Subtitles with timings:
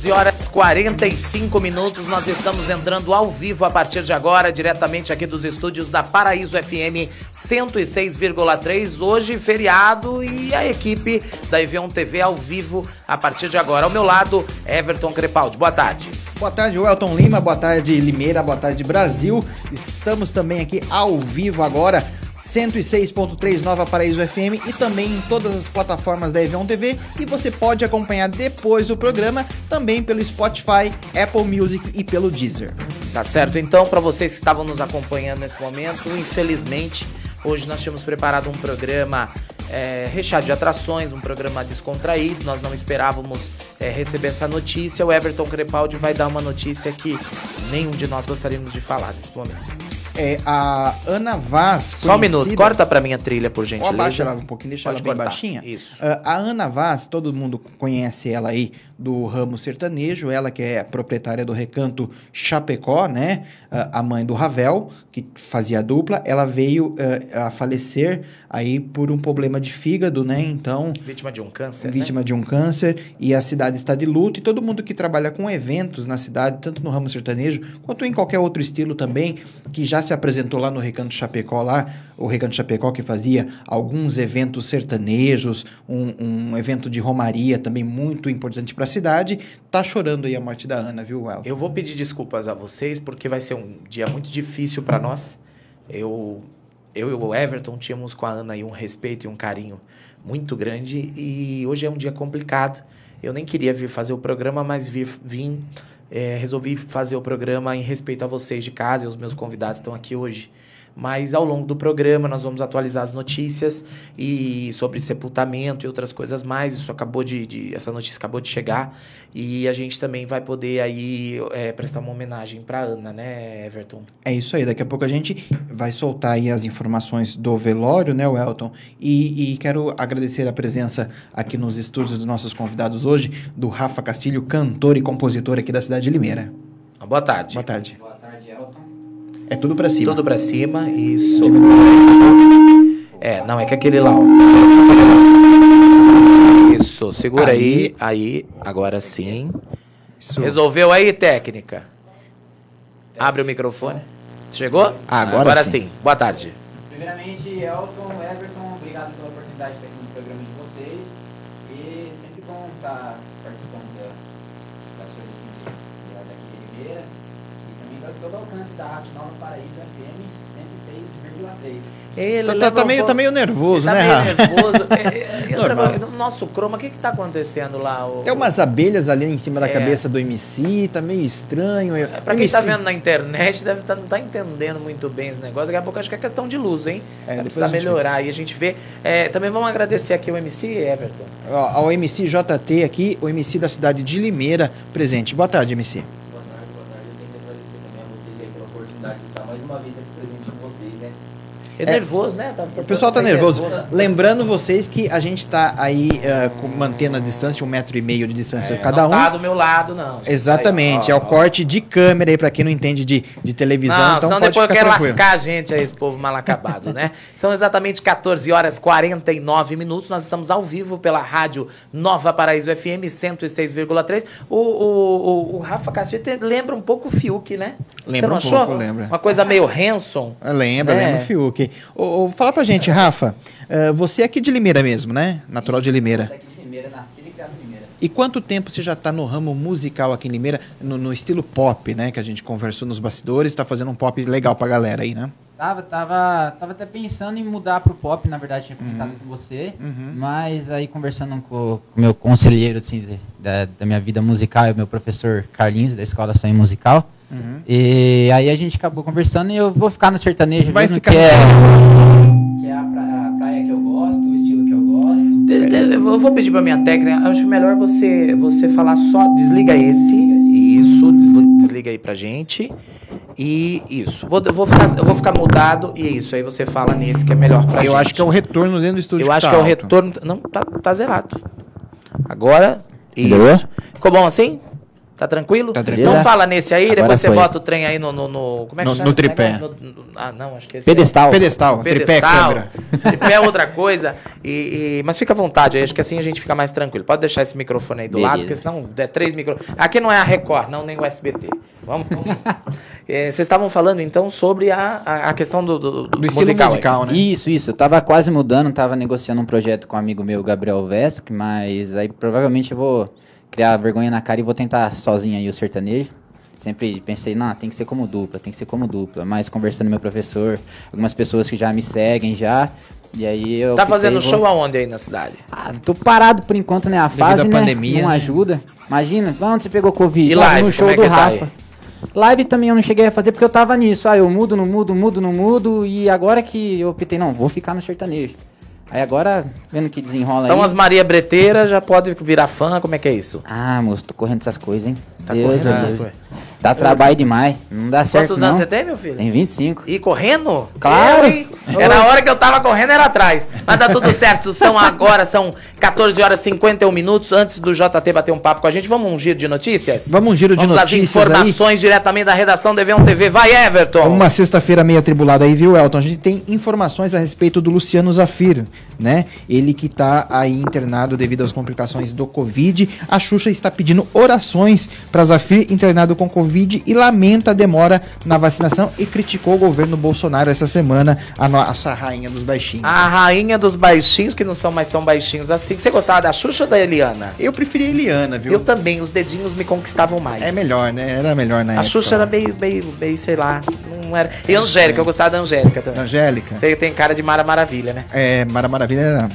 [0.00, 5.26] 14 horas 45 minutos, nós estamos entrando ao vivo a partir de agora, diretamente aqui
[5.26, 9.00] dos estúdios da Paraíso FM 106,3.
[9.00, 13.84] Hoje, feriado e a equipe da Evion TV ao vivo a partir de agora.
[13.84, 15.58] Ao meu lado, Everton Crepaldi.
[15.58, 16.10] Boa tarde.
[16.38, 17.38] Boa tarde, Welton Lima.
[17.38, 18.42] Boa tarde, Limeira.
[18.42, 19.40] Boa tarde, Brasil.
[19.70, 22.19] Estamos também aqui ao vivo agora
[22.50, 27.48] 106.3 Nova Paraíso FM e também em todas as plataformas da Evion TV e você
[27.48, 32.74] pode acompanhar depois do programa também pelo Spotify, Apple Music e pelo Deezer.
[33.12, 37.06] Tá certo, então, para vocês que estavam nos acompanhando nesse momento, infelizmente,
[37.44, 39.28] hoje nós tínhamos preparado um programa
[39.70, 45.06] é, recheado de atrações, um programa descontraído, nós não esperávamos é, receber essa notícia.
[45.06, 47.16] O Everton Crepaldi vai dar uma notícia que
[47.70, 49.89] nenhum de nós gostaríamos de falar nesse momento
[50.20, 51.94] é a Ana Vaz.
[51.96, 53.94] Só um minuto, corta pra minha trilha, por gentileza.
[53.94, 55.24] Abaixa ela um pouquinho, deixa Pode ela bem cortar.
[55.24, 55.62] baixinha.
[55.64, 55.96] Isso.
[55.96, 60.84] Uh, a Ana Vaz, todo mundo conhece ela aí do ramo sertanejo, ela que é
[60.84, 63.46] proprietária do recanto Chapecó, né?
[63.70, 66.96] A mãe do Ravel, que fazia dupla, ela veio uh,
[67.46, 70.40] a falecer aí por um problema de fígado, né?
[70.40, 70.92] Então.
[71.02, 71.90] Vítima de um câncer.
[71.90, 72.24] Vítima né?
[72.24, 75.48] de um câncer, e a cidade está de luto, e todo mundo que trabalha com
[75.48, 79.38] eventos na cidade, tanto no ramo sertanejo, quanto em qualquer outro estilo também,
[79.72, 81.86] que já se apresentou lá no Recanto Chapecó, lá,
[82.18, 88.28] o Recanto Chapecó que fazia alguns eventos sertanejos, um, um evento de romaria também muito
[88.28, 89.38] importante para cidade,
[89.70, 91.42] tá chorando aí a morte da Ana, viu, Well?
[91.44, 95.38] Eu vou pedir desculpas a vocês porque vai ser um dia muito difícil para nós.
[95.88, 96.42] Eu,
[96.94, 99.80] eu e o Everton tínhamos com a Ana aí um respeito e um carinho
[100.24, 102.84] muito grande e hoje é um dia complicado.
[103.22, 105.64] Eu nem queria vir fazer o programa, mas vim,
[106.10, 109.78] é, resolvi fazer o programa em respeito a vocês de casa e os meus convidados
[109.78, 110.50] estão aqui hoje
[110.94, 113.84] mas ao longo do programa nós vamos atualizar as notícias
[114.16, 116.74] e sobre sepultamento e outras coisas mais.
[116.74, 118.98] Isso acabou de, de essa notícia acabou de chegar
[119.34, 124.02] e a gente também vai poder aí é, prestar uma homenagem para Ana, né, Everton?
[124.24, 124.64] É isso aí.
[124.64, 128.72] Daqui a pouco a gente vai soltar aí as informações do velório, né, Welton?
[129.00, 134.02] E, e quero agradecer a presença aqui nos estúdios dos nossos convidados hoje do Rafa
[134.02, 136.52] Castilho, cantor e compositor aqui da cidade de Limeira.
[137.06, 137.54] Boa tarde.
[137.54, 137.98] Boa tarde.
[139.50, 140.12] É tudo pra cima.
[140.12, 141.42] Tudo pra cima, isso.
[143.20, 144.22] É, não, é que aquele lá, ó.
[146.80, 149.50] Isso, segura aí, aí, aí agora sim.
[150.20, 150.40] Isso.
[150.40, 151.82] Resolveu aí, técnica?
[153.18, 154.00] Abre o microfone.
[154.52, 154.94] Chegou?
[155.08, 155.82] Agora, agora sim.
[155.82, 155.88] sim.
[156.02, 156.52] Boa tarde.
[156.88, 161.00] Primeiramente, Elton, Everton, obrigado pela oportunidade de estar aqui no programa de vocês.
[161.72, 164.06] E sempre bom estar participando da,
[165.02, 165.34] das coisas
[166.30, 167.02] aqui de Ribeira
[168.20, 170.24] todo o alcance da Rádio Nova Paraíba FM
[171.66, 171.74] 106,3.
[172.16, 174.34] Ele tá, tá, tá, meio, tá meio nervoso, tá né, Rafa?
[174.34, 174.86] Tá meio nervoso.
[174.90, 178.06] é, é, nosso croma, o que que tá acontecendo lá?
[178.06, 178.22] O...
[178.26, 179.68] É umas abelhas ali em cima da é.
[179.68, 181.94] cabeça do MC, tá meio estranho.
[181.94, 182.54] É, pra quem MC...
[182.54, 185.66] tá vendo na internet, deve tá, não tá entendendo muito bem esse negócio.
[185.66, 187.02] Daqui a pouco acho que é questão de luz, hein?
[187.28, 188.22] É, precisa melhorar.
[188.22, 188.74] E a gente vê.
[189.04, 191.24] É, também vamos agradecer aqui o MC Everton.
[191.50, 195.34] Ó, ao MC JT aqui, o MC da cidade de Limeira, presente.
[195.34, 196.02] Boa tarde, MC.
[201.82, 202.52] É, nervoso, né?
[202.56, 203.62] Tá, o pessoal tá nervoso.
[203.62, 203.94] nervoso.
[203.94, 208.26] Lembrando vocês que a gente tá aí uh, mantendo a distância, um metro e meio
[208.26, 209.10] de distância é, cada um.
[209.10, 210.20] Não tá do meu lado, não.
[210.26, 211.10] Exatamente.
[211.10, 211.28] Aí, ó, é o ó.
[211.28, 213.96] corte de câmera aí, pra quem não entende de, de televisão.
[213.96, 215.16] Não, então senão depois eu quero tranquilo.
[215.16, 217.12] lascar a gente aí, esse povo mal acabado, né?
[217.34, 220.10] São exatamente 14 horas 49 minutos.
[220.10, 224.24] Nós estamos ao vivo pela rádio Nova Paraíso FM 106,3.
[224.48, 227.74] O, o, o, o Rafa Castilho lembra um pouco o Fiuk, né?
[228.06, 228.58] Lembra um achou?
[228.58, 229.06] pouco, lembra.
[229.06, 230.34] Uma coisa meio Hanson.
[230.42, 231.06] Lembra, né?
[231.06, 231.69] lembra o Fiuk.
[231.94, 233.34] Ô, ô, fala pra gente, Rafa,
[233.68, 235.42] uh, você é aqui de Limeira mesmo, né?
[235.48, 236.24] Natural de Limeira.
[236.24, 237.86] Daqui de Limeira, nasci e criado em Limeira.
[238.00, 241.42] E quanto tempo você já está no ramo musical aqui em Limeira, no, no, estilo
[241.42, 242.10] pop, né?
[242.10, 245.30] Que a gente conversou nos bastidores, está fazendo um pop legal pra galera aí, né?
[245.60, 249.16] Tava, tava, tava até pensando em mudar pro pop, na verdade, tinha comentado uhum.
[249.18, 250.14] com você, uhum.
[250.16, 254.86] mas aí conversando com o meu conselheiro, assim, da, da minha vida musical, o meu
[254.86, 257.60] professor Carlinhos, da Escola Sonho Musical, Uhum.
[257.66, 261.12] E aí a gente acabou conversando e eu vou ficar no sertanejo Vai mesmo, ficar
[261.12, 261.30] que, é,
[262.60, 265.30] que é a praia, a praia, que eu gosto, o estilo que eu gosto.
[265.92, 271.12] Eu vou pedir pra minha técnica, acho melhor você, você falar só, desliga esse, isso,
[271.58, 272.70] desliga aí pra gente.
[273.38, 274.28] E isso.
[274.28, 276.34] Vou, vou, ficar, eu vou ficar mudado e isso.
[276.34, 277.86] Aí você fala nesse que é melhor pra eu gente.
[277.86, 279.26] Eu acho que é o retorno dentro do estúdio.
[279.26, 280.12] Eu acho tá que é o retorno.
[280.22, 281.40] Não, tá, tá zerado.
[282.28, 282.84] Agora.
[283.16, 283.68] Isso.
[283.94, 284.60] Ficou bom assim?
[285.20, 285.70] Tá tranquilo?
[285.74, 286.08] Tá tranquilo.
[286.10, 287.36] Então fala nesse aí, Agora depois você foi.
[287.36, 288.10] bota o trem aí no.
[288.10, 289.08] no, no- como é que No- chama?
[289.10, 289.58] no tripé.
[289.58, 291.30] No- no- ah, não, acho que esse Pedestal.
[291.30, 292.48] Pedestal, tripé, Pedestal.
[292.48, 292.70] câmera.
[293.04, 294.16] Tripé é outra coisa.
[294.42, 294.50] E,
[295.00, 297.04] e- mas fica à vontade, aí, acho que assim a gente fica mais tranquilo.
[297.04, 298.30] Pode deixar esse microfone aí do Beleza.
[298.30, 299.74] lado, porque senão é três microfones.
[299.76, 301.50] Aqui não é a Record, não, nem o SBT.
[301.82, 302.06] Vamos.
[302.08, 302.24] vamos.
[303.12, 306.66] É, vocês estavam falando então sobre a, a, questão do, do, do Do estilo musical.
[306.68, 306.70] aí.
[306.74, 307.12] musical, né?
[307.12, 307.70] Isso, isso.
[307.70, 311.96] Eu tava quase mudando, tava negociando um projeto com um amigo meu, Gabriel Vesk, mas
[311.96, 313.12] aí provavelmente eu vou
[313.50, 316.10] criar vergonha na cara e vou tentar sozinho aí o sertanejo.
[316.58, 319.24] Sempre pensei, não, tem que ser como dupla, tem que ser como dupla.
[319.24, 320.58] Mas conversando com meu professor,
[320.92, 322.68] algumas pessoas que já me seguem já.
[323.16, 323.74] E aí eu.
[323.74, 325.34] Tá fazendo vou- show aonde aí na cidade?
[325.50, 326.98] Ah, tô parado por enquanto, né?
[326.98, 327.58] A Devido fase, né?
[327.58, 328.14] pandemia, não né?
[328.16, 328.60] ajuda.
[328.86, 330.30] Imagina, onde você pegou Covid?
[330.30, 331.44] E Ah, live, no show é do tá Rafa.
[331.46, 331.50] aí?
[332.14, 334.08] Live também eu não cheguei a fazer porque eu tava nisso.
[334.08, 335.84] Ah, eu mudo, não mudo, mudo, não mudo.
[335.84, 338.34] E agora que eu optei, não, vou ficar no sertanejo.
[338.90, 340.66] Aí agora, vendo que desenrola Então aí.
[340.66, 343.40] as Maria Breteira já pode virar fã, como é que é isso?
[343.44, 344.96] Ah, moço, tô correndo essas coisas, hein?
[345.24, 345.96] Tá Deus, correndo essas Deus.
[345.98, 346.16] coisas.
[346.60, 347.56] Dá trabalho demais.
[347.70, 348.48] Não dá certo, Quantos não.
[348.48, 349.14] anos você tem, meu filho?
[349.16, 349.84] Tem 25.
[349.86, 350.68] E correndo?
[350.80, 351.28] Claro.
[351.28, 351.46] Eu,
[351.78, 353.46] Era a hora que eu tava correndo, era atrás.
[353.66, 354.52] Mas tá tudo certo.
[354.52, 357.32] São agora, são 14 horas e 51 minutos.
[357.32, 360.04] Antes do JT bater um papo com a gente, vamos um giro de notícias?
[360.08, 361.22] Vamos um giro de Vamos às notícias aí.
[361.22, 363.30] informações diretamente da redação do Evião TV.
[363.30, 364.08] Vai, Everton!
[364.08, 365.98] Uma sexta-feira meio atribulada aí, viu, Elton?
[365.98, 368.64] A gente tem informações a respeito do Luciano Zafir,
[368.98, 369.26] né?
[369.48, 372.88] Ele que tá aí internado devido às complicações do Covid.
[373.08, 378.36] A Xuxa está pedindo orações para Zafir internado com Covid e lamenta a demora na
[378.36, 381.59] vacinação e criticou o governo Bolsonaro essa semana, a nossa
[381.94, 382.84] rainha dos baixinhos.
[382.84, 385.76] A rainha dos baixinhos, que não são mais tão baixinhos assim.
[385.76, 387.32] Você gostava da Xuxa ou da Eliana?
[387.38, 388.52] Eu preferi a Eliana, viu?
[388.52, 390.42] Eu também, os dedinhos me conquistavam mais.
[390.42, 391.18] É melhor, né?
[391.18, 391.88] Era melhor na A época.
[391.88, 393.60] Xuxa era meio, meio, meio, sei lá.
[394.04, 394.30] Não era.
[394.48, 396.02] E Angélica, eu gostava da Angélica também.
[396.02, 396.56] Angélica.
[396.56, 398.04] Você tem cara de Mara Maravilha, né?
[398.12, 399.28] É, Mara Maravilha era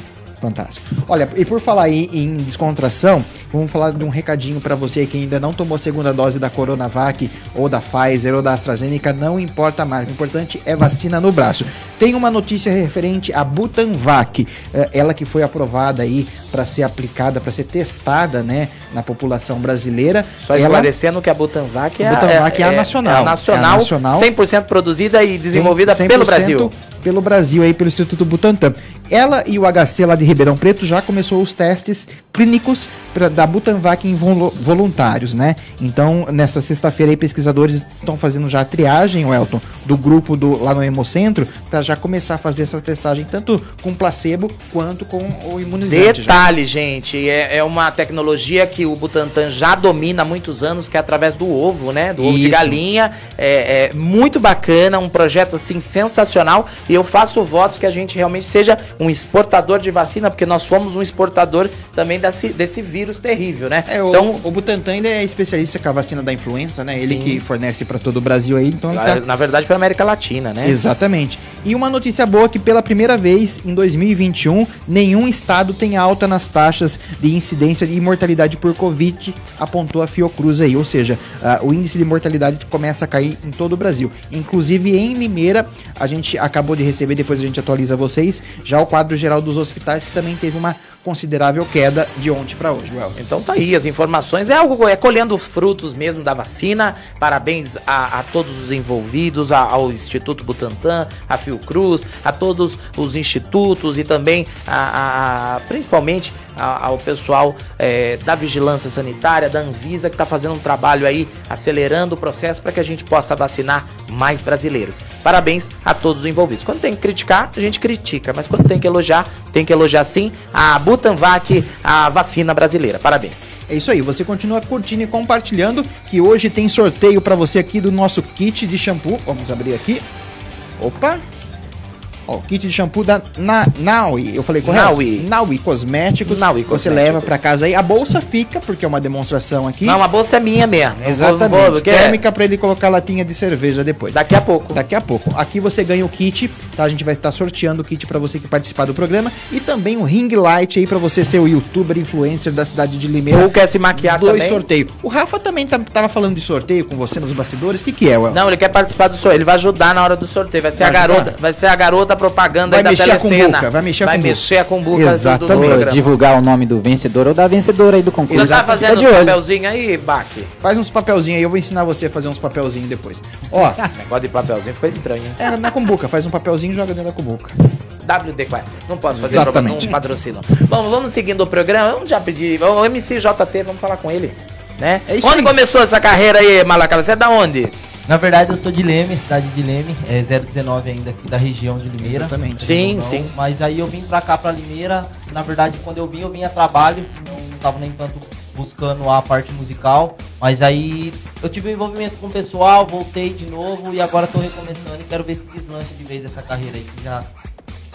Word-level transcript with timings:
fantástico. 0.45 0.85
Olha, 1.07 1.27
e 1.35 1.43
por 1.43 1.59
falar 1.59 1.83
aí 1.83 2.09
em 2.13 2.35
descontração, 2.35 3.23
vamos 3.51 3.71
falar 3.71 3.91
de 3.91 4.03
um 4.03 4.09
recadinho 4.09 4.61
pra 4.61 4.75
você 4.75 5.05
que 5.05 5.17
ainda 5.17 5.39
não 5.39 5.51
tomou 5.51 5.75
a 5.75 5.79
segunda 5.79 6.13
dose 6.13 6.37
da 6.37 6.49
Coronavac, 6.49 7.29
ou 7.55 7.67
da 7.67 7.81
Pfizer, 7.81 8.35
ou 8.35 8.41
da 8.41 8.53
AstraZeneca, 8.53 9.11
não 9.11 9.39
importa 9.39 9.83
a 9.83 9.85
marca, 9.85 10.11
o 10.11 10.13
importante 10.13 10.61
é 10.65 10.75
vacina 10.75 11.19
no 11.19 11.31
braço. 11.31 11.65
Tem 11.97 12.13
uma 12.13 12.29
notícia 12.29 12.71
referente 12.71 13.33
à 13.33 13.43
Butanvac, 13.43 14.47
eh, 14.73 14.89
ela 14.93 15.13
que 15.13 15.25
foi 15.25 15.41
aprovada 15.41 16.03
aí 16.03 16.27
para 16.51 16.65
ser 16.65 16.83
aplicada, 16.83 17.41
para 17.41 17.51
ser 17.51 17.63
testada, 17.63 18.43
né, 18.43 18.69
na 18.93 19.01
população 19.01 19.59
brasileira. 19.59 20.25
Só 20.45 20.55
ela 20.55 20.65
esclarecendo 20.65 21.21
que 21.21 21.29
a 21.29 21.33
Butanvac 21.33 22.01
é, 22.01 22.09
Butanvac 22.09 22.61
é 22.61 22.65
a 22.65 22.71
nacional. 22.71 23.13
É 23.13 23.19
a 23.19 23.23
nacional, 23.23 23.63
É 23.63 23.73
a 23.73 23.77
nacional. 23.77 24.21
100% 24.21 24.63
produzida 24.63 25.23
e 25.23 25.37
desenvolvida 25.37 25.95
100% 25.95 26.07
pelo 26.07 26.25
Brasil. 26.25 26.71
Pelo 27.03 27.21
Brasil 27.21 27.61
aí, 27.61 27.73
pelo 27.73 27.87
Instituto 27.87 28.25
Butantan. 28.25 28.73
Ela 29.09 29.43
e 29.45 29.57
o 29.59 29.63
HC 29.63 30.05
lá 30.05 30.15
de 30.15 30.25
Ribeirão 30.25 30.57
Preto 30.57 30.85
já 30.85 31.01
começou 31.01 31.41
os 31.41 31.53
testes 31.53 32.07
clínicos 32.33 32.89
pra, 33.13 33.29
da 33.29 33.47
Butanvac 33.47 34.05
em 34.07 34.13
volu- 34.15 34.53
voluntários, 34.61 35.33
né? 35.33 35.55
Então, 35.79 36.25
nessa 36.31 36.61
sexta-feira 36.61 37.11
aí, 37.11 37.17
pesquisadores 37.17 37.81
estão 37.89 38.17
fazendo 38.17 38.49
já 38.49 38.61
a 38.61 38.65
triagem, 38.65 39.31
Elton, 39.31 39.61
do 39.85 39.95
grupo 39.95 40.35
do, 40.35 40.61
lá 40.61 40.73
no 40.73 40.83
Hemocentro, 40.83 41.47
para 41.69 41.81
já 41.81 41.95
começar 41.95 42.35
a 42.35 42.37
fazer 42.37 42.63
essa 42.63 42.81
testagem 42.81 43.25
tanto 43.29 43.61
com 43.81 43.93
placebo 43.93 44.51
quanto 44.73 45.05
com 45.05 45.17
o 45.45 45.59
imunizante. 45.61 46.21
já. 46.23 46.33
Detalhe, 46.33 46.65
gente, 46.65 47.29
é, 47.29 47.57
é 47.57 47.63
uma 47.63 47.89
tecnologia 47.91 48.67
que 48.67 48.85
o 48.85 48.95
Butantan 48.95 49.49
já 49.49 49.75
domina 49.75 50.23
há 50.23 50.25
muitos 50.25 50.61
anos, 50.61 50.89
que 50.89 50.97
é 50.97 50.99
através 50.99 51.35
do 51.35 51.49
ovo, 51.49 51.93
né? 51.93 52.13
Do 52.13 52.23
ovo 52.25 52.37
de 52.37 52.49
galinha. 52.49 53.11
É, 53.37 53.89
é 53.91 53.93
muito 53.93 54.39
bacana, 54.41 54.99
um 54.99 55.07
projeto 55.07 55.55
assim 55.55 55.79
sensacional. 55.79 56.67
E 56.89 56.93
eu 56.93 57.03
faço 57.03 57.41
votos 57.43 57.77
que 57.77 57.85
a 57.85 57.91
gente 57.91 58.15
realmente 58.17 58.45
seja 58.45 58.77
um 58.99 59.09
exportador 59.09 59.79
de 59.79 59.91
vacina, 59.91 60.29
porque 60.29 60.45
nós 60.45 60.65
fomos 60.65 60.95
um 60.95 61.01
exportador 61.01 61.69
também 61.93 62.19
desse, 62.19 62.49
desse 62.49 62.81
vírus 62.81 63.17
terrível, 63.19 63.69
né? 63.69 63.83
É, 63.87 64.01
o, 64.01 64.09
então, 64.09 64.39
o 64.43 64.51
Butantan 64.51 64.93
ainda 64.93 65.09
é 65.09 65.23
especialista 65.23 65.79
com 65.79 65.89
a 65.89 65.91
vacina 65.91 66.21
da 66.21 66.33
influenza, 66.33 66.83
né? 66.83 66.99
Ele 66.99 67.15
Sim. 67.15 67.21
que 67.21 67.39
fornece 67.39 67.85
para 67.85 67.99
todo 67.99 68.17
o 68.17 68.21
Brasil 68.21 68.57
aí, 68.57 68.67
então 68.67 68.93
tá, 68.93 69.19
na 69.19 69.35
verdade, 69.35 69.65
para 69.65 69.75
América 69.75 70.03
Latina, 70.03 70.53
né? 70.53 70.69
Exatamente. 70.69 71.39
E 71.63 71.73
uma 71.73 71.89
notícia 71.89 72.25
boa 72.25 72.47
que 72.47 72.59
pela 72.59 72.81
primeira 72.81 73.17
vez 73.17 73.59
em 73.65 73.73
2021, 73.73 74.67
nenhum 74.87 75.27
estado 75.27 75.73
tem 75.73 75.97
alta 75.97 76.27
nas 76.27 76.47
taxas 76.47 76.99
de 77.19 77.35
incidência 77.35 77.87
de 77.87 77.99
mortalidade 77.99 78.57
por 78.57 78.73
Covid, 78.75 79.33
apontou 79.59 80.01
a 80.01 80.07
Fiocruz 80.07 80.61
aí. 80.61 80.77
Ou 80.77 80.83
seja, 80.83 81.17
ah, 81.41 81.59
o 81.63 81.73
índice 81.73 81.97
de 81.97 82.05
mortalidade 82.05 82.65
começa 82.67 83.05
a 83.05 83.07
cair 83.07 83.37
em 83.43 83.49
todo 83.49 83.73
o 83.73 83.77
Brasil. 83.77 84.11
Inclusive 84.31 84.95
em 84.95 85.13
Limeira, 85.13 85.67
a 85.99 86.05
gente 86.05 86.37
acabou 86.37 86.75
de 86.75 86.83
receber, 86.83 87.15
depois 87.15 87.39
a 87.39 87.43
gente 87.43 87.59
atualiza 87.59 87.95
vocês, 87.95 88.43
já 88.63 88.79
o 88.85 88.87
quadro 88.87 89.17
geral 89.17 89.41
dos 89.41 89.57
hospitais, 89.57 90.03
que 90.03 90.11
também 90.11 90.35
teve 90.35 90.57
uma 90.57 90.75
considerável 91.03 91.63
queda 91.71 92.07
de 92.17 92.31
ontem 92.31 92.55
para 92.55 92.71
hoje, 92.71 92.91
Well. 92.95 93.13
Então 93.19 93.39
tá 93.41 93.53
aí, 93.53 93.75
as 93.75 93.85
informações. 93.85 94.49
É 94.49 94.55
algo, 94.55 94.87
é 94.87 94.95
colhendo 94.95 95.35
os 95.35 95.45
frutos 95.45 95.93
mesmo 95.93 96.23
da 96.23 96.33
vacina. 96.33 96.95
Parabéns 97.19 97.77
a, 97.85 98.19
a 98.19 98.23
todos 98.23 98.57
os 98.63 98.71
envolvidos, 98.71 99.51
a- 99.51 99.59
ao 99.59 99.91
Instituto 99.91 100.43
Butantan, 100.43 101.07
a 101.29 101.37
Fiocruz, 101.37 102.03
a 102.23 102.31
todos 102.31 102.79
os 102.97 103.15
institutos 103.15 103.97
e 103.99 104.03
também 104.03 104.47
a, 104.65 105.57
a- 105.57 105.59
principalmente 105.67 106.33
ao 106.57 106.97
pessoal 106.97 107.55
é, 107.77 108.17
da 108.17 108.35
Vigilância 108.35 108.89
Sanitária, 108.89 109.49
da 109.49 109.59
Anvisa, 109.59 110.09
que 110.09 110.15
está 110.15 110.25
fazendo 110.25 110.55
um 110.55 110.59
trabalho 110.59 111.05
aí, 111.05 111.27
acelerando 111.49 112.15
o 112.15 112.17
processo 112.17 112.61
para 112.61 112.71
que 112.71 112.79
a 112.79 112.83
gente 112.83 113.03
possa 113.03 113.35
vacinar 113.35 113.85
mais 114.09 114.41
brasileiros. 114.41 115.01
Parabéns 115.23 115.69
a 115.83 115.93
todos 115.93 116.21
os 116.23 116.25
envolvidos. 116.27 116.63
Quando 116.63 116.79
tem 116.79 116.95
que 116.95 117.01
criticar, 117.01 117.51
a 117.55 117.59
gente 117.59 117.79
critica, 117.79 118.33
mas 118.35 118.47
quando 118.47 118.67
tem 118.67 118.79
que 118.79 118.87
elogiar, 118.87 119.27
tem 119.51 119.65
que 119.65 119.73
elogiar 119.73 120.03
sim 120.03 120.31
a 120.53 120.77
Butanvac, 120.79 121.63
a 121.83 122.09
vacina 122.09 122.53
brasileira. 122.53 122.99
Parabéns. 122.99 123.55
É 123.67 123.75
isso 123.75 123.89
aí, 123.89 124.01
você 124.01 124.23
continua 124.23 124.61
curtindo 124.61 125.03
e 125.03 125.07
compartilhando 125.07 125.83
que 126.09 126.21
hoje 126.21 126.49
tem 126.49 126.69
sorteio 126.69 127.19
para 127.19 127.35
você 127.35 127.57
aqui 127.59 127.81
do 127.81 127.91
nosso 127.91 128.21
kit 128.21 128.67
de 128.67 128.77
shampoo. 128.77 129.19
Vamos 129.25 129.49
abrir 129.49 129.73
aqui. 129.73 130.01
Opa! 130.79 131.34
Ó, 132.27 132.35
o 132.37 132.41
kit 132.41 132.65
de 132.67 132.73
shampoo 132.73 133.03
da 133.03 133.21
Na, 133.37 133.67
Naui. 133.79 134.31
Eu 134.35 134.43
falei 134.43 134.61
correto? 134.61 134.83
Naui. 134.85 135.25
Naui 135.27 135.57
Cosméticos. 135.57 136.39
Naui 136.39 136.63
Você 136.63 136.69
Cosméticos. 136.89 137.03
leva 137.05 137.21
para 137.21 137.37
casa 137.37 137.65
aí. 137.65 137.75
A 137.75 137.81
bolsa 137.81 138.21
fica, 138.21 138.59
porque 138.59 138.83
é 138.85 138.87
uma 138.87 138.99
demonstração 139.01 139.67
aqui. 139.67 139.85
Não, 139.85 140.01
a 140.01 140.07
bolsa 140.07 140.37
é 140.37 140.39
minha 140.39 140.65
mesmo. 140.67 140.95
Exatamente. 141.05 141.49
vou- 141.49 141.71
vou- 141.73 141.81
quer- 141.81 141.95
Térmica 142.05 142.31
para 142.31 142.43
ele 142.45 142.57
colocar 142.57 142.89
latinha 142.89 143.23
de 143.23 143.33
cerveja 143.33 143.83
depois. 143.83 144.13
Daqui 144.15 144.35
a 144.35 144.41
pouco. 144.41 144.73
Daqui 144.73 144.95
a 144.95 145.01
pouco. 145.01 145.33
Aqui 145.37 145.59
você 145.59 145.83
ganha 145.83 146.05
o 146.05 146.09
kit, 146.09 146.49
tá? 146.75 146.83
A 146.83 146.89
gente 146.89 147.03
vai 147.03 147.13
estar 147.13 147.31
sorteando 147.31 147.81
o 147.81 147.85
kit 147.85 148.05
para 148.05 148.19
você 148.19 148.39
que 148.39 148.47
participar 148.47 148.85
do 148.85 148.93
programa 148.93 149.31
e 149.51 149.59
também 149.59 149.97
um 149.97 150.03
ring 150.03 150.27
light 150.35 150.79
aí 150.79 150.87
para 150.87 150.97
você 150.97 151.23
ser 151.23 151.39
o 151.39 151.47
youtuber 151.47 151.97
influencer 151.97 152.51
da 152.51 152.65
cidade 152.65 152.97
de 152.97 153.07
Limeira. 153.07 153.41
Ou 153.43 153.49
quer 153.49 153.67
se 153.67 153.77
maquiar 153.79 154.19
Dois 154.19 154.33
também? 154.33 154.49
sorteios. 154.49 154.91
O 155.03 155.07
Rafa 155.07 155.39
também 155.39 155.65
tá- 155.67 155.79
tava 155.79 156.09
falando 156.09 156.35
de 156.35 156.41
sorteio 156.41 156.85
com 156.85 156.95
você 156.95 157.19
nos 157.19 157.31
bastidores. 157.31 157.81
O 157.81 157.83
que 157.85 157.91
que 157.91 158.09
é, 158.09 158.17
Well? 158.17 158.33
Não, 158.33 158.47
ele 158.47 158.57
quer 158.57 158.69
participar 158.69 159.07
do 159.07 159.15
sorteio. 159.15 159.37
Ele 159.37 159.43
vai 159.45 159.55
ajudar 159.55 159.93
na 159.95 160.03
hora 160.03 160.15
do 160.15 160.27
sorteio. 160.27 160.61
Vai 160.61 160.71
ser 160.71 160.79
Vai 160.79 160.87
a 160.87 160.91
garota, 160.91 161.21
ajudar? 161.21 161.35
vai 161.39 161.53
ser 161.53 161.67
a 161.67 161.75
garota 161.75 162.14
propaganda 162.15 162.69
Vai 162.69 162.79
aí 162.79 162.83
da 162.83 162.89
mexer 162.91 163.11
a 163.11 163.15
telecena. 163.17 163.45
cumbuca, 163.45 163.69
vai 163.71 163.81
mexer 163.81 164.03
a 164.03 164.07
vai 164.07 164.15
cumbuca. 164.15 164.29
mexer 164.29 164.57
a 164.57 164.63
cumbuca 164.63 164.97
do- 164.97 165.03
do, 165.05 165.09
Exatamente. 165.13 165.67
Programa. 165.67 165.91
divulgar 165.91 166.37
o 166.37 166.41
nome 166.41 166.65
do 166.65 166.81
vencedor 166.81 167.27
ou 167.27 167.33
da 167.33 167.47
vencedora 167.47 167.97
aí 167.97 168.01
do 168.03 168.11
concurso. 168.11 168.41
Você 168.41 168.53
tá 168.53 168.63
fazendo 168.63 168.99
olho. 169.03 169.13
papelzinho 169.17 169.69
aí, 169.69 169.97
Baque? 169.97 170.45
Faz 170.59 170.77
uns 170.77 170.89
papelzinhos 170.89 171.37
aí, 171.37 171.43
eu 171.43 171.49
vou 171.49 171.57
ensinar 171.57 171.83
você 171.83 172.05
a 172.07 172.09
fazer 172.09 172.27
uns 172.29 172.39
papelzinhos 172.39 172.89
depois. 172.89 173.21
Ó, 173.51 173.71
Negócio 173.97 174.21
de 174.21 174.27
papelzinho 174.29 174.73
ficou 174.73 174.89
estranho, 174.89 175.21
hein? 175.23 175.31
é 175.39 175.57
na 175.57 175.71
cumbuca, 175.71 176.07
faz 176.07 176.25
um 176.25 176.29
papelzinho 176.29 176.73
e 176.73 176.75
joga 176.75 176.93
dentro 176.93 177.11
da 177.11 177.11
cumbuca. 177.11 177.51
WD4. 178.07 178.61
Não 178.87 178.97
posso 178.97 179.19
fazer 179.19 179.35
Exatamente. 179.37 179.51
propaganda, 179.77 179.85
não 179.85 179.91
patrocínio. 179.91 180.41
Vamos, 180.69 180.91
vamos 180.91 181.11
seguindo 181.11 181.41
o 181.41 181.47
programa. 181.47 181.91
Vamos 181.93 182.07
já 182.09 182.19
pedir. 182.19 182.61
O 182.61 182.85
MCJT, 182.85 183.63
vamos 183.63 183.81
falar 183.81 183.97
com 183.97 184.11
ele. 184.11 184.31
né? 184.79 185.01
É 185.07 185.15
isso 185.15 185.25
onde 185.27 185.39
aí. 185.39 185.43
começou 185.43 185.81
essa 185.81 185.99
carreira 185.99 186.37
aí, 186.39 186.63
Malacaba? 186.63 187.01
Você 187.01 187.13
é 187.13 187.15
da 187.15 187.29
onde? 187.29 187.67
Na 188.07 188.17
verdade, 188.17 188.51
eu 188.51 188.55
sou 188.55 188.71
de 188.71 188.83
Leme, 188.83 189.17
cidade 189.17 189.47
de 189.49 189.63
Leme, 189.63 189.95
é 190.07 190.21
019 190.21 190.91
ainda 190.91 191.09
aqui 191.09 191.27
da 191.27 191.37
região 191.37 191.77
de 191.77 191.89
Limeira. 191.89 192.25
Exatamente. 192.25 192.63
Sim, 192.63 192.95
Não, 192.95 193.09
sim. 193.09 193.27
Mas 193.35 193.61
aí 193.63 193.79
eu 193.79 193.87
vim 193.87 194.01
pra 194.01 194.21
cá, 194.21 194.37
pra 194.37 194.51
Limeira. 194.51 195.09
Na 195.31 195.41
verdade, 195.41 195.79
quando 195.83 195.97
eu 195.97 196.07
vim, 196.07 196.21
eu 196.21 196.29
vim 196.29 196.43
a 196.43 196.49
trabalho. 196.49 197.03
Não 197.27 197.57
tava 197.57 197.79
nem 197.79 197.89
tanto 197.91 198.15
buscando 198.55 199.09
a 199.09 199.21
parte 199.23 199.51
musical. 199.53 200.15
Mas 200.39 200.61
aí 200.61 201.11
eu 201.41 201.49
tive 201.49 201.69
um 201.69 201.73
envolvimento 201.73 202.15
com 202.17 202.27
o 202.27 202.29
pessoal, 202.29 202.85
voltei 202.85 203.33
de 203.33 203.49
novo 203.49 203.91
e 203.93 203.99
agora 203.99 204.27
tô 204.27 204.37
recomeçando 204.37 205.01
e 205.01 205.03
quero 205.03 205.23
ver 205.23 205.35
se 205.35 205.41
deslancha 205.41 205.93
de 205.97 206.03
vez 206.03 206.23
essa 206.23 206.43
carreira 206.43 206.77
aí 206.77 206.83
que 206.83 207.03
já 207.03 207.23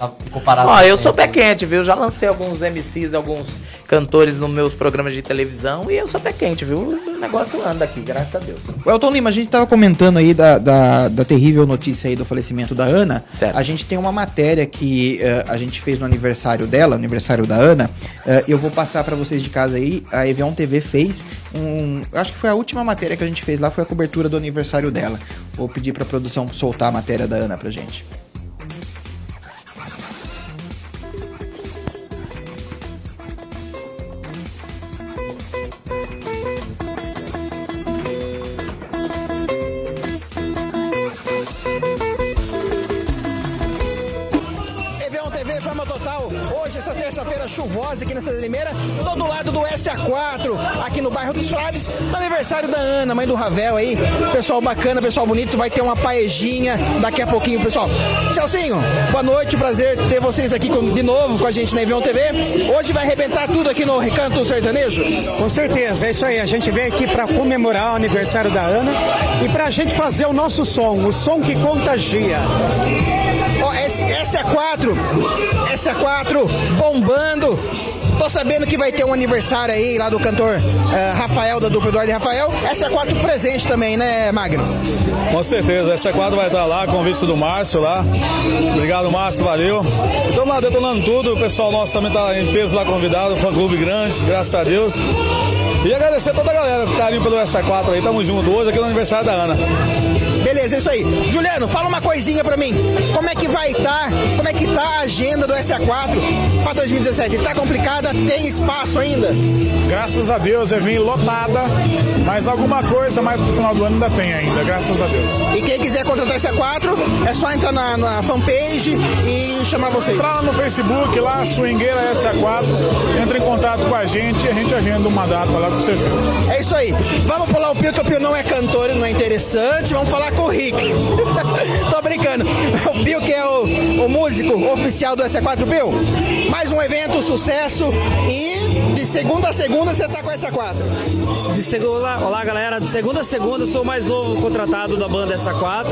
tá, 0.00 0.10
ficou 0.24 0.40
parado. 0.40 0.68
Ó, 0.68 0.80
eu 0.80 0.96
sou 0.96 1.12
pé 1.12 1.26
tempo. 1.26 1.34
quente, 1.34 1.66
viu? 1.66 1.84
Já 1.84 1.94
lancei 1.94 2.28
alguns 2.28 2.60
MCs, 2.60 3.12
alguns 3.12 3.48
cantores 3.86 4.36
nos 4.36 4.48
meus 4.48 4.72
programas 4.72 5.12
de 5.12 5.20
televisão 5.20 5.90
e 5.90 5.96
eu 5.96 6.06
sou 6.06 6.20
pé 6.20 6.32
quente, 6.32 6.64
viu? 6.64 6.78
O 6.78 7.18
negócio 7.18 7.60
anda 7.66 7.84
aqui, 7.84 8.00
graças 8.00 8.36
a 8.36 8.38
Deus. 8.38 8.60
O 8.84 8.88
Elton 8.88 9.10
Lima, 9.10 9.30
a 9.30 9.32
gente 9.32 9.48
tava 9.48 9.66
comentando 9.66 10.18
aí 10.18 10.32
da, 10.32 10.58
da, 10.58 11.08
da 11.08 11.24
terrível 11.24 11.66
notícia 11.66 12.08
aí 12.08 12.14
do 12.14 12.24
falecimento 12.24 12.72
da 12.72 12.84
Ana. 12.84 13.24
Certo. 13.30 13.56
A 13.56 13.62
gente 13.64 13.84
tem 13.84 13.98
uma 13.98 14.12
matéria 14.12 14.64
que 14.64 15.18
eh, 15.20 15.44
a 15.48 15.56
gente 15.56 15.80
fez 15.80 15.98
no 15.98 16.06
aniversário 16.06 16.68
dela, 16.68 16.94
aniversário 16.94 17.44
da 17.44 17.56
Ana. 17.56 17.90
Eh, 18.24 18.44
eu 18.46 18.58
vou 18.58 18.70
passar 18.70 19.02
pra 19.02 19.16
vocês 19.16 19.42
de 19.42 19.50
casa 19.50 19.76
aí. 19.76 20.04
A 20.12 20.24
Evian 20.26 20.52
TV 20.52 20.80
fez 20.80 21.24
um. 21.52 22.02
Acho 22.12 22.32
que 22.32 22.38
foi 22.38 22.48
a 22.48 22.54
última 22.54 22.84
matéria 22.84 23.16
que 23.16 23.24
a 23.24 23.26
gente 23.26 23.42
fez 23.42 23.58
lá, 23.58 23.72
foi 23.72 23.82
a 23.82 23.86
cobertura 23.86 24.28
do 24.28 24.36
aniversário 24.36 24.92
dela. 24.92 25.18
Vou 25.54 25.68
pedir 25.68 25.92
pra 25.92 26.04
produção 26.04 26.46
soltar 26.46 26.90
a 26.90 26.92
matéria 26.92 27.26
da 27.26 27.36
Ana 27.36 27.58
pra 27.58 27.70
gente. 27.70 28.04
Chuvosa 47.48 48.05
aqui 48.05 48.14
nessa 48.14 48.31
Limeira. 48.33 48.70
Tô 49.03 49.14
do 49.16 49.26
lado 49.26 49.50
do 49.53 49.61
SA4, 49.61 50.57
aqui 50.85 51.00
no 51.00 51.11
bairro 51.11 51.33
dos 51.33 51.48
Frades. 51.48 51.90
Aniversário 52.12 52.68
da 52.68 52.79
Ana, 52.79 53.14
mãe 53.14 53.26
do 53.26 53.35
Ravel 53.35 53.76
aí. 53.76 53.96
Pessoal 54.33 54.61
bacana, 54.61 55.00
pessoal 55.00 55.26
bonito. 55.26 55.57
Vai 55.57 55.70
ter 55.70 55.81
uma 55.83 55.96
paejinha 55.96 56.76
daqui 57.00 57.22
a 57.22 57.26
pouquinho, 57.26 57.61
pessoal. 57.61 57.88
Celcinho, 58.33 58.76
boa 59.11 59.22
noite. 59.22 59.57
Prazer 59.57 59.96
ter 60.09 60.20
vocês 60.20 60.53
aqui 60.53 60.68
com- 60.68 60.92
de 60.94 61.03
novo 61.03 61.38
com 61.38 61.46
a 61.46 61.50
gente 61.50 61.74
na 61.74 61.83
EV1 61.83 62.03
TV. 62.03 62.20
Hoje 62.76 62.92
vai 62.92 63.05
arrebentar 63.05 63.46
tudo 63.48 63.68
aqui 63.70 63.85
no 63.85 63.98
Recanto 63.98 64.44
Sertanejo. 64.44 65.03
Com 65.38 65.48
certeza, 65.48 66.07
é 66.07 66.11
isso 66.11 66.24
aí. 66.24 66.38
A 66.40 66.46
gente 66.46 66.70
veio 66.70 66.88
aqui 66.88 67.07
para 67.07 67.26
comemorar 67.26 67.92
o 67.92 67.96
aniversário 67.96 68.50
da 68.50 68.62
Ana 68.62 68.92
e 69.44 69.48
para 69.48 69.64
a 69.66 69.70
gente 69.70 69.94
fazer 69.94 70.26
o 70.26 70.33
nosso 70.33 70.64
som, 70.64 70.94
o 71.07 71.12
som 71.12 71.40
que 71.40 71.55
contagia. 71.57 72.38
Ó, 73.90 73.92
S- 73.92 74.05
SA4, 74.37 74.94
SA4 75.74 76.46
bombando. 76.79 77.59
Tô 78.18 78.29
sabendo 78.29 78.66
que 78.66 78.76
vai 78.76 78.92
ter 78.92 79.05
um 79.05 79.12
aniversário 79.14 79.74
aí 79.74 79.96
lá 79.98 80.09
do 80.11 80.20
cantor 80.20 80.61
eh, 80.92 81.12
Rafael, 81.16 81.59
da 81.59 81.68
dupla 81.68 81.88
Eduardo 81.88 82.11
e 82.11 82.12
Rafael. 82.12 82.53
SA4 82.72 83.18
presente 83.20 83.66
também, 83.66 83.96
né, 83.96 84.31
Magno? 84.31 84.62
Com 85.33 85.42
certeza, 85.42 85.94
essa 85.94 86.12
quadra 86.12 86.37
vai 86.37 86.46
estar 86.46 86.66
lá, 86.66 86.87
convite 86.87 87.24
do 87.24 87.37
Márcio 87.37 87.81
lá. 87.81 88.05
Obrigado, 88.74 89.11
Márcio, 89.11 89.42
valeu. 89.42 89.81
Estamos 90.29 90.48
lá 90.48 90.61
detonando 90.61 91.03
tudo, 91.03 91.33
o 91.35 91.37
pessoal 91.38 91.72
nosso 91.72 91.92
também 91.94 92.11
está 92.12 92.38
em 92.38 92.53
peso 92.53 92.76
lá 92.76 92.85
convidado, 92.85 93.37
fã 93.38 93.53
clube 93.53 93.76
grande, 93.76 94.20
graças 94.24 94.55
a 94.55 94.62
Deus. 94.64 94.94
E 95.85 95.94
agradecer 95.94 96.31
a 96.31 96.35
toda 96.35 96.50
a 96.50 96.55
galera, 96.55 96.85
o 96.85 96.96
carinho 96.96 97.22
pelo 97.22 97.37
S4 97.37 97.92
aí, 97.94 98.03
tamo 98.03 98.22
junto 98.22 98.50
hoje 98.55 98.68
aqui 98.70 98.79
no 98.79 98.85
aniversário 98.85 99.24
da 99.24 99.33
Ana. 99.33 99.57
Beleza, 100.52 100.74
é 100.74 100.78
isso 100.80 100.90
aí. 100.90 101.30
Juliano, 101.30 101.68
fala 101.68 101.86
uma 101.86 102.00
coisinha 102.00 102.42
pra 102.42 102.56
mim. 102.56 102.74
Como 103.14 103.28
é 103.28 103.36
que 103.36 103.46
vai 103.46 103.70
estar, 103.70 104.10
como 104.36 104.48
é 104.48 104.52
que 104.52 104.66
tá 104.66 104.82
a 104.82 105.00
agenda 105.02 105.46
do 105.46 105.54
SA4 105.54 106.62
pra 106.64 106.72
2017? 106.72 107.38
Tá 107.38 107.54
complicada? 107.54 108.10
Tem 108.26 108.48
espaço 108.48 108.98
ainda? 108.98 109.30
Graças 109.88 110.28
a 110.28 110.38
Deus, 110.38 110.72
eu 110.72 110.80
vim 110.80 110.98
lotada, 110.98 111.62
mas 112.24 112.48
alguma 112.48 112.82
coisa 112.82 113.22
mais 113.22 113.40
pro 113.40 113.52
final 113.52 113.74
do 113.74 113.84
ano 113.84 113.94
ainda 113.94 114.10
tem 114.10 114.32
ainda, 114.32 114.64
graças 114.64 115.00
a 115.00 115.06
Deus. 115.06 115.30
E 115.56 115.62
quem 115.62 115.78
quiser 115.78 116.04
contratar 116.04 116.36
SA4, 116.36 116.96
é 117.28 117.34
só 117.34 117.52
entrar 117.52 117.72
na, 117.72 117.96
na 117.96 118.22
fanpage 118.22 118.96
e 119.26 119.64
chamar 119.64 119.90
vocês. 119.90 120.16
Entra 120.16 120.28
lá 120.28 120.42
no 120.42 120.52
Facebook, 120.52 121.20
lá, 121.20 121.46
Swingueira 121.46 122.12
SA4, 122.12 123.22
entra 123.22 123.38
em 123.38 123.40
contato 123.40 123.86
com 123.86 123.94
a 123.94 124.04
gente 124.04 124.44
e 124.44 124.48
a 124.48 124.52
gente 124.52 124.74
agenda 124.74 125.08
uma 125.08 125.26
data 125.26 125.52
lá 125.52 125.70
com 125.70 125.80
certeza. 125.80 126.30
É 126.52 126.60
isso 126.60 126.74
aí. 126.74 126.92
Vamos 127.26 127.48
pular 127.50 127.70
o 127.70 127.76
Pio, 127.76 127.92
que 127.92 128.00
o 128.00 128.04
Pio 128.04 128.20
não 128.20 128.34
é 128.34 128.42
cantor 128.42 128.90
e 128.90 128.94
não 128.94 129.04
é 129.04 129.10
interessante. 129.10 129.92
Vamos 129.92 130.08
falar 130.08 130.32
com 130.32 130.39
o 130.44 130.48
Rick. 130.48 130.76
Tô 131.90 132.03
brincando. 132.03 132.44
O 132.44 133.05
Pio, 133.05 133.20
que 133.20 133.33
é 133.33 133.44
o, 133.44 134.05
o 134.05 134.09
músico 134.09 134.55
oficial 134.72 135.14
do 135.14 135.22
SA4 135.22 135.68
Pio. 135.68 135.90
Mais 136.50 136.72
um 136.72 136.81
evento, 136.81 137.20
sucesso. 137.22 137.90
E 138.29 138.94
de 138.94 139.07
segunda 139.07 139.48
a 139.48 139.53
segunda 139.53 139.94
você 139.94 140.09
tá 140.09 140.22
com 140.22 140.29
o 140.29 140.33
SA4. 140.33 141.55
De 141.55 141.62
segunda, 141.62 142.18
olá 142.18 142.44
galera, 142.44 142.79
de 142.79 142.87
segunda 142.87 143.20
a 143.20 143.24
segunda 143.24 143.64
eu 143.64 143.66
sou 143.66 143.83
o 143.83 143.85
mais 143.85 144.07
novo 144.07 144.40
contratado 144.40 144.96
da 144.96 145.09
banda 145.09 145.37
SA4. 145.37 145.87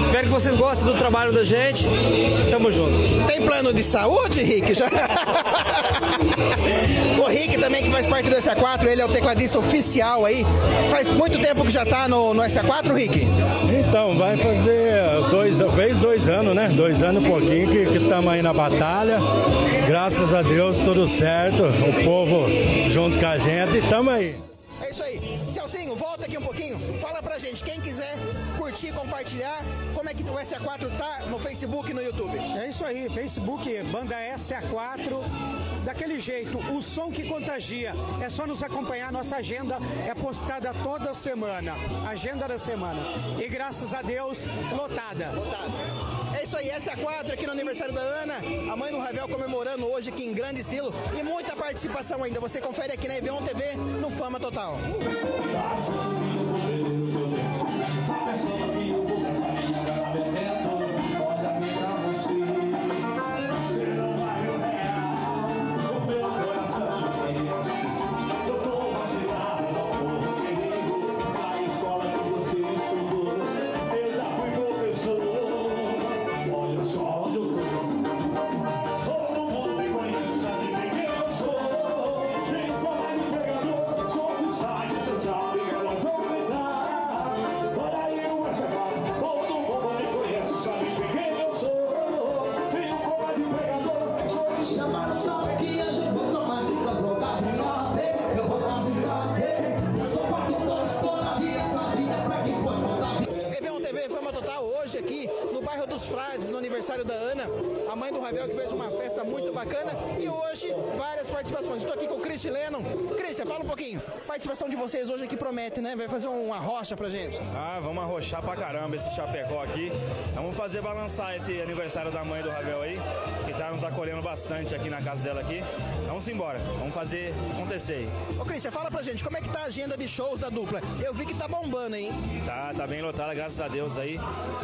Espero 0.00 0.24
que 0.24 0.28
vocês 0.28 0.56
gostem 0.56 0.92
do 0.92 0.98
trabalho 0.98 1.32
da 1.32 1.44
gente. 1.44 1.88
Tamo 2.50 2.70
junto. 2.70 3.26
Tem 3.26 3.42
plano 3.42 3.72
de 3.72 3.82
saúde, 3.82 4.42
Rick? 4.42 4.74
Já... 4.74 4.86
o 7.22 7.26
Rick 7.26 7.58
também, 7.58 7.82
que 7.82 7.90
faz 7.90 8.06
parte 8.06 8.30
do 8.30 8.36
SA4, 8.36 8.86
ele 8.86 9.00
é 9.00 9.04
o 9.04 9.08
tecladista 9.08 9.58
oficial 9.58 10.24
aí. 10.24 10.44
Faz 10.90 11.08
muito 11.08 11.40
tempo 11.40 11.64
que 11.64 11.70
já 11.70 11.84
tá 11.84 12.08
no, 12.08 12.34
no 12.34 12.42
SA4, 12.42 12.94
Rick? 12.94 13.26
Então, 13.92 14.14
vai 14.14 14.38
fazer 14.38 14.94
dois, 15.30 15.58
fez 15.74 15.98
dois 16.00 16.26
anos, 16.26 16.56
né? 16.56 16.66
Dois 16.70 17.02
anos 17.02 17.22
e 17.22 17.28
pouquinho 17.28 17.70
que 17.70 17.98
estamos 17.98 18.32
aí 18.32 18.40
na 18.40 18.50
batalha. 18.50 19.18
Graças 19.86 20.32
a 20.32 20.40
Deus, 20.40 20.78
tudo 20.78 21.06
certo. 21.06 21.64
O 21.64 22.02
povo 22.02 22.46
junto 22.88 23.18
com 23.18 23.26
a 23.26 23.36
gente 23.36 23.74
e 23.74 23.78
estamos 23.80 24.10
aí. 24.10 24.34
É 24.80 24.90
isso 24.90 25.02
aí. 25.02 25.38
Celcinho, 25.52 25.94
volta 25.94 26.24
aqui 26.24 26.38
um 26.38 26.42
pouquinho. 26.42 26.78
Fala 27.02 27.22
pra 27.22 27.38
gente, 27.38 27.62
quem 27.62 27.78
quiser 27.82 28.16
curtir, 28.72 28.92
compartilhar, 28.92 29.62
como 29.94 30.08
é 30.08 30.14
que 30.14 30.22
o 30.22 30.26
SA4 30.26 30.96
tá 30.96 31.26
no 31.28 31.38
Facebook 31.38 31.90
e 31.90 31.94
no 31.94 32.00
YouTube? 32.00 32.38
É 32.38 32.68
isso 32.70 32.84
aí, 32.84 33.08
Facebook, 33.10 33.70
banda 33.84 34.16
SA4, 34.34 35.22
daquele 35.84 36.18
jeito, 36.18 36.58
o 36.58 36.82
som 36.82 37.10
que 37.10 37.28
contagia. 37.28 37.92
É 38.22 38.30
só 38.30 38.46
nos 38.46 38.62
acompanhar, 38.62 39.12
nossa 39.12 39.36
agenda 39.36 39.76
é 40.08 40.14
postada 40.14 40.72
toda 40.82 41.12
semana, 41.12 41.74
agenda 42.08 42.48
da 42.48 42.58
semana. 42.58 42.98
E 43.38 43.46
graças 43.46 43.92
a 43.92 44.00
Deus, 44.00 44.46
lotada. 44.74 45.28
É 46.34 46.42
isso 46.42 46.56
aí, 46.56 46.70
SA4 46.70 47.32
aqui 47.32 47.44
no 47.44 47.52
aniversário 47.52 47.92
da 47.92 48.00
Ana, 48.00 48.36
a 48.72 48.76
mãe 48.76 48.90
do 48.90 48.98
Ravel 48.98 49.28
comemorando 49.28 49.86
hoje 49.86 50.08
aqui 50.08 50.24
em 50.24 50.32
grande 50.32 50.62
estilo 50.62 50.94
e 51.18 51.22
muita 51.22 51.54
participação 51.54 52.24
ainda. 52.24 52.40
Você 52.40 52.58
confere 52.58 52.92
aqui 52.94 53.06
na 53.06 53.14
EV1 53.16 53.44
TV 53.44 53.76
no 54.00 54.10
Fama 54.10 54.40
Total. 54.40 54.78
Aniversário 106.82 107.04
da 107.04 107.14
Ana, 107.14 107.44
a 107.90 107.94
mãe 107.94 108.12
do 108.12 108.20
Ravel, 108.20 108.48
que 108.48 108.56
fez 108.56 108.72
uma 108.72 108.90
festa 108.90 109.22
muito 109.22 109.52
bacana. 109.52 109.92
E 110.18 110.28
hoje, 110.28 110.74
várias 110.96 111.30
participações. 111.30 111.80
Estou 111.80 111.94
aqui 111.94 112.08
com 112.08 112.16
o 112.16 112.20
Chris 112.20 112.42
Lennon. 112.42 112.82
Christian, 113.16 113.46
fala 113.46 113.60
um 113.60 113.68
pouquinho. 113.68 114.02
Participação 114.26 114.68
de 114.68 114.74
vocês 114.74 115.08
hoje 115.08 115.24
aqui 115.24 115.36
promete, 115.36 115.80
né? 115.80 115.94
Vai 115.94 116.08
fazer 116.08 116.26
uma 116.26 116.56
rocha 116.56 116.96
pra 116.96 117.08
gente. 117.08 117.38
Ah, 117.54 117.78
vamos 117.80 118.02
arrochar 118.02 118.42
pra 118.42 118.56
caramba 118.56 118.96
esse 118.96 119.08
Chapecó 119.14 119.62
aqui. 119.62 119.92
Vamos 120.34 120.56
fazer 120.56 120.82
balançar 120.82 121.36
esse 121.36 121.60
aniversário 121.60 122.10
da 122.10 122.24
mãe 122.24 122.42
do 122.42 122.50
Ravel 122.50 122.82
aí, 122.82 122.98
que 123.52 123.58
tá 123.58 123.70
nos 123.70 123.84
acolhendo 123.84 124.22
bastante 124.22 124.74
aqui 124.74 124.88
na 124.88 125.00
casa 125.02 125.22
dela 125.22 125.40
aqui. 125.40 125.62
Vamos 126.06 126.26
embora, 126.26 126.58
vamos 126.78 126.94
fazer 126.94 127.34
acontecer 127.52 127.94
aí. 127.94 128.08
Ô, 128.38 128.44
Christian, 128.44 128.72
fala 128.72 128.90
pra 128.90 129.02
gente, 129.02 129.22
como 129.22 129.36
é 129.36 129.40
que 129.40 129.48
tá 129.48 129.60
a 129.60 129.64
agenda 129.64 129.96
de 129.96 130.08
shows 130.08 130.40
da 130.40 130.48
dupla? 130.48 130.80
Eu 131.04 131.12
vi 131.12 131.26
que 131.26 131.34
tá 131.34 131.46
bombando, 131.46 131.96
hein? 131.96 132.10
Tá, 132.46 132.72
tá 132.74 132.86
bem 132.86 133.02
lotada, 133.02 133.34
graças 133.34 133.60
a 133.60 133.68
Deus 133.68 133.98
aí. 133.98 134.18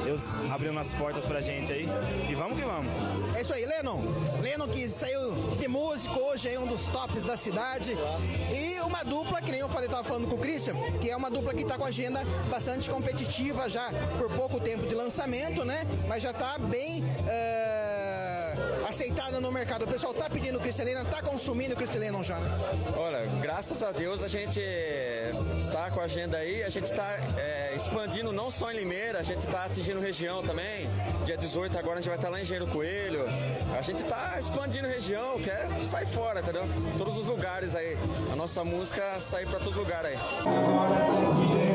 Deus 0.04 0.28
abrindo 0.50 0.78
as 0.78 0.94
portas 0.94 1.26
pra 1.26 1.40
gente 1.40 1.72
aí. 1.72 1.86
E 2.28 2.34
vamos 2.34 2.58
que 2.58 2.64
vamos. 2.64 2.90
É 3.36 3.42
isso 3.42 3.52
aí, 3.52 3.66
Lennon. 3.66 4.02
Lennon 4.40 4.68
que 4.68 4.88
saiu 4.88 5.32
de 5.60 5.68
músico, 5.68 6.18
hoje 6.20 6.48
é 6.48 6.58
um 6.58 6.66
dos 6.66 6.86
tops 6.86 7.24
da 7.24 7.36
cidade. 7.36 7.96
E 8.54 8.80
uma 8.80 9.04
dupla, 9.04 9.42
que 9.42 9.50
nem 9.50 9.60
eu 9.60 9.68
falei, 9.68 9.88
tava 9.88 10.04
falando 10.04 10.26
com 10.28 10.36
o 10.36 10.38
Christian, 10.38 10.74
que 11.00 11.10
é 11.10 11.16
uma 11.16 11.30
dupla 11.30 11.52
que 11.52 11.64
tá 11.64 11.76
com 11.76 11.84
agenda 11.84 12.24
bastante 12.48 12.88
competitiva 12.88 13.68
já 13.68 13.90
por 14.16 14.30
pouco 14.30 14.58
tempo 14.58 14.86
de 14.86 14.94
lançamento, 14.94 15.64
né? 15.64 15.86
Mas 16.08 16.22
já 16.22 16.32
tá 16.32 16.58
bem. 16.58 17.04
eh, 17.26 17.67
aceitada 18.88 19.40
no 19.40 19.52
mercado. 19.52 19.84
O 19.84 19.88
pessoal 19.88 20.14
tá 20.14 20.28
pedindo 20.28 20.58
cristalina, 20.58 21.04
tá 21.04 21.22
consumindo 21.22 21.76
cristalina 21.76 22.22
já, 22.22 22.38
né? 22.38 22.50
Olha, 22.96 23.26
graças 23.40 23.82
a 23.82 23.92
Deus 23.92 24.22
a 24.22 24.28
gente 24.28 24.60
tá 25.70 25.90
com 25.90 26.00
a 26.00 26.04
agenda 26.04 26.38
aí, 26.38 26.62
a 26.62 26.68
gente 26.68 26.92
tá 26.92 27.18
é, 27.36 27.74
expandindo 27.76 28.32
não 28.32 28.50
só 28.50 28.72
em 28.72 28.76
Limeira, 28.76 29.20
a 29.20 29.22
gente 29.22 29.46
tá 29.46 29.64
atingindo 29.64 30.00
região 30.00 30.42
também. 30.42 30.88
Dia 31.24 31.36
18 31.36 31.78
agora 31.78 31.98
a 31.98 32.00
gente 32.00 32.08
vai 32.08 32.18
estar 32.18 32.28
lá 32.28 32.38
em 32.38 32.42
Engenheiro 32.42 32.66
Coelho. 32.66 33.24
A 33.76 33.82
gente 33.82 34.02
tá 34.04 34.36
expandindo 34.38 34.88
região, 34.88 35.38
quer 35.38 35.68
sair 35.84 36.06
fora, 36.06 36.40
entendeu? 36.40 36.64
Todos 36.96 37.16
os 37.16 37.26
lugares 37.26 37.74
aí. 37.74 37.96
A 38.32 38.36
nossa 38.36 38.64
música 38.64 39.20
sair 39.20 39.46
pra 39.46 39.58
todo 39.58 39.78
lugar 39.78 40.04
aí. 40.04 40.16
Réveillon 40.48 41.67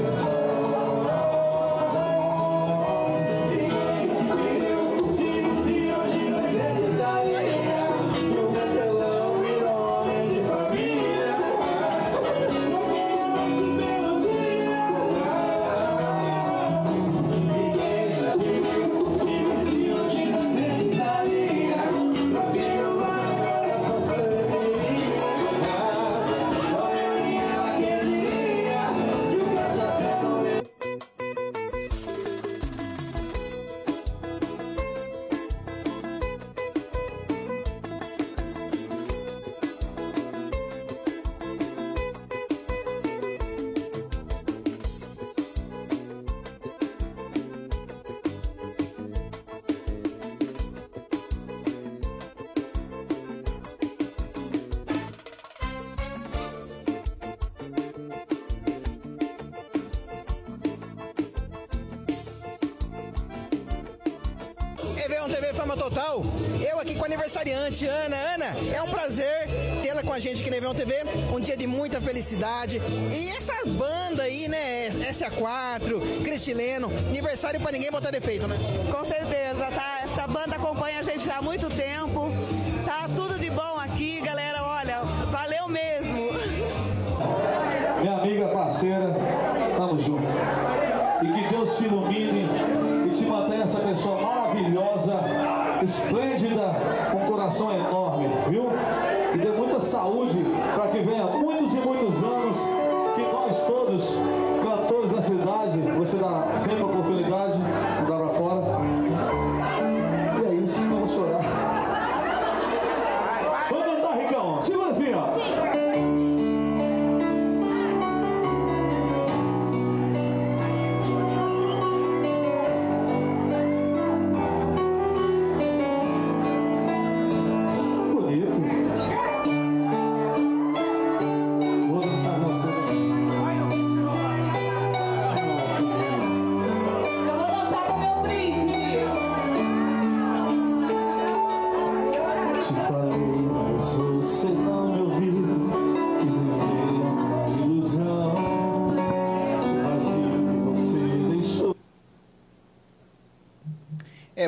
felicidade. 72.24 72.82
E 73.12 73.30
essa 73.30 73.54
banda 73.66 74.24
aí, 74.24 74.48
né? 74.48 74.90
SA4, 74.90 76.24
Cristileno. 76.24 76.88
Aniversário 77.10 77.60
pra 77.60 77.72
ninguém 77.72 77.92
botar 77.92 78.12
defeito, 78.12 78.48
né? 78.48 78.58
Com 78.90 79.04
certeza, 79.04 79.66
tá? 79.76 80.00
Essa 80.04 80.26
banda 80.26 80.56
acompanha 80.56 81.00
a 81.00 81.04
gente 81.04 81.26
já 81.26 81.38
há 81.38 81.42
muito 81.42 81.68
tempo. 81.70 82.32
Tá 82.86 83.08
tudo 83.14 83.38
de 83.38 83.50
bom 83.50 83.78
aqui, 83.78 84.22
galera. 84.22 84.64
Olha, 84.64 85.02
valeu 85.30 85.68
mesmo. 85.68 86.30
Minha 88.02 88.18
amiga 88.18 88.48
parceira, 88.48 89.14
tamo 89.76 89.98
junto. 89.98 90.24
E 91.24 91.28
que 91.28 91.50
Deus 91.50 91.78
te 91.78 91.86
ilumine 91.86 92.50
e 93.08 93.12
te 93.12 93.26
mantenha 93.26 93.64
essa 93.64 93.80
pessoa 93.80 94.22
maravilhosa, 94.22 95.20
esplêndida, 95.82 96.72
com 97.12 97.24
um 97.24 97.26
coração 97.26 97.74
enorme, 97.74 98.03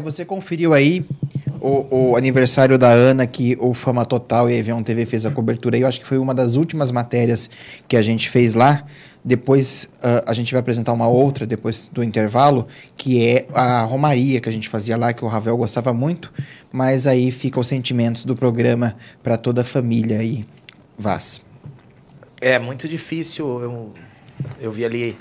você 0.06 0.24
conferiu 0.24 0.72
aí 0.72 1.04
o, 1.60 2.12
o 2.12 2.16
aniversário 2.16 2.78
da 2.78 2.90
Ana 2.90 3.26
que 3.26 3.58
o 3.60 3.74
Fama 3.74 4.06
Total 4.06 4.48
e 4.48 4.54
a 4.54 4.56
Evian 4.56 4.84
TV 4.84 5.06
fez 5.06 5.26
a 5.26 5.32
cobertura. 5.32 5.76
aí. 5.76 5.82
Eu 5.82 5.88
acho 5.88 6.00
que 6.00 6.06
foi 6.06 6.20
uma 6.20 6.34
das 6.34 6.56
últimas 6.56 6.92
matérias 6.92 7.50
que 7.88 7.98
a 7.98 8.04
gente 8.04 8.30
fez 8.30 8.54
lá. 8.54 8.86
Depois 9.24 9.90
ah, 10.04 10.22
a 10.28 10.34
gente 10.34 10.54
vai 10.54 10.60
apresentar 10.60 10.94
uma 10.94 11.08
outra 11.08 11.48
depois 11.48 11.90
do 11.92 12.04
intervalo, 12.04 12.68
que 12.96 13.26
é 13.26 13.48
a 13.52 13.82
Romaria 13.82 14.40
que 14.40 14.48
a 14.48 14.52
gente 14.52 14.70
fazia 14.70 14.96
lá, 14.96 15.12
que 15.12 15.26
o 15.26 15.28
Ravel 15.28 15.58
gostava 15.58 15.92
muito. 15.92 16.32
Mas 16.72 17.08
aí 17.08 17.32
fica 17.32 17.60
os 17.60 17.66
sentimentos 17.66 18.26
do 18.26 18.36
programa 18.36 18.96
para 19.24 19.38
toda 19.38 19.62
a 19.62 19.66
família 19.66 20.20
aí. 20.20 20.46
Vaz. 20.98 21.42
É 22.40 22.60
muito 22.60 22.88
difícil. 22.88 23.60
Eu, 23.60 23.94
eu 24.62 24.72
vi 24.72 24.86
ali 24.86 25.18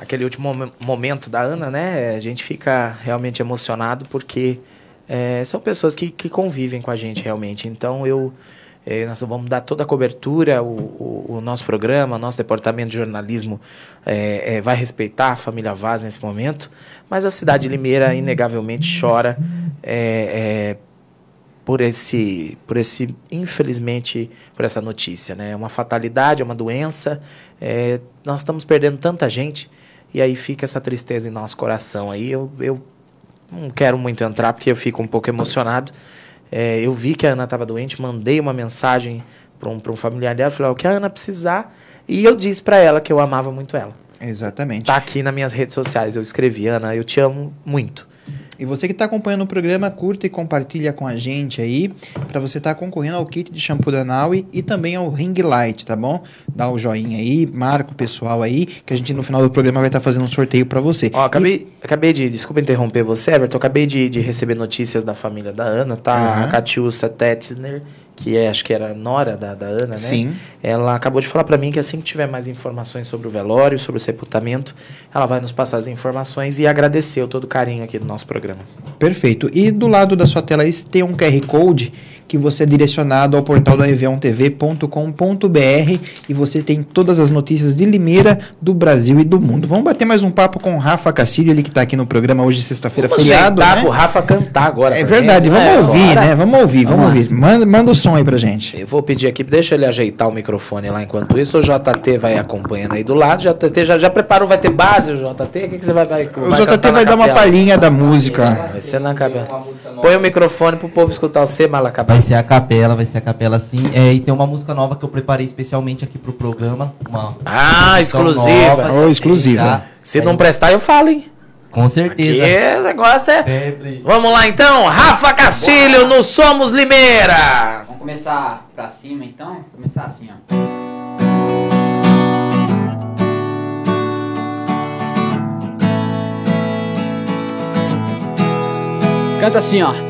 aquele 0.00 0.24
último 0.24 0.48
momen- 0.48 0.72
momento 0.80 1.28
da 1.28 1.42
Ana, 1.42 1.70
né? 1.70 2.14
A 2.16 2.18
gente 2.18 2.42
fica 2.42 2.96
realmente 3.04 3.42
emocionado 3.42 4.06
porque 4.08 4.58
é, 5.06 5.44
são 5.44 5.60
pessoas 5.60 5.94
que, 5.94 6.10
que 6.10 6.28
convivem 6.28 6.80
com 6.80 6.90
a 6.90 6.96
gente 6.96 7.22
realmente. 7.22 7.68
Então 7.68 8.06
eu 8.06 8.32
é, 8.86 9.04
nós 9.04 9.20
vamos 9.20 9.46
dar 9.48 9.60
toda 9.60 9.82
a 9.82 9.86
cobertura, 9.86 10.62
o, 10.62 10.66
o, 11.28 11.34
o 11.36 11.40
nosso 11.42 11.66
programa, 11.66 12.18
nosso 12.18 12.38
departamento 12.38 12.90
de 12.90 12.96
jornalismo 12.96 13.60
é, 14.06 14.56
é, 14.56 14.60
vai 14.62 14.74
respeitar 14.74 15.32
a 15.32 15.36
família 15.36 15.74
Vaz 15.74 16.02
nesse 16.02 16.22
momento, 16.22 16.70
mas 17.08 17.26
a 17.26 17.30
cidade 17.30 17.64
de 17.64 17.68
Limeira 17.68 18.14
inegavelmente 18.14 18.98
chora 18.98 19.36
é, 19.82 20.72
é, 20.72 20.76
por 21.62 21.82
esse, 21.82 22.56
por 22.66 22.78
esse, 22.78 23.14
infelizmente, 23.30 24.30
por 24.56 24.64
essa 24.64 24.80
notícia, 24.80 25.34
né? 25.34 25.50
É 25.50 25.56
uma 25.56 25.68
fatalidade, 25.68 26.40
é 26.40 26.44
uma 26.44 26.54
doença. 26.54 27.20
é, 27.60 28.00
nós 28.24 28.40
estamos 28.40 28.64
perdendo 28.64 28.96
tanta 28.96 29.28
gente 29.28 29.70
e 30.12 30.20
aí 30.20 30.34
fica 30.36 30.64
essa 30.64 30.80
tristeza 30.80 31.28
em 31.28 31.32
nosso 31.32 31.56
coração. 31.56 32.10
Aí 32.10 32.30
eu, 32.30 32.50
eu 32.60 32.80
não 33.50 33.70
quero 33.70 33.98
muito 33.98 34.22
entrar 34.24 34.52
porque 34.52 34.70
eu 34.70 34.76
fico 34.76 35.02
um 35.02 35.06
pouco 35.06 35.28
emocionado. 35.28 35.92
É, 36.50 36.80
eu 36.80 36.92
vi 36.92 37.14
que 37.14 37.26
a 37.26 37.30
Ana 37.30 37.44
estava 37.44 37.64
doente, 37.64 38.00
mandei 38.00 38.40
uma 38.40 38.52
mensagem 38.52 39.22
para 39.58 39.68
um, 39.68 39.78
pra 39.78 39.92
um 39.92 39.96
familiar 39.96 40.34
dela, 40.34 40.50
falei, 40.50 40.70
"Ó, 40.70 40.72
o 40.72 40.76
que 40.76 40.86
a 40.86 40.90
Ana 40.90 41.08
precisar, 41.08 41.76
e 42.08 42.24
eu 42.24 42.34
disse 42.34 42.62
para 42.62 42.78
ela 42.78 43.00
que 43.00 43.12
eu 43.12 43.20
amava 43.20 43.52
muito 43.52 43.76
ela. 43.76 43.94
Exatamente. 44.20 44.86
Tá 44.86 44.96
aqui 44.96 45.22
nas 45.22 45.32
minhas 45.32 45.52
redes 45.52 45.74
sociais, 45.74 46.16
eu 46.16 46.22
escrevi, 46.22 46.66
Ana, 46.66 46.94
eu 46.94 47.04
te 47.04 47.20
amo 47.20 47.54
muito. 47.64 48.06
E 48.60 48.64
você 48.66 48.86
que 48.86 48.92
está 48.92 49.06
acompanhando 49.06 49.40
o 49.40 49.46
programa, 49.46 49.90
curta 49.90 50.26
e 50.26 50.28
compartilha 50.28 50.92
com 50.92 51.06
a 51.06 51.16
gente 51.16 51.62
aí, 51.62 51.90
para 52.28 52.38
você 52.38 52.58
estar 52.58 52.74
concorrendo 52.74 53.16
ao 53.16 53.24
kit 53.24 53.50
de 53.50 53.58
shampoo 53.58 53.90
da 53.90 54.04
Naui 54.04 54.46
e 54.52 54.60
também 54.60 54.94
ao 54.94 55.08
Ring 55.08 55.32
Light, 55.40 55.86
tá 55.86 55.96
bom? 55.96 56.22
Dá 56.54 56.70
o 56.70 56.78
joinha 56.78 57.16
aí, 57.16 57.46
marca 57.46 57.92
o 57.92 57.94
pessoal 57.94 58.42
aí, 58.42 58.66
que 58.66 58.92
a 58.92 58.96
gente 58.98 59.14
no 59.14 59.22
final 59.22 59.40
do 59.40 59.48
programa 59.48 59.80
vai 59.80 59.88
estar 59.88 60.00
fazendo 60.00 60.26
um 60.26 60.28
sorteio 60.28 60.66
para 60.66 60.78
você. 60.78 61.10
Ó, 61.14 61.24
acabei, 61.24 61.68
acabei 61.82 62.12
de, 62.12 62.28
desculpa 62.28 62.60
interromper 62.60 63.02
você, 63.02 63.30
Everton, 63.30 63.56
acabei 63.56 63.86
de, 63.86 64.10
de 64.10 64.20
receber 64.20 64.54
notícias 64.54 65.04
da 65.04 65.14
família 65.14 65.54
da 65.54 65.64
Ana, 65.64 65.96
tá? 65.96 66.12
Aham. 66.12 66.44
A 66.44 66.48
Catiúcia 66.48 67.08
Tetzner, 67.08 67.82
que 68.20 68.36
é, 68.36 68.48
acho 68.48 68.64
que 68.64 68.72
era 68.72 68.92
nora 68.92 69.36
da, 69.36 69.54
da 69.54 69.66
Ana, 69.66 69.86
né? 69.86 69.96
Sim. 69.96 70.34
Ela 70.62 70.94
acabou 70.94 71.20
de 71.20 71.26
falar 71.26 71.44
pra 71.44 71.56
mim 71.56 71.72
que 71.72 71.78
assim 71.78 71.96
que 71.96 72.04
tiver 72.04 72.28
mais 72.28 72.46
informações 72.46 73.06
sobre 73.06 73.26
o 73.26 73.30
velório, 73.30 73.78
sobre 73.78 73.96
o 73.98 74.00
sepultamento, 74.00 74.74
ela 75.12 75.24
vai 75.24 75.40
nos 75.40 75.52
passar 75.52 75.78
as 75.78 75.86
informações 75.86 76.58
e 76.58 76.66
agradecer 76.66 77.26
todo 77.26 77.44
o 77.44 77.46
carinho 77.46 77.82
aqui 77.82 77.98
do 77.98 78.04
nosso 78.04 78.26
programa. 78.26 78.60
Perfeito. 78.98 79.50
E 79.54 79.70
do 79.70 79.88
lado 79.88 80.14
da 80.14 80.26
sua 80.26 80.42
tela 80.42 80.62
aí 80.62 80.72
tem 80.84 81.02
um 81.02 81.16
QR 81.16 81.46
Code 81.46 81.92
que 82.30 82.38
você 82.38 82.62
é 82.62 82.66
direcionado 82.66 83.36
ao 83.36 83.42
portal 83.42 83.76
do 83.76 83.82
ev1tv.com.br 83.82 85.98
e 86.28 86.32
você 86.32 86.62
tem 86.62 86.80
todas 86.80 87.18
as 87.18 87.32
notícias 87.32 87.74
de 87.74 87.84
Limeira, 87.84 88.38
do 88.62 88.72
Brasil 88.72 89.18
e 89.18 89.24
do 89.24 89.40
mundo. 89.40 89.66
Vamos 89.66 89.82
bater 89.82 90.04
mais 90.04 90.22
um 90.22 90.30
papo 90.30 90.60
com 90.60 90.76
o 90.76 90.78
Rafa 90.78 91.12
Castilho, 91.12 91.50
ele 91.50 91.64
que 91.64 91.70
está 91.70 91.80
aqui 91.80 91.96
no 91.96 92.06
programa 92.06 92.44
hoje, 92.44 92.62
sexta-feira, 92.62 93.08
Vamos 93.08 93.24
feriado, 93.24 93.60
ajeitar 93.60 93.78
né? 93.78 93.82
pro 93.82 93.90
Rafa 93.90 94.22
cantar 94.22 94.62
agora. 94.62 94.96
É 94.96 95.02
verdade, 95.02 95.50
vamos 95.50 95.66
É, 95.66 95.78
ouvir, 95.80 96.14
né? 96.14 96.34
Vamos 96.36 96.60
ouvir, 96.60 96.84
vamos, 96.84 97.00
Vamos 97.04 97.18
ouvir. 97.18 97.32
Manda, 97.32 97.66
manda 97.66 97.90
o 97.90 97.94
som 97.96 98.14
aí 98.14 98.22
pra 98.22 98.38
gente. 98.38 98.78
Eu 98.78 98.86
vou 98.86 99.02
pedir 99.02 99.26
aqui, 99.26 99.42
deixa 99.42 99.74
ele 99.74 99.84
ajeitar 99.84 100.28
o 100.28 100.32
microfone 100.32 100.88
lá 100.88 101.02
enquanto 101.02 101.36
isso. 101.36 101.58
O 101.58 101.60
JT 101.60 102.16
vai 102.16 102.38
acompanhando 102.38 102.94
aí 102.94 103.02
do 103.02 103.14
lado. 103.14 103.42
JT 103.42 103.84
já, 103.84 103.98
já 103.98 104.08
preparou, 104.08 104.46
vai 104.46 104.58
ter 104.58 104.70
base 104.70 105.10
o 105.10 105.16
JT? 105.16 105.42
O 105.42 105.68
que, 105.68 105.78
que 105.78 105.84
você 105.84 105.92
vai, 105.92 106.06
vai 106.06 106.26
O 106.26 106.64
JT 106.64 106.92
vai 106.92 107.04
dar 107.04 107.16
uma 107.16 107.28
palhinha 107.30 107.76
da 107.76 107.90
música. 107.90 108.68
Vai 108.70 108.80
ser 108.80 109.00
na 109.00 109.14
capela. 109.14 109.48
Põe 110.00 110.14
o 110.14 110.20
microfone 110.20 110.76
pro 110.76 110.88
povo 110.88 111.10
escutar 111.10 111.44
você, 111.44 111.66
Malacabá. 111.66 112.19
Vai 112.20 112.26
ser 112.26 112.34
a 112.34 112.42
capela, 112.42 112.94
vai 112.94 113.06
ser 113.06 113.16
a 113.16 113.20
capela 113.22 113.58
sim. 113.58 113.90
É, 113.94 114.12
e 114.12 114.20
tem 114.20 114.32
uma 114.34 114.46
música 114.46 114.74
nova 114.74 114.94
que 114.94 115.02
eu 115.02 115.08
preparei 115.08 115.46
especialmente 115.46 116.04
aqui 116.04 116.18
pro 116.18 116.34
programa. 116.34 116.92
Uma 117.08 117.34
Ah, 117.46 117.98
exclusiva. 117.98 118.76
nova. 118.76 118.92
Oh, 118.92 119.08
exclusiva. 119.08 119.62
Tá? 119.62 119.82
Se 120.02 120.20
não 120.20 120.36
prestar, 120.36 120.70
eu 120.70 120.78
falo, 120.78 121.08
hein? 121.08 121.32
Com 121.70 121.88
certeza. 121.88 122.44
Aqui 122.44 122.78
o 122.78 122.82
negócio 122.82 123.32
é. 123.32 123.42
Sempre. 123.42 124.02
Vamos 124.04 124.30
lá 124.32 124.46
então, 124.46 124.84
Rafa 124.84 125.32
Castilho 125.32 126.06
no 126.08 126.22
Somos 126.22 126.72
Limeira. 126.72 127.84
Vamos 127.86 128.00
começar 128.00 128.66
pra 128.76 128.86
cima 128.88 129.24
então? 129.24 129.64
Começar 129.74 130.02
assim, 130.02 130.28
ó. 130.30 131.70
Canta 139.40 139.58
assim, 139.58 139.82
ó. 139.82 140.09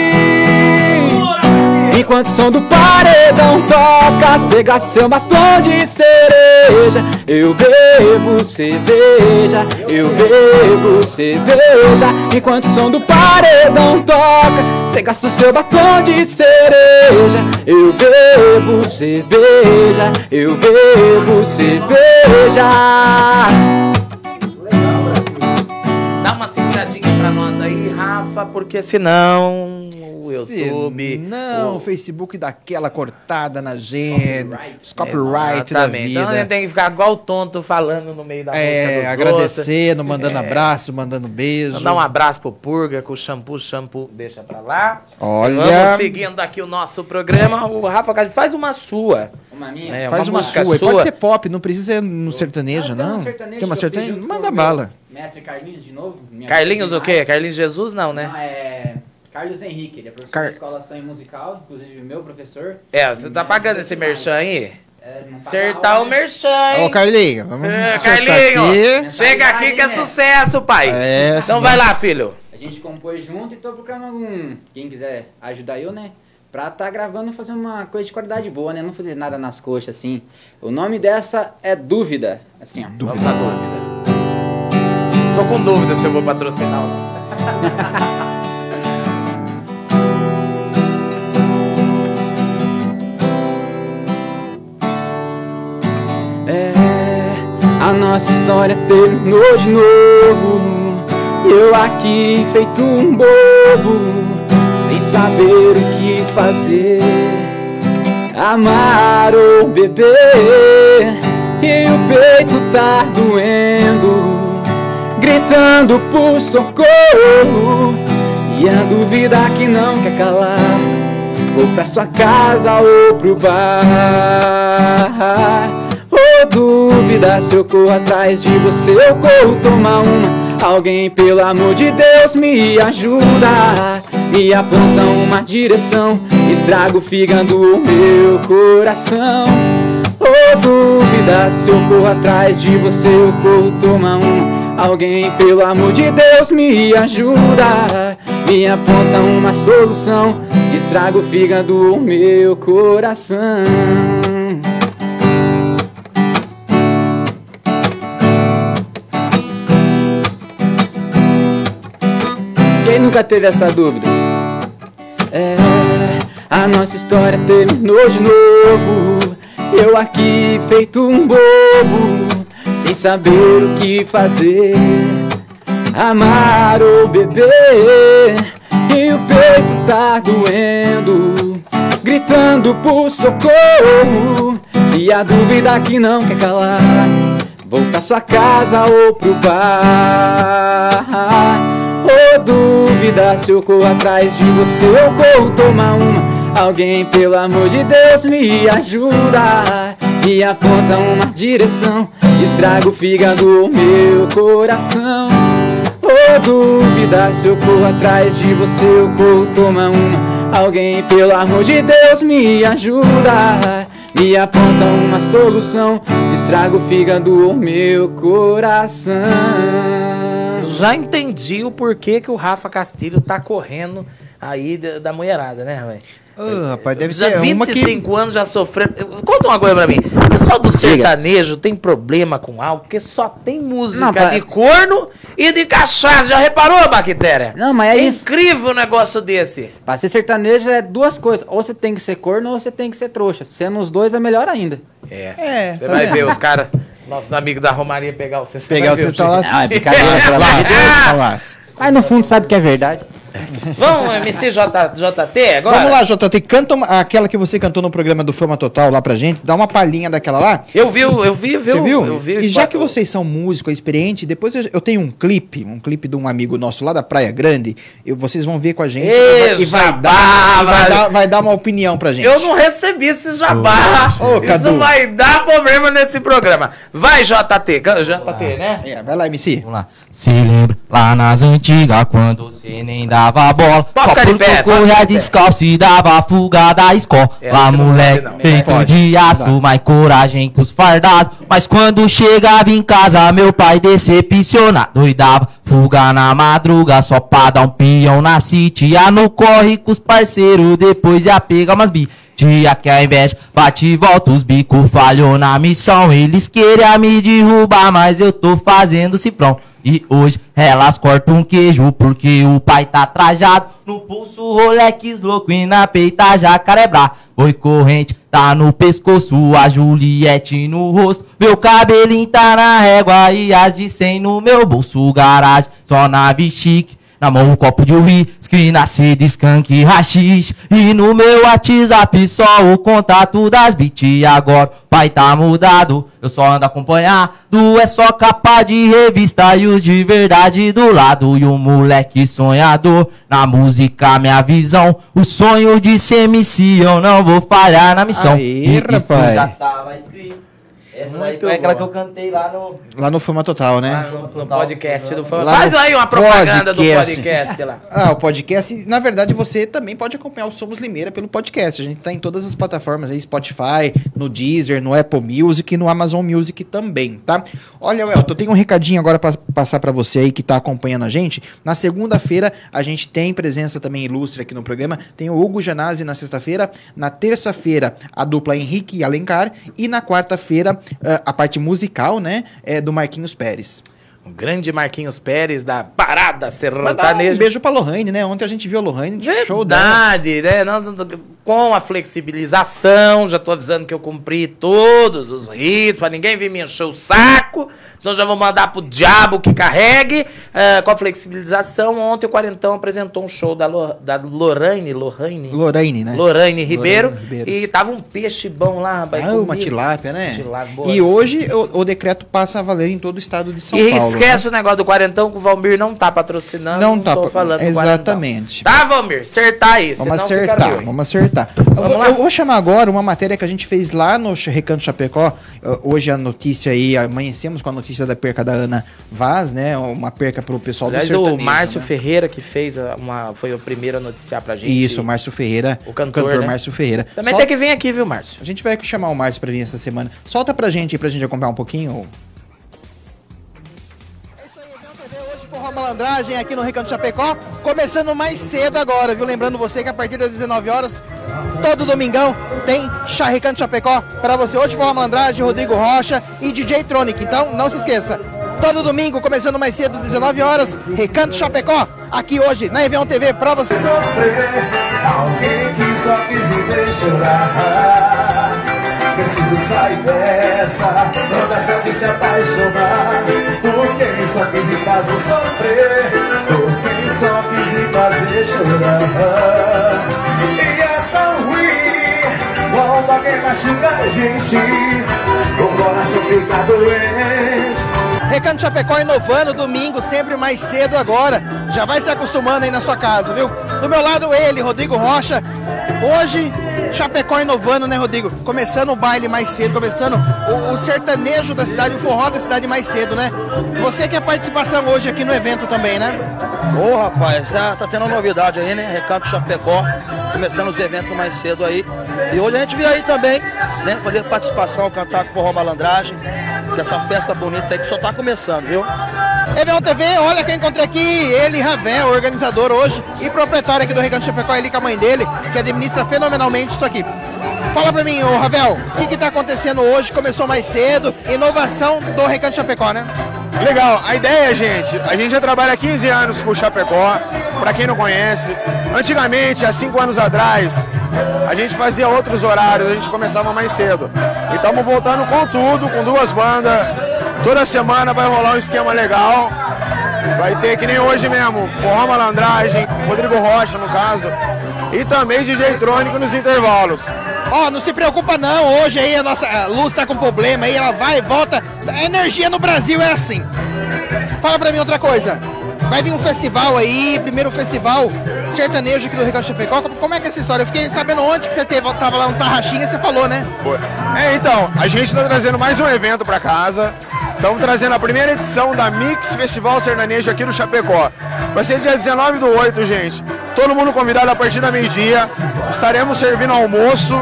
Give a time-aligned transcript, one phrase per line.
[2.01, 7.05] Enquanto o som do paredão toca, cega seu batom de cereja.
[7.27, 12.07] Eu bebo cerveja, eu bebo cerveja.
[12.35, 17.45] Enquanto o som do paredão toca, cega seu batom de cereja.
[17.67, 22.67] Eu bebo cerveja, eu bebo cerveja.
[26.23, 29.90] Dá uma seguradinha pra nós aí, Rafa, porque senão
[30.31, 31.17] o YouTube.
[31.17, 36.11] Não, o Facebook dá aquela cortada na agenda, os copyright da Exatamente.
[36.11, 36.45] Então a gente vida.
[36.47, 40.07] tem que ficar igual tonto falando no meio da música É, dos agradecendo, outros.
[40.07, 40.47] mandando É.
[40.47, 41.77] abraço, mandando beijo.
[41.77, 45.03] Mandar um abraço pro Purga com o shampoo, shampoo deixa pra lá.
[45.19, 45.55] Olha.
[45.63, 47.65] Vamos seguindo aqui o nosso programa.
[47.67, 49.31] O Rafa Castilho faz uma sua.
[49.51, 49.95] Uma minha?
[49.95, 50.75] É, Faz uma, sua.
[50.75, 53.15] e Pode ser pop, não precisa ser no sertanejo, tem não.
[53.15, 54.27] uma sertaneja Tem uma sertaneja?
[54.27, 54.91] Manda o bala.
[55.09, 56.17] Mestre Carlinhos de novo.
[56.31, 57.23] minha Carlinhos o quê?
[57.25, 57.93] Carlinhos Jesus?
[57.93, 58.27] Não, né?
[58.27, 58.95] Não, é
[59.31, 62.77] Carlos Henrique, ele é professor Car- da Escola Sonho Musical, inclusive meu professor.
[62.91, 64.73] É, você tá pagando esse merchan aí?
[65.01, 66.09] É, Acertar o né?
[66.19, 66.91] merchan, Ô, hein?
[66.91, 69.09] Carlinho, vamos É, Carlinho, aqui.
[69.09, 70.89] chega aqui que é sucesso, pai.
[70.91, 71.63] É, então sim.
[71.63, 72.35] vai lá, filho.
[72.53, 74.55] A gente compôs junto e tô procurando algum.
[74.73, 76.11] Quem quiser ajudar eu, né?
[76.51, 78.81] Pra tá gravando e fazer uma coisa de qualidade boa, né?
[78.83, 80.21] Não fazer nada nas coxas, assim.
[80.61, 82.41] O nome dessa é Dúvida.
[82.61, 82.89] Assim, ó.
[83.05, 83.81] Vamos na dúvida.
[85.37, 88.11] Tô com dúvida se eu vou patrocinar ou não.
[97.93, 100.61] nossa história terminou de novo.
[101.45, 103.99] Eu aqui feito um bobo,
[104.85, 107.01] sem saber o que fazer.
[108.35, 111.19] Amar ou beber,
[111.61, 114.61] e o peito tá doendo,
[115.19, 117.95] gritando por socorro.
[118.59, 120.57] E a dúvida que não quer calar,
[121.59, 123.51] ou pra sua casa ou pro bar.
[126.45, 130.65] Dúvida, se eu corro atrás de você, eu corro tomar uma.
[130.65, 134.01] Alguém, pelo amor de Deus, me ajuda.
[134.35, 136.19] Me aponta uma direção,
[136.51, 139.45] estraga o fígado, o meu coração.
[140.19, 144.81] Ô dúvida, se eu corro atrás de você, eu corro tomar uma.
[144.81, 148.17] Alguém, pelo amor de Deus, me ajuda.
[148.47, 150.41] Me aponta uma solução,
[150.75, 153.37] estraga o fígado, o meu coração.
[163.11, 164.07] Nunca teve essa dúvida?
[165.33, 165.57] É,
[166.49, 169.35] a nossa história terminou de novo.
[169.77, 172.45] Eu aqui feito um bobo,
[172.85, 174.75] sem saber o que fazer.
[175.93, 177.43] Amar ou beber,
[178.95, 181.61] e o peito tá doendo,
[182.01, 184.57] gritando por socorro.
[184.97, 186.79] E a dúvida que não quer calar
[187.65, 191.01] Vou pra sua casa ou pro bar
[192.33, 196.61] Ô dúvida se eu corro atrás de você ou corro tomar uma.
[196.61, 199.97] Alguém pelo amor de Deus me ajuda.
[200.25, 202.07] Me aponta uma direção
[202.41, 205.27] Estraga o fígado ou meu coração.
[206.01, 210.57] Ô dúvida se eu corro atrás de você ou corro tomar uma.
[210.57, 213.87] Alguém pelo amor de Deus me ajuda.
[214.17, 215.99] Me aponta uma solução
[216.33, 219.21] Estraga o fígado ou meu coração.
[220.23, 220.30] Eu
[220.71, 224.05] já entendi o porquê que o Rafa Castilho tá correndo
[224.39, 226.01] aí da, da mulherada, né, velho?
[226.37, 227.73] Ô, rapaz, deve já ser uma que...
[227.73, 228.93] 25 anos já sofrendo.
[229.23, 229.97] Conta uma coisa pra mim.
[229.97, 234.41] O pessoal do sertanejo tem problema com álcool, porque só tem música Não, pra- de
[234.41, 236.29] corno e de cachaça.
[236.29, 237.53] Já reparou, Bactéria?
[237.57, 238.21] Não, mas é isso.
[238.23, 239.71] incrível um negócio desse.
[239.85, 241.45] Pra ser sertanejo é duas coisas.
[241.49, 243.43] Ou você tem que ser corno ou você tem que ser trouxa.
[243.45, 244.81] Sendo os dois é melhor ainda.
[245.11, 245.33] É.
[245.37, 246.13] É, Você tá vai vendo?
[246.13, 246.67] ver os caras,
[247.07, 249.41] nossos amigos da Romaria, pegar o você Pegar o tá lá.
[249.45, 250.07] Ah, é brincadeira,
[250.67, 250.69] Deus.
[251.07, 251.59] Alas.
[251.79, 253.05] Mas no fundo sabe que é verdade.
[253.77, 255.77] Vamos, MC J, JT agora?
[255.77, 259.01] Vamos lá, JT, canta uma- aquela que você cantou no programa do Fama Total lá
[259.01, 259.39] pra gente.
[259.41, 260.65] Dá uma palhinha daquela lá.
[260.75, 261.63] Eu vi, eu vi, viu?
[261.75, 262.05] Você viu?
[262.05, 265.63] Eu vi e já que vocês são músicos, experientes, depois eu, eu tenho um clipe,
[265.63, 267.73] um clipe de um amigo nosso lá da Praia Grande.
[268.05, 271.07] Eu- vocês vão ver com a gente Ê, e, vai jabá, dar, vai, vai- dar,
[271.09, 272.25] vai dar uma opinião pra gente.
[272.25, 274.13] Eu não recebi esse jabá.
[274.19, 274.77] Ô, Isso Cadu.
[274.77, 276.71] vai dar problema nesse programa.
[276.91, 277.79] Vai, JT.
[278.03, 278.81] JT, né?
[278.85, 279.57] É, vai lá, MC.
[279.61, 279.87] Vamos lá.
[280.11, 281.60] Se lembra lá nas antigas,
[282.09, 283.83] quando você nem dava bola.
[283.83, 287.29] Pode Só pé, corria descalço e dava fuga da escola.
[287.41, 288.25] É, lá, não moleque,
[288.67, 288.83] não.
[288.83, 291.37] de aço, mais coragem que os fardados.
[291.49, 294.89] Mas quando chegava em casa, meu pai decepcionado.
[294.93, 298.87] Doidava, fuga na madruga, só pra dar um peão na city.
[298.87, 302.09] Ia no corre com os parceiros, depois ia pegar umas bi.
[302.35, 306.11] Dia que a inveja bate e volta, os bico falhou na missão.
[306.11, 309.57] Eles queriam me derrubar, mas eu tô fazendo cifrão.
[309.83, 313.67] E hoje elas cortam um queijo porque o pai tá trajado.
[313.85, 317.11] No pulso Rolex louco e na peita jacaré brá.
[317.35, 321.25] Oi corrente, tá no pescoço, a Juliette no rosto.
[321.39, 325.11] Meu cabelinho tá na régua e as de 100 no meu bolso.
[325.11, 327.00] Garagem, só nave chique.
[327.21, 332.27] Na mão um copo de whisky, na sede skunk e rachixe E no meu WhatsApp
[332.27, 337.31] só o contato das E agora o pai tá mudado, eu só ando acompanhado
[337.79, 341.37] É só capa de revista e os de verdade do lado.
[341.37, 344.95] E o moleque sonhador, na música minha visão.
[345.13, 348.33] O sonho de ser MC, eu não vou falhar na missão.
[348.33, 349.35] Aí, E isso rapaz.
[349.35, 350.50] já tava escrito
[350.93, 352.79] Essa daí Muito foi aquela que eu cantei lá no...
[352.97, 354.11] Lá no Fama Total, né?
[354.35, 355.43] No podcast do Fama.
[355.43, 357.15] Lá Faz no aí uma propaganda podcast.
[357.15, 357.79] do podcast lá.
[357.91, 358.85] Ah, o podcast.
[358.87, 361.81] Na verdade, você também pode acompanhar o Somos Limeira pelo podcast.
[361.81, 365.77] A gente tá em todas as plataformas aí, Spotify, no Deezer, no Apple Music e
[365.77, 367.43] no Amazon Music também, tá?
[367.79, 371.05] Olha, Elton, eu tenho um recadinho agora pra passar pra você aí que tá acompanhando
[371.05, 371.41] a gente.
[371.63, 374.97] Na segunda-feira, a gente tem presença também ilustre aqui no programa.
[375.15, 376.69] Tem o Hugo Janazzi na sexta-feira.
[376.95, 379.53] Na terça-feira, a dupla Henrique e Alencar.
[379.77, 380.80] E na quarta-feira,
[381.25, 382.43] a parte musical, né?
[382.63, 383.83] É do Marquinhos Pérez.
[384.23, 386.51] O grande Marquinhos Pérez da Parada
[386.83, 388.23] Mandar um beijo pra Lohane, né?
[388.23, 389.81] Ontem a gente viu a Lohane, show dela.
[389.81, 390.63] Verdade, né?
[390.63, 390.83] Nós,
[391.43, 396.51] com a flexibilização, já tô avisando que eu cumpri todos os ritos, pra ninguém vir
[396.51, 397.67] me encher o saco,
[397.99, 400.25] senão já vou mandar pro diabo que carregue.
[400.53, 405.49] Ah, com a flexibilização, ontem o Quarentão apresentou um show da, Lo, da Lorraine, Lorraine?
[405.49, 406.15] Lorraine, né?
[406.15, 407.49] Lorraine Ribeiro, Lorraine Ribeiro.
[407.49, 409.07] e tava um peixe bom lá.
[409.11, 409.55] Ah, uma comigo.
[409.55, 410.35] tilápia, né?
[410.35, 410.93] Tilápia.
[410.93, 413.91] E hoje o, o decreto passa a valer em todo o estado de São e
[413.91, 414.07] Paulo.
[414.07, 414.49] esquece né?
[414.49, 416.79] o negócio do Quarentão que o Valmir não tá patrocinando.
[416.79, 418.63] Não tá tô falando do exatamente.
[418.63, 419.21] Tá, Valmir?
[419.21, 421.30] Acertar aí, Vamos acertar, vamos acertar.
[421.67, 422.05] Eu vou- lá?
[422.09, 425.35] eu vou chamar agora uma matéria que a gente fez lá no Recanto Chapecó.
[425.83, 429.77] Hoje a notícia aí, amanhecemos com a notícia da perca da Ana Vaz, né?
[429.77, 431.41] Uma perca pro pessoal Aliás, do sertanejo.
[431.41, 431.85] o Márcio né?
[431.85, 433.33] Ferreira que fez uma.
[433.33, 434.71] Foi o primeiro a noticiar pra gente.
[434.83, 435.79] Isso, o Márcio Ferreira.
[435.85, 436.45] O cantor, né?
[436.47, 437.05] Márcio Ferreira.
[437.15, 438.37] Também Solta- tem que vir aqui, viu, Márcio?
[438.41, 440.11] A gente vai chamar o Márcio pra vir essa semana.
[440.25, 442.05] Solta pra gente aí, pra gente acompanhar um pouquinho.
[445.61, 449.25] Forró Malandragem aqui no Recanto Chapecó, começando mais cedo agora, viu?
[449.25, 451.03] Lembrando você que a partir das 19 horas,
[451.61, 452.35] todo domingão,
[452.65, 454.57] tem Chá Recanto Chapecó pra você.
[454.57, 457.23] Hoje Forró Malandragem, Rodrigo Rocha e DJ Tronic.
[457.23, 458.19] Então, não se esqueça.
[458.59, 463.53] Todo domingo, começando mais cedo, 19 horas, Recanto Chapecó, aqui hoje na Evião TV pra
[463.53, 463.75] você.
[463.75, 468.70] Alguém que só quis me chorar
[469.21, 473.23] Preciso sair dessa Não dessa de se apaixonar
[473.61, 476.11] Por quem só quis me fazer sofrer
[476.47, 480.07] Por quem só quis me fazer chorar
[480.43, 481.81] E é tão ruim
[482.71, 484.55] Quando alguém machuca a gente,
[485.59, 487.81] o coração fica doente.
[488.27, 491.43] Recanto Chapecó inovando, domingo, sempre mais cedo agora.
[491.69, 493.47] Já vai se acostumando aí na sua casa, viu?
[493.81, 495.43] Do meu lado, ele, Rodrigo Rocha.
[496.01, 496.51] Hoje,
[496.93, 498.29] Chapecó inovando, né, Rodrigo?
[498.43, 502.67] Começando o baile mais cedo, começando o, o sertanejo da cidade, o forró da cidade
[502.67, 503.31] mais cedo, né?
[503.81, 506.13] Você quer participação hoje aqui no evento também, né?
[506.77, 508.91] Ô rapaz, já tá tendo novidade aí, né?
[508.91, 509.83] Recanto Chapecó,
[510.31, 511.85] começando os eventos mais cedo aí.
[512.33, 513.39] E hoje a gente veio aí também,
[513.83, 513.97] né?
[514.03, 516.15] Fazer participação, cantar com forró malandragem,
[516.75, 518.83] dessa festa bonita aí que só tá começando, viu?
[519.59, 524.25] Evel TV, olha quem encontrei aqui, ele, Ravel, organizador hoje e proprietário aqui do Recanto
[524.25, 527.03] Chapecó, ele com a mãe dele, que administra fenomenalmente isso aqui.
[527.73, 530.11] Fala pra mim, ô Ravel, o que que tá acontecendo hoje?
[530.11, 533.05] Começou mais cedo, inovação do Recanto Chapecó, né?
[533.63, 537.17] Legal, a ideia, gente, a gente já trabalha há 15 anos com o Chapecó,
[537.59, 538.55] para quem não conhece.
[538.95, 540.75] Antigamente, há 5 anos atrás,
[541.49, 544.09] a gente fazia outros horários, a gente começava mais cedo.
[544.51, 546.87] E estamos voltando com tudo, com duas bandas.
[547.43, 549.49] Toda semana vai rolar um esquema legal.
[550.37, 554.27] Vai ter que nem hoje mesmo, forró malandragem, Rodrigo Rocha no caso.
[554.91, 557.01] E também DJ Trônico nos intervalos.
[557.51, 560.91] Ó, não se preocupa não, hoje aí a nossa luz tá com problema aí, ela
[560.91, 561.61] vai e volta.
[561.87, 563.43] A energia no Brasil é assim.
[564.41, 565.37] Fala pra mim outra coisa.
[565.89, 568.09] Vai vir um festival aí, primeiro festival
[568.53, 569.81] sertanejo aqui do Rio Grande do Chapecó.
[569.81, 570.63] Como- é que é essa história?
[570.63, 573.45] Eu fiquei sabendo onde que você teve, tava lá no Tarraxinha, você falou, né?
[574.17, 576.93] É, então, a gente está trazendo mais um evento para casa.
[577.35, 581.11] Estamos trazendo a primeira edição da Mix Festival Sertanejo aqui no Chapecó.
[581.53, 583.21] Vai ser dia 19 do 8, gente.
[583.55, 585.27] Todo mundo convidado a partir da meio-dia.
[585.69, 587.15] Estaremos servindo almoço,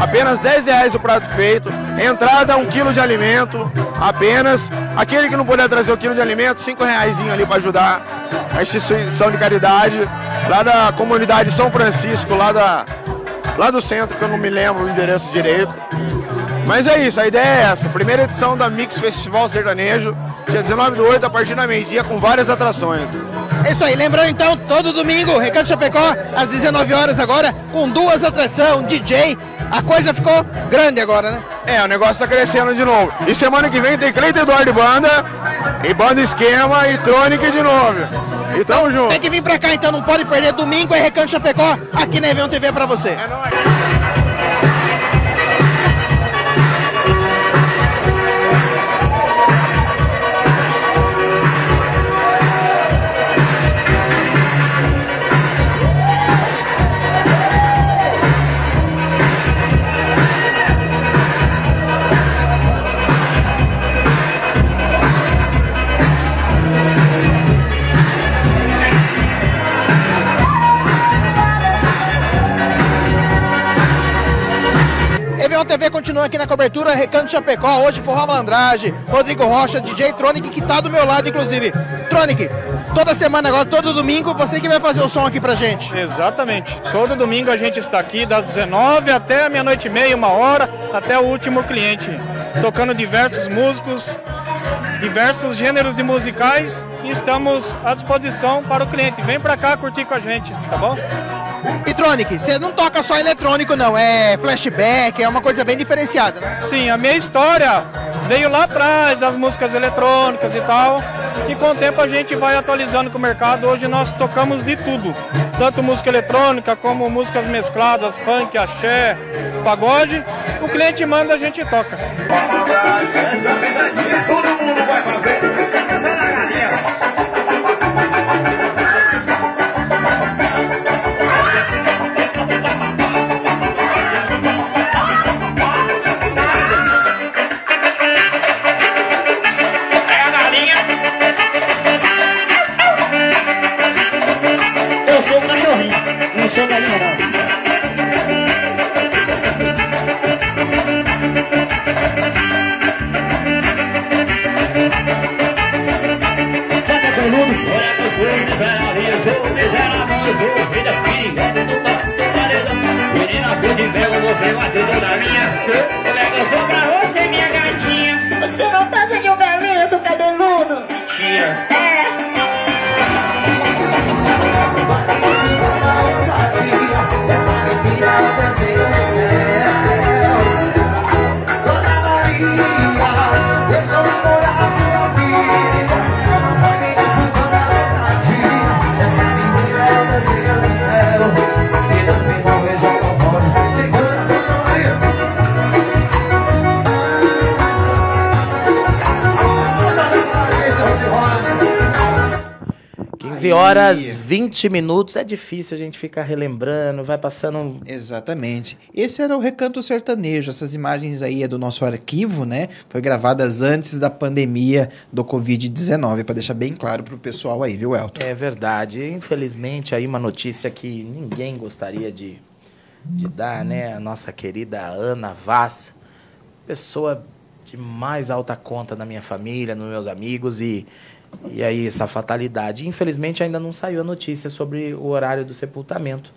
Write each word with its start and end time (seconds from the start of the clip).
apenas 0.00 0.42
10 0.42 0.66
reais 0.66 0.94
o 0.94 1.00
prato 1.00 1.26
feito. 1.34 1.68
Entrada, 2.00 2.56
um 2.56 2.66
quilo 2.66 2.92
de 2.92 3.00
alimento, 3.00 3.70
apenas. 4.00 4.70
Aquele 4.96 5.28
que 5.28 5.36
não 5.36 5.44
puder 5.44 5.68
trazer 5.68 5.92
o 5.92 5.96
quilo 5.96 6.14
de 6.14 6.20
alimento, 6.20 6.60
5 6.60 6.82
reais 6.84 7.20
ali 7.20 7.44
para 7.44 7.56
ajudar 7.56 8.00
a 8.56 8.62
instituição 8.62 9.30
de 9.30 9.38
caridade 9.38 10.00
lá 10.48 10.62
da 10.62 10.92
comunidade 10.92 11.50
São 11.50 11.70
Francisco, 11.70 12.34
lá 12.34 12.52
da 12.52 12.84
lá 13.58 13.70
do 13.70 13.82
centro, 13.82 14.16
que 14.16 14.22
eu 14.22 14.28
não 14.28 14.38
me 14.38 14.48
lembro 14.48 14.84
o 14.84 14.88
endereço 14.88 15.30
direito. 15.30 15.72
Mas 16.66 16.86
é 16.86 17.06
isso, 17.06 17.20
a 17.20 17.26
ideia 17.26 17.44
é 17.44 17.72
essa. 17.72 17.88
Primeira 17.88 18.22
edição 18.22 18.56
da 18.56 18.70
Mix 18.70 18.98
Festival 18.98 19.48
Sertanejo, 19.48 20.16
dia 20.48 20.62
19 20.62 20.96
do 20.96 21.04
8, 21.04 21.26
a 21.26 21.30
partir 21.30 21.54
da 21.54 21.66
meio-dia, 21.66 22.02
com 22.02 22.16
várias 22.16 22.48
atrações. 22.48 23.10
É 23.64 23.72
isso 23.72 23.84
aí, 23.84 23.94
lembrando 23.94 24.28
então, 24.30 24.56
todo 24.56 24.92
domingo, 24.92 25.38
Recanto 25.38 25.68
Chapecó, 25.68 26.14
às 26.36 26.48
19 26.48 26.92
horas 26.92 27.18
agora, 27.18 27.54
com 27.70 27.88
duas 27.88 28.24
atrações, 28.24 28.86
DJ. 28.86 29.36
A 29.70 29.80
coisa 29.82 30.12
ficou 30.12 30.44
grande 30.70 31.00
agora, 31.00 31.30
né? 31.30 31.42
É, 31.66 31.82
o 31.82 31.88
negócio 31.88 32.18
tá 32.18 32.26
crescendo 32.26 32.74
de 32.74 32.84
novo. 32.84 33.12
E 33.26 33.34
semana 33.34 33.70
que 33.70 33.80
vem 33.80 33.96
tem 33.96 34.12
Cleiton 34.12 34.40
Eduardo 34.40 34.72
Banda, 34.72 35.24
e 35.84 35.94
Banda 35.94 36.20
Esquema 36.20 36.88
e 36.88 36.98
Tronic 36.98 37.50
de 37.50 37.62
novo. 37.62 37.98
E 38.60 38.64
tamo 38.64 38.90
junto. 38.90 39.08
Tem 39.08 39.20
que 39.20 39.30
vir 39.30 39.42
pra 39.42 39.58
cá 39.58 39.72
então, 39.72 39.90
não 39.90 40.02
pode 40.02 40.24
perder. 40.24 40.52
Domingo 40.52 40.94
é 40.94 41.00
Recanto 41.00 41.30
Chapecó, 41.30 41.78
aqui 41.94 42.20
na 42.20 42.28
Evião 42.28 42.48
TV 42.48 42.70
pra 42.72 42.84
você. 42.84 43.10
É 43.10 43.26
nóis. 43.28 44.01
TV 75.72 75.88
continua 75.88 76.26
aqui 76.26 76.36
na 76.36 76.46
cobertura, 76.46 76.94
Recanto 76.94 77.32
Chapecó, 77.32 77.78
hoje 77.78 78.02
Forró 78.02 78.26
Malandragem, 78.26 78.94
Rodrigo 79.08 79.42
Rocha, 79.46 79.80
DJ 79.80 80.12
Tronic, 80.12 80.50
que 80.50 80.60
tá 80.60 80.82
do 80.82 80.90
meu 80.90 81.02
lado, 81.06 81.30
inclusive. 81.30 81.72
Tronic, 82.10 82.46
toda 82.94 83.14
semana 83.14 83.48
agora, 83.48 83.64
todo 83.64 83.94
domingo, 83.94 84.34
você 84.34 84.60
que 84.60 84.68
vai 84.68 84.78
fazer 84.78 85.00
o 85.00 85.08
som 85.08 85.24
aqui 85.24 85.40
pra 85.40 85.54
gente. 85.54 85.90
Exatamente. 85.96 86.78
Todo 86.92 87.16
domingo 87.16 87.50
a 87.50 87.56
gente 87.56 87.78
está 87.78 87.98
aqui 87.98 88.26
das 88.26 88.44
19 88.44 89.10
até 89.10 89.48
meia-noite 89.48 89.88
e 89.88 89.90
meia, 89.90 90.14
uma 90.14 90.28
hora, 90.28 90.68
até 90.92 91.18
o 91.18 91.22
último 91.22 91.62
cliente. 91.62 92.10
Tocando 92.60 92.94
diversos 92.94 93.48
músicos, 93.48 94.18
diversos 95.00 95.56
gêneros 95.56 95.94
de 95.94 96.02
musicais 96.02 96.84
e 97.02 97.08
estamos 97.08 97.74
à 97.82 97.94
disposição 97.94 98.62
para 98.62 98.84
o 98.84 98.86
cliente. 98.86 99.22
Vem 99.22 99.40
pra 99.40 99.56
cá 99.56 99.74
curtir 99.74 100.04
com 100.04 100.12
a 100.12 100.20
gente, 100.20 100.52
tá 100.70 100.76
bom? 100.76 100.94
E 101.86 101.94
Tronic, 101.94 102.38
você 102.38 102.58
não 102.58 102.72
toca 102.72 103.02
só 103.02 103.18
eletrônico 103.18 103.76
não, 103.76 103.96
é 103.96 104.36
flashback, 104.38 105.22
é 105.22 105.28
uma 105.28 105.40
coisa 105.40 105.64
bem 105.64 105.76
diferenciada, 105.76 106.40
né? 106.40 106.58
Sim, 106.60 106.90
a 106.90 106.96
minha 106.96 107.16
história 107.16 107.84
veio 108.26 108.48
lá 108.48 108.64
atrás 108.64 109.18
das 109.18 109.36
músicas 109.36 109.74
eletrônicas 109.74 110.54
e 110.54 110.60
tal. 110.62 110.96
E 111.48 111.54
com 111.56 111.70
o 111.70 111.74
tempo 111.74 112.00
a 112.00 112.08
gente 112.08 112.34
vai 112.34 112.56
atualizando 112.56 113.10
com 113.10 113.18
o 113.18 113.20
mercado. 113.20 113.66
Hoje 113.66 113.86
nós 113.88 114.12
tocamos 114.12 114.64
de 114.64 114.76
tudo. 114.76 115.14
Tanto 115.58 115.82
música 115.82 116.08
eletrônica 116.08 116.74
como 116.76 117.10
músicas 117.10 117.46
mescladas, 117.46 118.18
funk, 118.18 118.56
axé, 118.56 119.16
pagode. 119.64 120.22
O 120.60 120.68
cliente 120.68 121.04
manda, 121.04 121.34
a 121.34 121.38
gente 121.38 121.64
toca. 121.64 121.98
20 204.32 204.70
minutos. 204.70 205.14
É 205.14 205.22
difícil 205.22 205.74
a 205.74 205.78
gente 205.78 205.98
ficar 205.98 206.22
relembrando, 206.22 207.04
vai 207.04 207.18
passando. 207.18 207.58
um 207.58 207.80
Exatamente. 207.86 208.78
Esse 208.94 209.20
era 209.20 209.36
o 209.36 209.40
Recanto 209.40 209.82
Sertanejo. 209.82 210.48
Essas 210.48 210.74
imagens 210.74 211.20
aí 211.20 211.42
é 211.42 211.48
do 211.48 211.58
nosso 211.58 211.84
arquivo, 211.84 212.46
né? 212.46 212.68
Foi 212.88 213.02
gravadas 213.02 213.60
antes 213.60 213.98
da 213.98 214.08
pandemia 214.08 214.88
do 215.12 215.22
Covid-19, 215.22 216.24
para 216.24 216.34
deixar 216.36 216.54
bem 216.54 216.72
claro 216.72 217.02
pro 217.02 217.18
pessoal 217.18 217.62
aí, 217.62 217.76
viu, 217.76 217.94
Elton? 217.94 218.24
É 218.24 218.32
verdade. 218.32 219.04
Infelizmente, 219.04 219.94
aí 219.94 220.06
uma 220.06 220.18
notícia 220.18 220.70
que 220.70 221.02
ninguém 221.04 221.54
gostaria 221.54 222.10
de, 222.10 222.40
de 223.04 223.28
dar, 223.28 223.62
né? 223.62 223.92
A 223.92 224.00
nossa 224.00 224.32
querida 224.32 224.80
Ana 224.80 225.34
Vaz, 225.34 225.94
pessoa 226.66 227.22
de 227.66 227.76
mais 227.76 228.30
alta 228.30 228.56
conta 228.56 228.96
na 228.96 229.04
minha 229.04 229.20
família, 229.20 229.74
nos 229.74 229.88
meus 229.88 230.06
amigos 230.06 230.62
e 230.62 230.86
e 231.50 231.62
aí 231.62 231.86
essa 231.86 232.06
fatalidade. 232.06 232.86
Infelizmente 232.86 233.42
ainda 233.42 233.58
não 233.58 233.72
saiu 233.72 234.00
a 234.00 234.04
notícia 234.04 234.48
sobre 234.50 234.94
o 234.94 235.06
horário 235.06 235.44
do 235.44 235.52
sepultamento, 235.52 236.32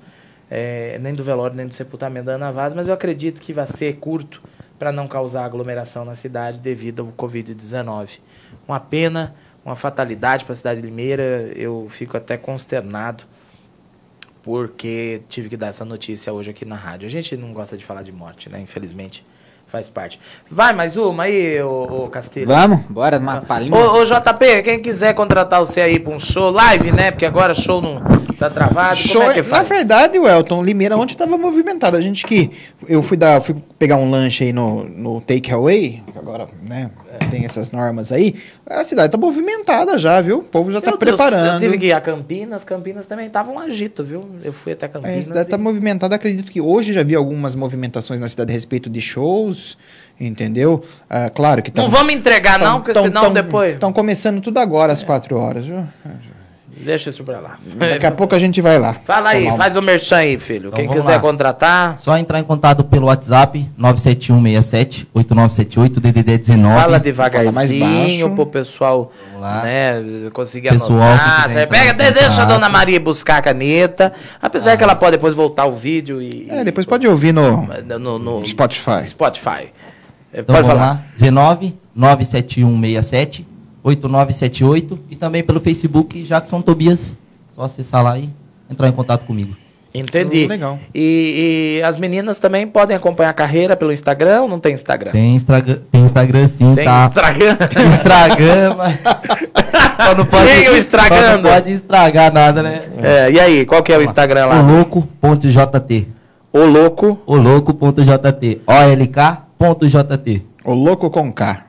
é, 0.50 0.98
nem 1.00 1.14
do 1.14 1.24
velório 1.24 1.56
nem 1.56 1.68
do 1.68 1.74
sepultamento 1.74 2.26
da 2.26 2.34
Ana 2.34 2.52
Vaz, 2.52 2.74
mas 2.74 2.88
eu 2.88 2.94
acredito 2.94 3.42
que 3.42 3.54
vai 3.54 3.66
ser 3.66 3.96
curto 3.98 4.42
para 4.78 4.92
não 4.92 5.08
causar 5.08 5.46
aglomeração 5.46 6.04
na 6.04 6.16
cidade 6.16 6.60
devido 6.60 7.02
ao 7.02 7.08
Covid-19. 7.28 8.20
Uma 8.68 8.80
pena, 8.80 9.34
uma 9.64 9.76
fatalidade 9.76 10.44
para 10.44 10.54
a 10.54 10.56
cidade 10.56 10.82
de 10.82 10.88
Limeira. 10.88 11.52
Eu 11.56 11.88
fico 11.90 12.18
até 12.18 12.38
consternado 12.38 13.24
porque 14.44 15.24
tive 15.28 15.50
que 15.50 15.58
dar 15.58 15.68
essa 15.68 15.86
notícia 15.86 16.32
hoje 16.32 16.52
aqui 16.52 16.66
na 16.66 16.76
rádio. 16.76 17.08
A 17.08 17.10
gente 17.10 17.36
não 17.36 17.54
gosta 17.54 17.78
de 17.78 17.84
falar 17.86 18.04
de 18.04 18.12
morte, 18.12 18.50
né? 18.50 18.60
Infelizmente 18.60 19.26
faz 19.68 19.90
parte. 19.90 20.20
Vai 20.50 20.74
mais 20.74 20.98
uma 20.98 21.24
aí, 21.24 21.62
ô, 21.62 22.06
ô 22.06 22.08
Castilho. 22.08 22.48
Vamos, 22.48 22.82
bora, 22.90 23.18
uma 23.18 23.42
palhinha. 23.42 23.76
Ô, 23.76 24.00
ô, 24.00 24.06
JP, 24.06 24.64
quem 24.64 24.80
quiser 24.80 25.14
contratar 25.14 25.60
você 25.60 25.82
aí 25.82 26.00
pra 26.00 26.14
um 26.14 26.20
show 26.20 26.50
live, 26.52 26.92
né? 26.92 27.12
Porque 27.12 27.26
agora 27.26 27.54
show 27.54 27.82
não 27.82 28.02
tá 28.38 28.50
travado. 28.50 28.96
Show, 28.96 29.22
Como 29.22 29.32
é 29.32 29.34
que 29.34 29.40
na 29.42 29.44
faz? 29.46 29.68
verdade, 29.68 30.20
o 30.20 30.28
Elton, 30.28 30.64
Limeira 30.64 30.98
ontem 30.98 31.14
estava 31.14 31.38
movimentado. 31.38 31.98
A 31.98 32.02
gente 32.02 32.26
que. 32.26 32.52
Eu 32.88 33.02
fui 33.02 33.18
dar, 33.18 33.42
fui 33.42 33.56
pegar 33.80 33.98
um 33.98 34.10
lanche 34.10 34.44
aí 34.46 34.54
no, 34.54 34.84
no 34.84 35.22
takeaway, 35.22 36.02
que 36.12 36.18
agora, 36.18 36.48
né, 36.68 36.90
tem 37.32 37.46
essas 37.46 37.72
normas 37.72 38.12
aí. 38.12 38.36
A 38.68 38.84
cidade 38.84 39.12
tá 39.12 39.18
movimentada 39.18 39.98
já, 39.98 40.20
viu? 40.22 40.40
O 40.40 40.44
povo 40.44 40.72
já 40.72 40.80
tá 40.82 40.92
Eu- 40.92 40.98
preparando. 40.98 41.56
Eu 41.56 41.60
tive 41.60 41.78
que 41.78 41.86
ir 41.88 41.94
a 41.94 42.02
Campinas, 42.02 42.64
Campinas 42.64 43.06
também 43.08 43.30
tava 43.30 43.52
um 43.52 43.60
agito, 43.60 44.04
viu? 44.04 44.26
Eu 44.44 44.54
fui 44.54 44.74
até 44.74 44.86
É, 44.86 44.90
a 44.90 44.92
Campinas. 44.92 45.26
cidade 45.26 45.50
tá 45.50 45.58
movimentada. 45.58 46.16
Acredito 46.16 46.52
que 46.52 46.62
hoje 46.62 46.94
já 46.94 47.04
vi 47.04 47.16
algumas 47.16 47.56
movimentações 47.56 48.20
na 48.20 48.28
cidade 48.28 48.52
a 48.52 48.54
respeito 48.54 48.90
de 48.90 49.02
shows, 49.02 49.78
entendeu? 50.20 50.84
Ah, 51.10 51.30
claro 51.30 51.62
que 51.62 51.72
Não 51.76 51.90
vamos 51.90 52.14
entregar, 52.14 52.60
não, 52.60 52.82
porque 52.82 52.94
senão 53.00 53.32
depois- 53.32 53.74
Estão 53.74 53.92
começando 53.92 54.42
tudo 54.42 54.58
agora, 54.60 54.94
às 54.94 55.04
quatro 55.04 55.38
horas, 55.38 55.66
viu? 55.66 55.84
Deixa 56.78 57.10
isso 57.10 57.24
pra 57.24 57.40
lá. 57.40 57.58
Daqui 57.78 58.06
a 58.06 58.12
pouco 58.12 58.36
a 58.36 58.40
gente 58.40 58.62
vai 58.62 58.78
lá. 58.78 58.96
Fala 59.06 59.30
aí, 59.30 59.46
Tomar 59.46 59.58
faz 59.58 59.76
o 59.78 59.82
merchan 59.82 60.18
aí, 60.18 60.38
filho. 60.38 60.68
Então 60.68 60.80
Quem 60.80 60.90
quiser 60.90 61.16
lá. 61.16 61.20
contratar, 61.20 61.98
Só 61.98 62.18
entrar 62.18 62.40
em 62.40 62.44
contato 62.44 62.84
pelo 62.84 63.08
WhatsApp 63.08 63.66
97167 63.78 65.08
8978 65.14 66.00
DDD 66.02 66.38
19. 66.38 66.82
fala 66.82 67.00
devagarzinho 67.00 68.36
pro 68.36 68.46
pessoal 68.46 69.12
né, 69.64 70.30
conseguir 70.34 70.70
Pessoal 70.70 71.02
anotar. 71.02 71.44
que 71.46 71.52
Você 71.52 71.68
pega, 71.68 72.12
deixa 72.12 72.44
a 72.44 72.46
dona 72.46 72.68
Maria 72.68 73.00
buscar 73.00 73.38
a 73.38 73.42
caneta. 73.42 74.14
Apesar 74.42 74.76
que 74.76 74.84
ela 74.84 74.96
pode 74.96 75.14
depois 75.14 75.34
voltar 75.34 75.66
o 75.66 75.76
vídeo 75.76 76.22
e. 76.22 76.48
É, 76.50 76.64
depois 76.64 76.86
pode 76.86 77.08
ouvir 77.08 77.34
no, 77.34 77.68
no, 78.00 78.20
no 78.20 78.46
Spotify. 78.46 79.08
Spotify. 79.08 79.72
Então 80.34 80.54
pode 80.54 80.68
falar. 80.68 80.86
lá. 80.86 81.04
19 81.14 81.78
97167 81.96 83.48
8978 83.86 85.00
e 85.12 85.16
também 85.16 85.44
pelo 85.44 85.60
Facebook 85.60 86.24
Jackson 86.24 86.60
Tobias. 86.60 87.16
Só 87.56 87.62
acessar 87.62 88.04
lá 88.04 88.18
e 88.18 88.28
entrar 88.70 88.88
em 88.88 88.92
contato 88.92 89.26
comigo. 89.26 89.56
Entendi. 89.94 90.46
Legal. 90.48 90.78
E, 90.94 91.78
e 91.80 91.84
as 91.84 91.96
meninas 91.96 92.38
também 92.38 92.68
podem 92.68 92.98
acompanhar 92.98 93.30
a 93.30 93.34
carreira 93.34 93.78
pelo 93.78 93.94
Instagram 93.94 94.42
ou 94.42 94.48
não 94.50 94.60
tem 94.60 94.74
Instagram? 94.74 95.12
Tem 95.12 95.36
Instagram, 95.36 95.78
tem 95.90 96.02
Instagram 96.04 96.48
sim, 96.48 96.76
Tem 96.76 96.84
tá? 96.84 97.06
Instagram? 97.06 97.58
Instagram, 97.88 98.76
mas 98.76 99.00
só 100.06 100.16
não 100.16 100.26
pode, 100.26 100.48
Tem 100.48 100.68
o 100.68 100.76
estragando? 100.76 101.44
não 101.44 101.50
pode 101.50 101.72
estragar 101.72 102.34
nada, 102.34 102.62
né? 102.62 102.82
É, 102.98 103.32
e 103.32 103.40
aí, 103.40 103.66
qual 103.66 103.82
que 103.82 103.94
é 103.94 103.98
o 103.98 104.02
Instagram 104.02 104.48
lá? 104.48 104.60
Oloco.jt. 104.60 106.08
O 106.52 106.66
louco. 106.66 107.20
Oloco.jt. 107.26 108.62
OLK.jt. 108.68 110.42
O 110.66 110.74
louco 110.74 111.10
com 111.10 111.32
K. 111.32 111.65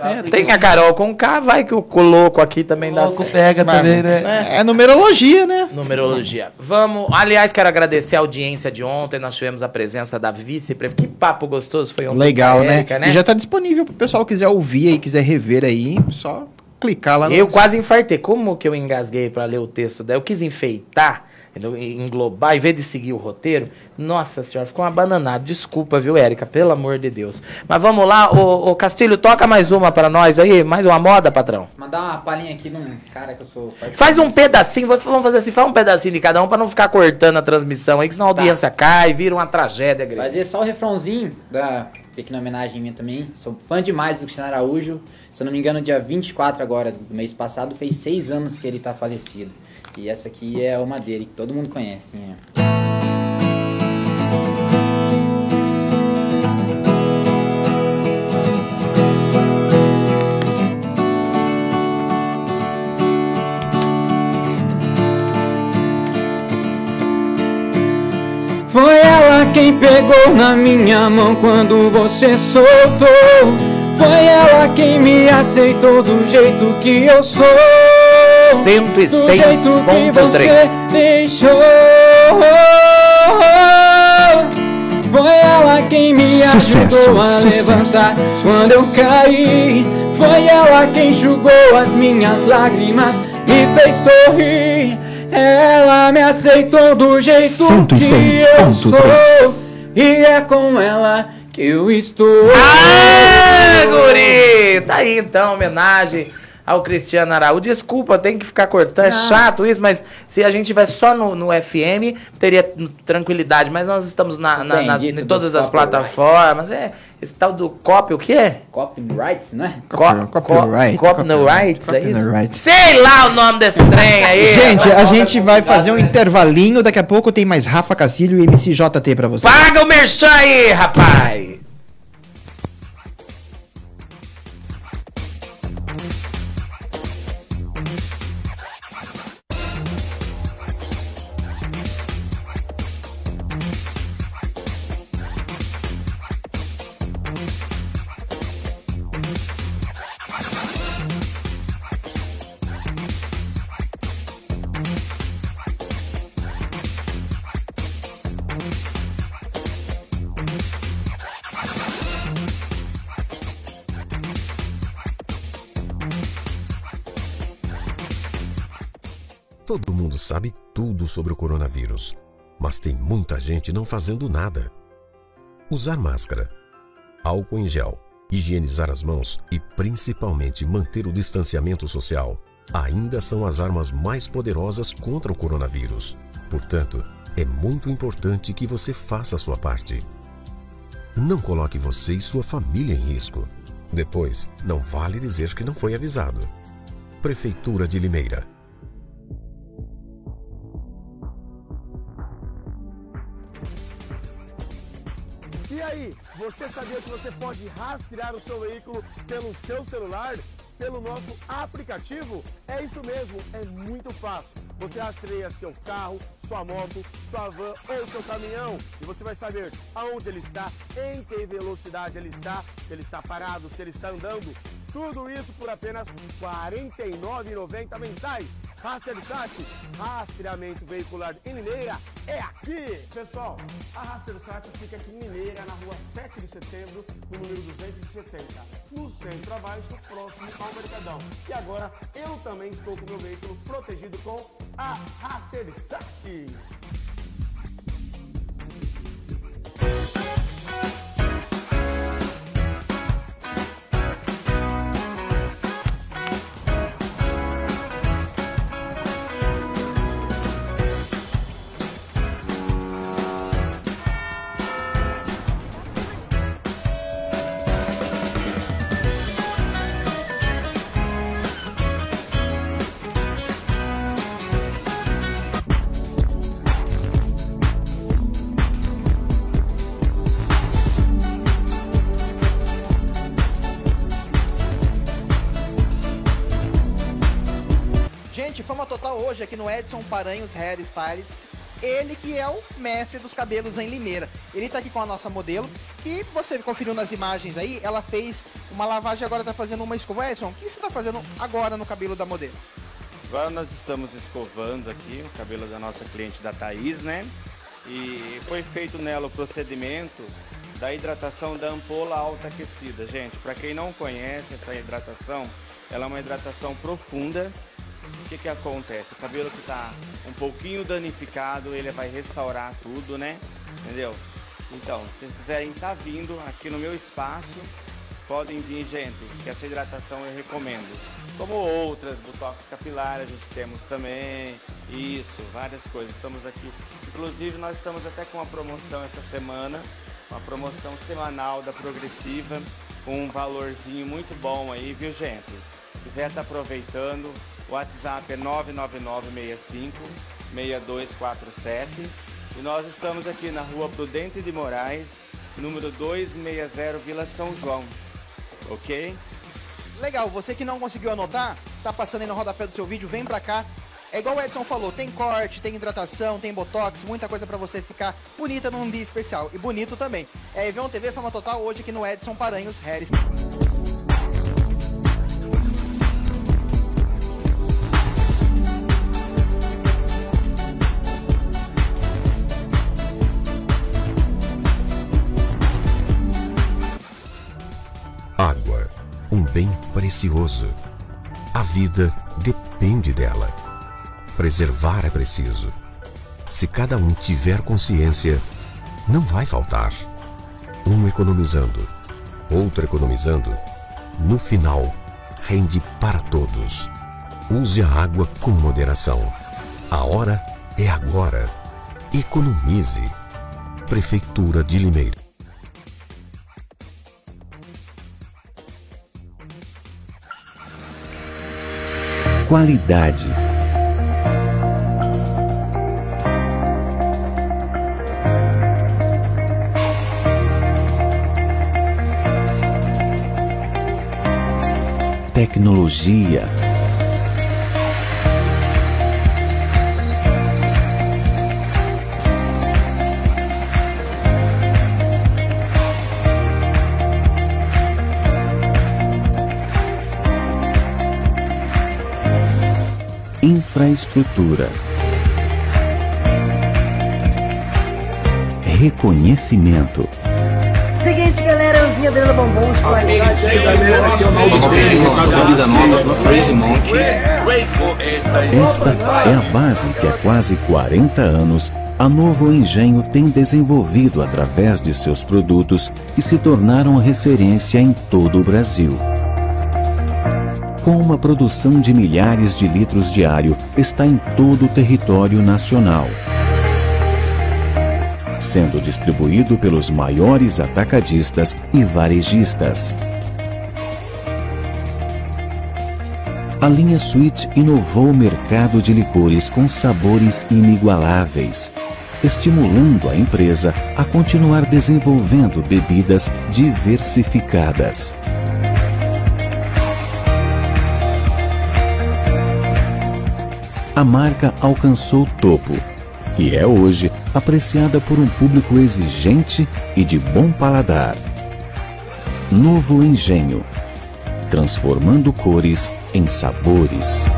É, 0.00 0.22
tem 0.22 0.50
a 0.50 0.58
Carol 0.58 0.94
com 0.94 1.14
K, 1.14 1.40
vai 1.40 1.64
que 1.64 1.74
o, 1.74 1.84
louco 1.94 2.40
aqui 2.40 2.64
também 2.64 2.92
dá 2.92 3.08
certo. 3.08 3.30
pega 3.32 3.64
Mas- 3.64 3.76
também, 3.78 4.02
né? 4.02 4.46
É 4.58 4.64
numerologia, 4.64 5.46
né? 5.46 5.68
Numerologia. 5.72 6.48
Vamos. 6.58 7.06
Aliás, 7.12 7.52
quero 7.52 7.68
agradecer 7.68 8.16
a 8.16 8.20
audiência 8.20 8.70
de 8.70 8.82
ontem. 8.82 9.18
Nós 9.18 9.36
tivemos 9.36 9.62
a 9.62 9.68
presença 9.68 10.18
da 10.18 10.30
vice-prefeita. 10.30 11.02
Que 11.02 11.08
papo 11.08 11.46
gostoso 11.46 11.94
foi 11.94 12.06
ontem. 12.08 12.18
Legal, 12.18 12.60
né? 12.60 12.78
Érica, 12.78 13.06
E 13.06 13.12
já 13.12 13.22
tá 13.22 13.34
disponível 13.34 13.84
pro 13.84 13.94
pessoal 13.94 14.24
que 14.24 14.34
quiser 14.34 14.48
ouvir 14.48 14.88
aí, 14.88 14.98
quiser 14.98 15.22
rever 15.22 15.64
aí, 15.64 15.98
só 16.10 16.46
clicar 16.80 17.18
lá 17.18 17.28
no. 17.28 17.34
Eu 17.34 17.46
quase 17.46 17.76
infartei. 17.78 18.18
Como 18.18 18.56
que 18.56 18.66
eu 18.66 18.74
engasguei 18.74 19.30
para 19.30 19.44
ler 19.44 19.58
o 19.58 19.66
texto 19.66 20.02
dela? 20.02 20.18
Eu 20.18 20.22
quis 20.22 20.42
enfeitar? 20.42 21.27
Englobar, 21.56 22.56
em 22.56 22.60
vez 22.60 22.74
de 22.74 22.82
seguir 22.82 23.12
o 23.12 23.16
roteiro. 23.16 23.68
Nossa 23.96 24.42
senhora, 24.42 24.66
ficou 24.66 24.84
uma 24.84 24.90
bananada. 24.90 25.42
Desculpa, 25.44 25.98
viu, 25.98 26.16
Érica? 26.16 26.46
Pelo 26.46 26.70
amor 26.70 26.98
de 26.98 27.10
Deus. 27.10 27.42
Mas 27.66 27.82
vamos 27.82 28.06
lá, 28.06 28.30
ô 28.30 28.74
Castilho, 28.76 29.18
toca 29.18 29.46
mais 29.46 29.72
uma 29.72 29.90
para 29.90 30.08
nós 30.08 30.38
aí. 30.38 30.62
Mais 30.62 30.86
uma 30.86 30.98
moda, 30.98 31.32
patrão. 31.32 31.68
Mandar 31.76 32.00
uma 32.02 32.16
palhinha 32.18 32.54
aqui 32.54 32.70
num 32.70 32.96
cara 33.12 33.34
que 33.34 33.42
eu 33.42 33.46
sou. 33.46 33.74
Faz 33.94 34.18
um 34.18 34.30
pedacinho, 34.30 34.86
vamos 34.86 35.22
fazer 35.22 35.38
assim, 35.38 35.50
faz 35.50 35.66
um 35.68 35.72
pedacinho 35.72 36.14
de 36.14 36.20
cada 36.20 36.42
um 36.42 36.48
para 36.48 36.58
não 36.58 36.68
ficar 36.68 36.88
cortando 36.88 37.36
a 37.38 37.42
transmissão 37.42 38.00
aí, 38.00 38.08
que 38.08 38.14
senão 38.14 38.28
a 38.28 38.34
Tá. 38.34 38.40
audiência 38.42 38.70
cai, 38.70 39.12
vira 39.12 39.34
uma 39.34 39.46
tragédia 39.46 40.04
grande. 40.04 40.22
Fazer 40.28 40.44
só 40.44 40.60
o 40.60 40.64
refrãozinho 40.64 41.32
da 41.50 41.88
pequena 42.14 42.38
homenagem 42.38 42.80
minha 42.80 42.92
também. 42.92 43.28
Sou 43.34 43.56
fã 43.66 43.82
demais 43.82 44.20
do 44.20 44.24
Cristiano 44.26 44.52
Araújo. 44.52 45.00
Se 45.32 45.42
eu 45.42 45.44
não 45.44 45.52
me 45.52 45.58
engano, 45.58 45.80
dia 45.80 45.98
24 45.98 46.62
agora 46.62 46.92
do 46.92 47.14
mês 47.14 47.32
passado, 47.32 47.74
fez 47.74 47.96
seis 47.96 48.30
anos 48.30 48.58
que 48.58 48.66
ele 48.66 48.78
tá 48.78 48.92
falecido. 48.94 49.50
E 50.00 50.08
essa 50.08 50.28
aqui 50.28 50.64
é 50.64 50.78
uma 50.78 51.00
dele, 51.00 51.24
que 51.24 51.32
todo 51.32 51.52
mundo 51.52 51.68
conhece. 51.70 52.16
Né? 52.16 52.36
Foi 68.68 68.98
ela 68.98 69.52
quem 69.52 69.76
pegou 69.78 70.32
na 70.36 70.54
minha 70.54 71.10
mão 71.10 71.34
quando 71.34 71.90
você 71.90 72.38
soltou. 72.52 73.08
Foi 73.96 74.06
ela 74.06 74.72
quem 74.76 75.00
me 75.00 75.28
aceitou 75.28 76.04
do 76.04 76.30
jeito 76.30 76.78
que 76.80 77.04
eu 77.06 77.24
sou. 77.24 78.07
Do 78.50 78.62
jeito 78.62 78.90
que 78.92 79.06
106.3. 79.06 80.12
você 80.12 80.68
deixou. 80.90 81.60
Foi 85.10 85.30
ela 85.30 85.82
quem 85.88 86.14
me 86.14 86.42
Sucesso, 86.42 86.98
ajudou 86.98 87.20
a 87.20 87.40
sucesso, 87.40 87.70
levantar 87.70 88.14
quando 88.42 88.72
eu 88.72 88.84
caí. 88.94 89.86
Foi 90.16 90.46
ela 90.46 90.86
quem 90.86 91.10
enxugou 91.10 91.76
as 91.76 91.88
minhas 91.90 92.46
lágrimas 92.46 93.16
e 93.46 93.80
fez 93.80 93.96
sorrir. 93.96 94.98
Ela 95.30 96.10
me 96.12 96.22
aceitou 96.22 96.94
do 96.94 97.20
jeito 97.20 97.66
que 97.88 98.04
eu 98.04 98.68
106.3. 98.68 98.72
sou. 98.72 99.54
E 99.94 100.24
é 100.24 100.40
com 100.40 100.80
ela 100.80 101.28
que 101.52 101.62
eu 101.62 101.90
estou. 101.90 102.50
Aê, 102.50 103.86
guri! 103.86 104.80
Tá 104.86 104.96
aí 104.96 105.18
então, 105.18 105.54
homenagem 105.54 106.32
ao 106.68 106.82
Cristiano 106.82 107.32
Araújo. 107.32 107.60
Desculpa, 107.62 108.18
tem 108.18 108.38
que 108.38 108.44
ficar 108.46 108.66
cortando, 108.66 109.06
é 109.06 109.10
chato 109.10 109.64
isso, 109.66 109.80
mas 109.80 110.04
se 110.26 110.44
a 110.44 110.50
gente 110.50 110.66
tivesse 110.66 110.92
só 110.92 111.14
no, 111.14 111.34
no 111.34 111.46
FM, 111.48 112.16
teria 112.38 112.62
tranquilidade, 113.06 113.70
mas 113.70 113.86
nós 113.86 114.06
estamos 114.06 114.38
na, 114.38 114.62
na- 114.62 114.82
nas- 114.82 115.02
em 115.02 115.14
todas 115.24 115.54
as 115.54 115.68
plataformas. 115.68 116.70
É, 116.70 116.92
esse 117.20 117.34
tal 117.34 117.52
do 117.52 117.68
copy, 117.70 118.14
o 118.14 118.18
que 118.18 118.32
é? 118.32 118.60
Copyrights, 118.70 119.52
não 119.52 119.64
é? 119.64 119.74
Co- 119.88 119.96
copyright, 120.40 120.96
co- 120.98 121.14
Copyrights, 121.14 121.88
é 121.88 122.00
isso? 122.00 122.12
copyright. 122.12 122.56
Sei 122.56 123.00
lá 123.02 123.26
o 123.26 123.30
nome 123.32 123.58
desse 123.58 123.82
trem 123.84 124.24
aí. 124.24 124.54
Gente, 124.54 124.92
a 124.92 125.04
gente 125.04 125.40
vai 125.40 125.60
fazer 125.62 125.90
um 125.90 125.98
intervalinho. 125.98 126.82
Daqui 126.82 126.98
a 126.98 127.04
pouco 127.04 127.32
tem 127.32 127.44
mais 127.44 127.66
Rafa 127.66 127.96
Cacilho 127.96 128.38
e 128.38 128.46
MCJT 128.46 129.16
pra 129.16 129.26
você. 129.26 129.42
Paga 129.48 129.82
o 129.82 129.86
merchan 129.86 130.30
aí, 130.30 130.70
rapaz! 130.72 131.58
Sabe 170.28 170.52
tudo 170.74 171.08
sobre 171.08 171.32
o 171.32 171.36
coronavírus, 171.36 172.14
mas 172.60 172.78
tem 172.78 172.94
muita 172.94 173.40
gente 173.40 173.72
não 173.72 173.82
fazendo 173.82 174.28
nada. 174.28 174.70
Usar 175.70 175.96
máscara, 175.96 176.50
álcool 177.24 177.60
em 177.60 177.66
gel, 177.66 177.98
higienizar 178.30 178.90
as 178.90 179.02
mãos 179.02 179.38
e 179.50 179.58
principalmente 179.58 180.66
manter 180.66 181.06
o 181.06 181.12
distanciamento 181.12 181.88
social 181.88 182.38
ainda 182.74 183.22
são 183.22 183.46
as 183.46 183.58
armas 183.58 183.90
mais 183.90 184.28
poderosas 184.28 184.92
contra 184.92 185.32
o 185.32 185.34
coronavírus. 185.34 186.18
Portanto, 186.50 187.02
é 187.34 187.46
muito 187.46 187.88
importante 187.88 188.52
que 188.52 188.66
você 188.66 188.92
faça 188.92 189.36
a 189.36 189.38
sua 189.38 189.56
parte. 189.56 190.06
Não 191.16 191.40
coloque 191.40 191.78
você 191.78 192.12
e 192.12 192.20
sua 192.20 192.42
família 192.42 192.94
em 192.94 193.00
risco. 193.00 193.48
Depois, 193.90 194.46
não 194.62 194.78
vale 194.78 195.18
dizer 195.18 195.54
que 195.54 195.64
não 195.64 195.72
foi 195.72 195.94
avisado. 195.94 196.46
Prefeitura 197.22 197.88
de 197.88 197.98
Limeira. 197.98 198.57
Aí, 205.98 206.14
você 206.36 206.68
sabia 206.68 207.00
que 207.00 207.10
você 207.10 207.30
pode 207.32 207.66
rastrear 207.68 208.34
o 208.34 208.40
seu 208.40 208.60
veículo 208.60 209.04
pelo 209.26 209.54
seu 209.66 209.84
celular? 209.84 210.36
Pelo 210.78 211.00
nosso 211.00 211.36
aplicativo? 211.48 212.44
É 212.68 212.84
isso 212.84 213.00
mesmo, 213.04 213.36
é 213.52 213.66
muito 213.66 214.14
fácil. 214.14 214.48
Você 214.78 215.00
rastreia 215.00 215.50
seu 215.50 215.74
carro, 215.84 216.20
sua 216.46 216.64
moto, 216.64 217.04
sua 217.30 217.50
van 217.50 217.74
ou 217.88 218.06
seu 218.06 218.22
caminhão 218.22 218.78
e 219.00 219.04
você 219.04 219.24
vai 219.24 219.34
saber 219.34 219.72
aonde 219.92 220.28
ele 220.28 220.38
está, 220.38 220.70
em 220.96 221.24
que 221.24 221.46
velocidade 221.46 222.16
ele 222.16 222.28
está, 222.28 222.62
se 222.86 222.92
ele 222.92 223.02
está 223.02 223.20
parado, 223.20 223.68
se 223.68 223.82
ele 223.82 223.90
está 223.90 224.10
andando. 224.10 224.54
Tudo 224.92 225.28
isso 225.28 225.52
por 225.58 225.68
apenas 225.68 226.06
R$ 226.08 226.14
49,90 226.92 227.98
mensais. 227.98 228.46
Rastersat, 228.82 229.50
rastreamento 229.98 230.84
veicular 230.84 231.34
em 231.44 231.54
Limeira, 231.54 231.98
é 232.28 232.38
aqui! 232.38 233.04
Pessoal, 233.12 233.56
a 233.96 234.02
Rastersat 234.02 234.68
fica 234.78 234.96
aqui 234.96 235.10
em 235.10 235.18
Limeira, 235.18 235.64
na 235.64 235.72
rua 235.74 235.96
7 236.14 236.40
de 236.40 236.46
setembro, 236.46 237.04
no 237.30 237.38
número 237.38 237.60
270, 237.60 238.44
no 238.92 239.10
centro 239.10 239.54
abaixo, 239.54 239.88
próximo 240.06 240.64
ao 240.64 240.74
Mercadão. 240.74 241.18
E 241.48 241.52
agora, 241.52 241.92
eu 242.14 242.38
também 242.44 242.70
estou 242.70 242.96
com 242.96 243.04
meu 243.06 243.18
veículo 243.18 243.56
protegido 243.64 244.16
com 244.18 244.48
a 244.76 244.94
Rastersat. 245.22 246.46
No 289.58 289.68
Edson 289.70 290.02
Paranhos 290.04 290.56
Hair 290.56 290.80
Styles. 290.80 291.26
Ele 291.82 292.16
que 292.16 292.36
é 292.36 292.48
o 292.48 292.60
mestre 292.78 293.18
dos 293.18 293.34
cabelos 293.34 293.76
em 293.78 293.88
Limeira. 293.88 294.28
Ele 294.54 294.68
tá 294.68 294.78
aqui 294.78 294.90
com 294.90 295.02
a 295.02 295.06
nossa 295.06 295.28
modelo. 295.28 295.68
E 296.06 296.24
você 296.32 296.58
conferiu 296.58 296.94
nas 296.94 297.12
imagens 297.12 297.58
aí, 297.58 297.78
ela 297.82 298.00
fez 298.00 298.46
uma 298.70 298.86
lavagem 298.86 299.26
agora 299.26 299.44
tá 299.44 299.52
fazendo 299.52 299.84
uma 299.84 299.94
escova. 299.94 300.30
Edson, 300.30 300.48
o 300.48 300.54
que 300.54 300.68
você 300.68 300.80
tá 300.80 300.90
fazendo 300.90 301.20
agora 301.38 301.76
no 301.76 301.84
cabelo 301.84 302.16
da 302.16 302.24
modelo? 302.24 302.54
Agora 303.28 303.50
nós 303.50 303.70
estamos 303.70 304.14
escovando 304.14 304.90
aqui 304.90 305.22
o 305.24 305.36
cabelo 305.36 305.66
da 305.66 305.78
nossa 305.78 306.04
cliente 306.06 306.40
da 306.40 306.52
Thaís, 306.52 307.02
né? 307.02 307.28
E 307.86 308.40
foi 308.46 308.62
feito 308.62 308.98
nela 308.98 309.26
o 309.26 309.30
procedimento 309.30 310.24
da 310.78 310.94
hidratação 310.94 311.56
da 311.56 311.68
ampola 311.68 312.16
alta 312.16 312.48
aquecida. 312.48 313.06
Gente, 313.06 313.36
para 313.38 313.54
quem 313.54 313.74
não 313.74 313.92
conhece 313.92 314.54
essa 314.54 314.74
hidratação, 314.74 315.42
ela 315.90 316.04
é 316.04 316.08
uma 316.08 316.20
hidratação 316.20 316.74
profunda. 316.76 317.52
O 318.20 318.28
que 318.28 318.38
que 318.38 318.48
acontece? 318.48 319.12
O 319.12 319.16
cabelo 319.16 319.50
que 319.50 319.58
está 319.58 319.92
um 320.26 320.32
pouquinho 320.32 320.84
danificado, 320.84 321.74
ele 321.74 321.90
vai 321.90 322.08
restaurar 322.08 322.74
tudo, 322.82 323.16
né? 323.16 323.38
Entendeu? 323.84 324.14
Então, 324.72 325.00
se 325.00 325.20
vocês 325.20 325.32
quiserem 325.32 325.70
estar 325.70 325.94
vindo 325.94 326.38
aqui 326.46 326.68
no 326.68 326.78
meu 326.78 326.94
espaço, 326.94 327.58
podem 328.26 328.58
vir, 328.58 328.86
gente, 328.86 329.16
que 329.42 329.48
essa 329.48 329.64
hidratação 329.64 330.24
eu 330.26 330.36
recomendo. 330.36 330.86
Como 331.38 331.54
outras, 331.54 332.18
botox 332.18 332.58
capilar, 332.68 333.20
a 333.20 333.24
gente 333.24 333.46
temos 333.54 333.78
também, 333.88 334.60
isso, 334.90 335.42
várias 335.52 335.82
coisas. 335.84 336.14
Estamos 336.14 336.44
aqui, 336.44 336.70
inclusive 337.08 337.56
nós 337.56 337.76
estamos 337.78 338.06
até 338.06 338.24
com 338.26 338.38
uma 338.38 338.46
promoção 338.46 339.02
essa 339.04 339.22
semana, 339.22 339.80
uma 340.30 340.40
promoção 340.40 340.92
semanal 341.06 341.62
da 341.62 341.72
Progressiva, 341.72 342.60
com 343.04 343.24
um 343.24 343.30
valorzinho 343.30 344.06
muito 344.06 344.38
bom 344.42 344.70
aí, 344.70 344.94
viu 344.98 345.12
gente? 345.12 345.50
Se 345.94 346.00
quiser 346.04 346.28
estar 346.28 346.42
aproveitando, 346.42 347.32
o 347.68 347.72
WhatsApp 347.72 348.32
é 348.32 348.36
99965 348.36 349.96
6247 350.54 351.88
e 352.58 352.62
nós 352.62 352.86
estamos 352.86 353.26
aqui 353.26 353.50
na 353.50 353.60
rua 353.60 353.88
Prudente 353.88 354.42
de 354.42 354.50
Moraes, 354.50 355.06
número 355.56 355.92
260, 355.92 356.98
Vila 356.98 357.26
São 357.36 357.54
João. 357.56 357.84
Ok? 358.70 359.14
Legal, 360.00 360.28
você 360.28 360.54
que 360.54 360.64
não 360.64 360.80
conseguiu 360.80 361.10
anotar, 361.10 361.56
tá 361.82 361.92
passando 361.92 362.22
aí 362.22 362.26
no 362.26 362.34
rodapé 362.34 362.66
do 362.66 362.74
seu 362.74 362.84
vídeo, 362.84 363.08
vem 363.08 363.24
pra 363.24 363.38
cá. 363.38 363.64
É 364.10 364.20
igual 364.20 364.36
o 364.36 364.40
Edson 364.40 364.64
falou, 364.64 364.90
tem 364.90 365.10
corte, 365.10 365.60
tem 365.60 365.74
hidratação, 365.74 366.40
tem 366.40 366.52
botox, 366.52 367.04
muita 367.04 367.28
coisa 367.28 367.46
pra 367.46 367.58
você 367.58 367.82
ficar 367.82 368.14
bonita 368.38 368.70
num 368.70 368.90
dia 368.90 369.02
especial. 369.02 369.50
E 369.52 369.58
bonito 369.58 369.96
também. 369.96 370.26
É 370.54 370.66
Evion 370.66 370.88
TV 370.88 371.12
Fama 371.12 371.30
Total 371.30 371.60
hoje 371.60 371.82
aqui 371.82 371.92
no 371.92 372.06
Edson 372.06 372.34
Paranhos 372.34 372.78
Harris. 372.78 373.10
Água, 388.38 388.88
um 389.32 389.42
bem 389.42 389.68
precioso. 389.92 390.72
A 391.52 391.64
vida 391.64 392.14
depende 392.36 393.12
dela. 393.12 393.48
Preservar 394.36 395.04
é 395.04 395.10
preciso. 395.10 395.74
Se 396.48 396.68
cada 396.68 396.96
um 396.96 397.10
tiver 397.14 397.62
consciência, 397.62 398.40
não 399.08 399.22
vai 399.22 399.44
faltar. 399.44 399.92
Um 400.86 401.08
economizando, 401.08 401.80
outro 402.48 402.84
economizando, 402.84 403.50
no 404.20 404.38
final, 404.38 404.94
rende 405.42 405.80
para 405.98 406.20
todos. 406.20 406.88
Use 407.50 407.82
a 407.82 407.88
água 407.88 408.28
com 408.40 408.52
moderação. 408.52 409.32
A 409.90 410.04
hora 410.04 410.40
é 410.78 410.88
agora. 410.88 411.50
Economize. 412.14 413.02
Prefeitura 413.88 414.62
de 414.62 414.78
Limeira. 414.78 415.27
Qualidade. 422.48 423.30
Tecnologia. 435.34 436.57
Infraestrutura. 453.78 454.68
Reconhecimento. 458.64 460.08
Seguinte, 461.04 461.40
galera, 461.44 461.86
os 461.86 461.94
Pegadinha 461.94 462.08
Adriana 462.08 462.32
Bombom. 462.32 462.72
Esta 468.66 468.90
é 469.28 469.34
a 469.34 469.52
base 469.52 469.86
que 470.00 470.08
há 470.08 470.12
quase 470.22 470.56
40 470.56 471.22
anos 471.22 471.72
a 472.00 472.08
Novo 472.08 472.52
Engenho 472.52 473.04
tem 473.04 473.28
desenvolvido 473.28 474.20
através 474.22 474.82
de 474.82 474.92
seus 474.92 475.22
produtos 475.22 475.92
e 476.16 476.22
se 476.22 476.36
tornaram 476.36 476.96
referência 476.96 477.78
em 477.78 477.92
todo 477.92 478.40
o 478.40 478.44
Brasil. 478.44 478.98
Com 480.88 480.96
uma 480.96 481.18
produção 481.18 481.82
de 481.82 481.92
milhares 481.92 482.58
de 482.58 482.66
litros 482.66 483.12
diário, 483.12 483.54
está 483.76 484.06
em 484.06 484.16
todo 484.38 484.64
o 484.64 484.68
território 484.68 485.42
nacional. 485.42 486.06
Sendo 488.40 488.80
distribuído 488.80 489.58
pelos 489.58 489.90
maiores 489.90 490.58
atacadistas 490.58 491.54
e 491.74 491.84
varejistas. 491.84 492.94
A 496.58 496.68
linha 496.68 496.96
Sweet 496.96 497.50
inovou 497.54 498.10
o 498.10 498.16
mercado 498.16 498.80
de 498.80 498.94
licores 498.94 499.50
com 499.50 499.68
sabores 499.68 500.46
inigualáveis, 500.50 501.70
estimulando 502.24 503.10
a 503.10 503.14
empresa 503.14 503.74
a 503.94 504.06
continuar 504.06 504.64
desenvolvendo 504.64 505.62
bebidas 505.68 506.30
diversificadas. 506.50 508.14
A 513.98 514.04
marca 514.04 514.54
alcançou 514.60 515.24
o 515.24 515.26
topo 515.26 515.72
e 516.38 516.54
é 516.54 516.64
hoje 516.64 517.10
apreciada 517.34 518.00
por 518.00 518.16
um 518.16 518.28
público 518.28 518.78
exigente 518.78 519.68
e 519.96 520.04
de 520.04 520.20
bom 520.20 520.52
paladar. 520.52 521.16
Novo 522.48 523.02
Engenho 523.02 523.64
transformando 524.48 525.32
cores 525.32 525.92
em 526.14 526.28
sabores. 526.28 527.28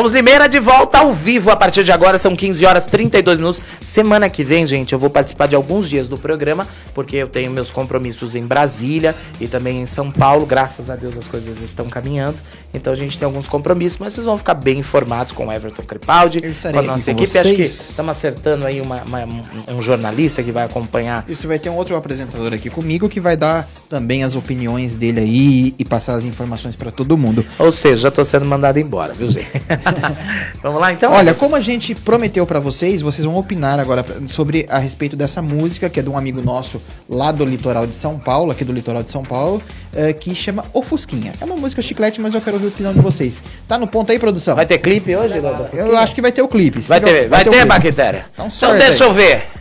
Somos 0.00 0.12
Limeira 0.14 0.48
de 0.48 0.58
volta 0.58 0.96
ao 1.00 1.12
vivo 1.12 1.50
a 1.50 1.56
partir 1.56 1.84
de 1.84 1.92
agora, 1.92 2.16
são 2.16 2.34
15 2.34 2.64
horas 2.64 2.86
32 2.86 3.36
minutos. 3.36 3.60
Semana 3.82 4.30
que 4.30 4.42
vem, 4.42 4.66
gente, 4.66 4.94
eu 4.94 4.98
vou 4.98 5.10
participar 5.10 5.46
de 5.46 5.54
alguns 5.54 5.90
dias 5.90 6.08
do 6.08 6.16
programa, 6.16 6.66
porque 6.94 7.16
eu 7.16 7.28
tenho 7.28 7.50
meus 7.50 7.70
compromissos 7.70 8.34
em 8.34 8.46
Brasília 8.46 9.14
e 9.38 9.46
também 9.46 9.82
em 9.82 9.84
São 9.84 10.10
Paulo. 10.10 10.46
Graças 10.46 10.88
a 10.88 10.96
Deus 10.96 11.18
as 11.18 11.28
coisas 11.28 11.60
estão 11.60 11.90
caminhando. 11.90 12.36
Então 12.72 12.90
a 12.94 12.96
gente 12.96 13.18
tem 13.18 13.26
alguns 13.26 13.46
compromissos, 13.46 13.98
mas 13.98 14.14
vocês 14.14 14.24
vão 14.24 14.38
ficar 14.38 14.54
bem 14.54 14.78
informados 14.78 15.32
com 15.32 15.48
o 15.48 15.52
Everton 15.52 15.82
Crepaldi, 15.82 16.40
com 16.40 16.78
a 16.78 16.82
nossa 16.82 17.10
aqui 17.10 17.24
equipe. 17.24 17.32
com 17.32 17.38
Acho 17.40 17.48
que 17.50 17.56
vocês. 17.66 17.90
estamos 17.90 18.10
acertando 18.16 18.64
aí 18.66 18.80
uma- 18.80 19.02
uma- 19.02 19.26
um 19.68 19.82
jornalista 19.82 20.42
que 20.42 20.50
vai 20.52 20.64
acompanhar. 20.64 21.24
Isso 21.28 21.46
vai 21.46 21.58
ter 21.58 21.68
um 21.68 21.74
outro 21.76 21.94
apresentador 21.94 22.54
aqui 22.54 22.70
comigo 22.70 23.06
que 23.08 23.20
vai 23.20 23.36
dar 23.36 23.68
também 23.88 24.22
as 24.24 24.34
opiniões 24.36 24.96
dele 24.96 25.20
aí 25.20 25.74
e 25.78 25.84
passar 25.84 26.14
as 26.14 26.24
informações 26.24 26.74
para 26.76 26.90
todo 26.90 27.18
mundo. 27.18 27.44
Ou 27.58 27.70
seja, 27.72 27.96
já 28.04 28.10
tô 28.10 28.24
sendo 28.24 28.46
mandado 28.46 28.78
embora, 28.78 29.12
viu, 29.12 29.28
gente? 29.28 29.50
Vamos 30.62 30.80
lá 30.80 30.92
então? 30.92 31.12
Olha, 31.12 31.34
como 31.34 31.56
a 31.56 31.60
gente 31.60 31.94
prometeu 31.94 32.46
para 32.46 32.60
vocês, 32.60 33.00
vocês 33.02 33.24
vão 33.24 33.36
opinar 33.36 33.78
agora 33.78 34.04
sobre 34.26 34.66
a 34.68 34.78
respeito 34.78 35.16
dessa 35.16 35.40
música 35.40 35.88
que 35.88 36.00
é 36.00 36.02
de 36.02 36.08
um 36.08 36.16
amigo 36.16 36.42
nosso 36.42 36.80
lá 37.08 37.32
do 37.32 37.44
litoral 37.44 37.86
de 37.86 37.94
São 37.94 38.18
Paulo, 38.18 38.52
aqui 38.52 38.64
do 38.64 38.72
litoral 38.72 39.02
de 39.02 39.10
São 39.10 39.22
Paulo, 39.22 39.62
eh, 39.94 40.12
que 40.12 40.34
chama 40.34 40.64
O 40.72 40.82
Fusquinha. 40.82 41.32
É 41.40 41.44
uma 41.44 41.56
música 41.56 41.80
chiclete, 41.82 42.20
mas 42.20 42.34
eu 42.34 42.40
quero 42.40 42.56
ouvir 42.56 42.66
a 42.66 42.70
opinião 42.70 42.92
de 42.92 43.00
vocês. 43.00 43.42
Tá 43.66 43.78
no 43.78 43.86
ponto 43.86 44.10
aí, 44.12 44.18
produção? 44.18 44.54
Vai 44.56 44.66
ter 44.66 44.78
clipe 44.78 45.14
hoje, 45.14 45.38
Lobo? 45.40 45.66
Eu 45.72 45.96
acho 45.96 46.14
que 46.14 46.22
vai 46.22 46.32
ter 46.32 46.42
o 46.42 46.48
clipe. 46.48 46.80
Vai 46.80 47.00
ter, 47.00 47.28
vai 47.28 47.44
ter, 47.44 47.50
clipe. 47.50 47.66
Bactéria. 47.66 48.26
Então, 48.32 48.48
Então 48.48 48.76
deixa 48.76 49.04
aí. 49.04 49.10
eu 49.10 49.14
ver. 49.14 49.60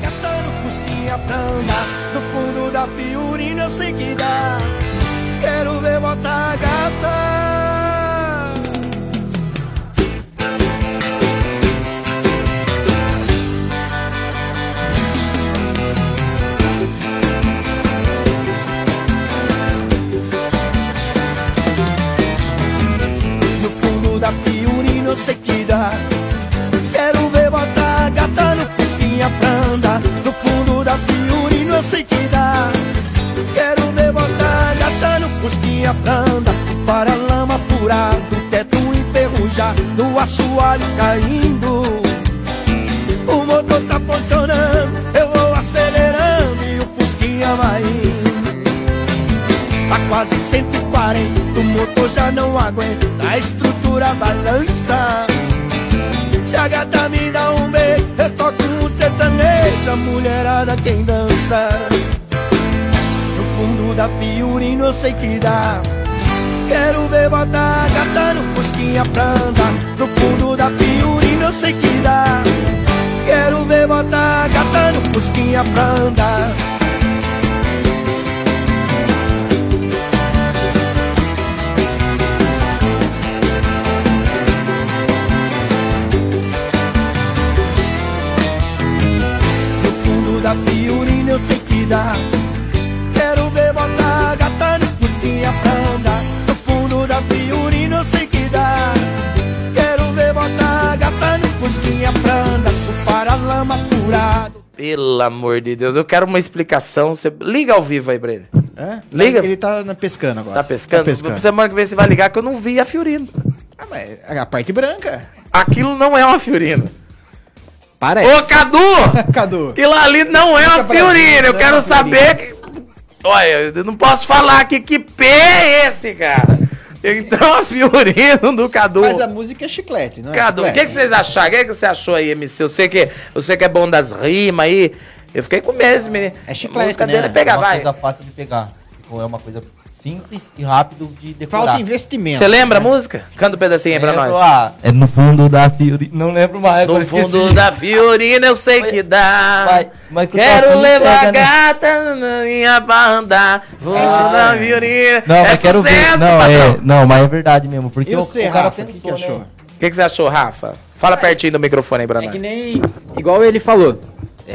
Gastando 0.00 0.62
cusquinha 0.62 1.18
pra 1.26 1.36
andar 1.36 1.86
No 2.14 2.20
fundo 2.20 2.72
da 2.72 2.86
Fiorina 2.86 3.27
eu 3.68 3.70
sei 3.70 3.92
que 3.92 4.14
dá 4.14 4.58
Quero 5.40 5.78
ver 5.80 6.00
botar 6.00 6.52
a 6.52 6.56
gata. 6.56 7.28
No 23.62 23.70
fundo 23.70 24.18
da 24.18 24.32
Fiorina 24.32 24.57
pra 35.94 36.20
andar 36.20 36.54
Para 36.86 37.14
lama 37.14 37.58
furado, 37.68 38.36
teto 38.50 38.76
enferrujado 38.76 39.82
O 40.12 40.18
assoalho 40.18 40.84
caindo. 40.96 41.82
O 43.26 43.44
motor 43.44 43.80
tá 43.82 44.00
funcionando 44.00 45.14
Eu 45.14 45.30
vou 45.32 45.52
acelerando 45.54 46.64
e 46.64 46.80
o 46.80 46.86
cusquinha 46.86 47.54
vai 47.56 47.82
indo. 47.82 48.28
Tá 49.88 49.98
quase 50.08 50.34
140, 50.34 51.60
o 51.60 51.64
motor 51.64 52.10
já 52.10 52.30
não 52.30 52.58
aguenta 52.58 53.06
A 53.28 53.38
estrutura 53.38 54.14
balança. 54.14 55.26
Se 56.46 56.56
a 56.56 56.68
gata 56.68 57.08
me 57.10 57.30
dá 57.30 57.50
um 57.52 57.70
beijo 57.70 58.06
Eu 58.16 58.30
toco 58.30 58.62
um 58.62 58.98
sertanejo 58.98 59.90
A 59.90 59.96
mulherada 59.96 60.76
quem 60.76 61.04
dança 61.04 61.68
fundo 63.58 63.92
da 63.92 64.08
Fiorino 64.20 64.84
eu 64.84 64.92
sei 64.92 65.12
que 65.14 65.38
dá. 65.40 65.82
Quero 66.68 67.08
ver 67.08 67.28
botar 67.28 67.88
gata 67.92 68.34
no 68.34 68.54
cusquinha 68.54 69.02
pra 69.06 69.30
andar 69.30 69.72
No 69.98 70.06
fundo 70.06 70.56
da 70.56 70.70
Fiorino 70.70 71.42
eu 71.44 71.52
sei 71.52 71.72
que 71.72 72.00
dá. 72.02 72.42
Quero 73.26 73.64
ver 73.64 73.88
botar 73.88 74.48
gata 74.48 74.92
no 74.92 75.12
cusquinha 75.12 75.64
pra 75.64 75.88
andar 75.88 76.48
No 89.82 89.90
fundo 90.04 90.40
da 90.42 90.54
Fiorina 90.54 91.30
eu 91.32 91.40
sei 91.40 91.58
que 91.58 91.86
dá 91.86 92.14
andar 102.04 102.70
O 102.70 103.04
paralama 103.04 103.78
furado 103.88 104.64
Pelo 104.76 105.20
amor 105.22 105.60
de 105.60 105.74
Deus, 105.74 105.96
eu 105.96 106.04
quero 106.04 106.24
uma 106.24 106.38
explicação. 106.38 107.12
Você 107.14 107.32
liga 107.40 107.72
ao 107.72 107.82
vivo 107.82 108.12
aí 108.12 108.18
pra 108.18 108.32
ele. 108.32 108.46
É? 108.76 109.00
Liga. 109.10 109.40
Ele 109.40 109.56
tá 109.56 109.82
pescando 109.98 110.38
agora. 110.38 110.54
Tá 110.54 110.62
pescando? 110.62 111.02
Tá 111.02 111.10
pescando. 111.10 111.40
Semana 111.40 111.68
que 111.68 111.74
vem 111.74 111.84
você 111.84 111.96
vai 111.96 112.06
ligar 112.06 112.30
que 112.30 112.38
eu 112.38 112.44
não 112.44 112.58
vi 112.58 112.78
a 112.78 112.84
Fiorino. 112.84 113.28
Ah, 113.76 113.86
mas 113.90 114.38
a 114.38 114.46
parte 114.46 114.72
branca. 114.72 115.22
Aquilo 115.52 115.96
não 115.96 116.16
é 116.16 116.24
uma 116.24 116.38
Fiorino. 116.38 116.88
Parece. 117.98 118.32
Ô, 118.32 118.42
Cadu! 118.44 118.78
Cadu. 119.34 119.68
Aquilo 119.70 119.94
ali 119.94 120.22
não 120.22 120.56
é 120.56 120.68
uma 120.68 120.84
Fica 120.84 120.94
Fiorino. 120.94 121.46
Eu 121.48 121.54
é 121.54 121.58
quero 121.58 121.82
saber. 121.82 122.36
Que... 122.36 122.54
Olha, 123.24 123.72
eu 123.74 123.84
não 123.84 123.96
posso 123.96 124.28
falar 124.28 124.60
aqui 124.60 124.78
que 124.78 125.00
P 125.00 125.24
é 125.24 125.88
esse, 125.88 126.14
cara. 126.14 126.67
Então 127.02 127.54
a 127.54 127.64
Fiorino 127.64 128.54
do 128.56 128.68
Cadu. 128.68 129.00
Mas 129.02 129.20
a 129.20 129.28
música 129.28 129.64
é 129.64 129.68
chiclete, 129.68 130.20
não 130.22 130.32
é? 130.32 130.34
Cadu, 130.34 130.62
o 130.64 130.72
que, 130.72 130.84
que 130.86 130.92
vocês 130.92 131.12
acharam? 131.12 131.48
O 131.48 131.50
que, 131.50 131.64
que 131.64 131.74
você 131.74 131.86
achou 131.86 132.14
aí, 132.14 132.30
MC? 132.30 132.62
Eu 132.62 132.68
sei 132.68 132.88
que, 132.88 133.08
eu 133.34 133.40
sei 133.40 133.56
que 133.56 133.64
é 133.64 133.68
bom 133.68 133.88
das 133.88 134.10
rimas 134.12 134.66
aí. 134.66 134.92
Eu 135.34 135.42
fiquei 135.42 135.60
com 135.60 135.72
medo, 135.72 136.10
menino. 136.10 136.32
É 136.46 136.54
chiclete, 136.54 136.80
A 136.80 136.84
música 136.86 137.06
né? 137.06 137.12
dele 137.12 137.26
é 137.26 137.28
pegar, 137.28 137.52
é 137.52 137.56
uma 137.56 137.66
vai. 137.66 137.80
coisa 137.80 137.92
fácil 137.98 138.24
de 138.24 138.30
pegar. 138.32 138.68
Tipo, 139.08 139.22
é 139.22 139.24
uma 139.24 139.38
coisa 139.38 139.62
simples 139.88 140.52
e 140.58 140.62
rápido 140.62 141.08
de 141.18 141.32
decorar. 141.32 141.64
Falta 141.64 141.80
investimento. 141.80 142.36
Você 142.36 142.46
lembra 142.46 142.76
a 142.76 142.80
música? 142.80 143.24
Canta 143.36 143.56
um 143.56 143.58
pedacinho 143.58 143.94
aí 143.94 144.00
pra 144.00 144.12
nós. 144.12 144.34
ah, 144.34 144.72
é 144.82 144.92
no 144.92 145.08
fundo 145.08 145.48
da 145.48 145.70
Fiorina. 145.70 146.10
Não 146.12 146.30
lembro 146.30 146.60
mais. 146.60 146.86
No 146.86 147.04
fundo 147.06 147.38
esqueci. 147.38 147.54
da 147.54 147.72
Fiorina 147.72 148.46
eu 148.46 148.54
sei 148.54 148.82
que 148.82 149.02
dá. 149.02 149.64
Vai, 149.64 149.90
mas 150.10 150.26
que 150.28 150.36
Quero 150.36 150.78
levar 150.78 151.20
pega, 151.20 151.28
a 151.28 151.32
né? 151.32 151.40
gata 151.40 152.14
na 152.16 152.42
minha 152.44 152.80
pra 152.82 153.08
andar. 153.08 153.66
Fundo 153.80 153.94
da 153.94 154.54
Fiorina. 154.58 155.22
Não, 155.26 155.36
é 155.36 155.42
mas 155.48 155.60
quero 155.60 155.80
ver. 155.82 156.18
Não, 156.18 156.42
é, 156.42 156.76
não, 156.82 157.06
mas 157.06 157.24
é 157.24 157.28
verdade 157.28 157.66
mesmo. 157.66 157.88
Porque 157.90 158.12
E 158.12 158.16
o, 158.16 158.20
você, 158.20 158.46
o 158.46 158.52
cara 158.52 158.64
Rafa, 158.64 158.82
o 158.82 158.84
que 158.84 158.92
pensou, 158.92 159.08
que 159.14 159.24
achou? 159.24 159.38
né? 159.38 159.44
O 159.74 159.78
que, 159.78 159.88
que 159.90 159.96
você 159.96 160.02
achou, 160.02 160.28
Rafa? 160.28 160.72
Fala 160.96 161.16
pertinho 161.16 161.52
do 161.52 161.60
microfone 161.60 162.02
aí 162.02 162.06
pra 162.06 162.22
É 162.22 162.28
que 162.28 162.38
nem. 162.38 162.82
Igual 163.16 163.42
ele 163.42 163.58
falou. 163.58 163.98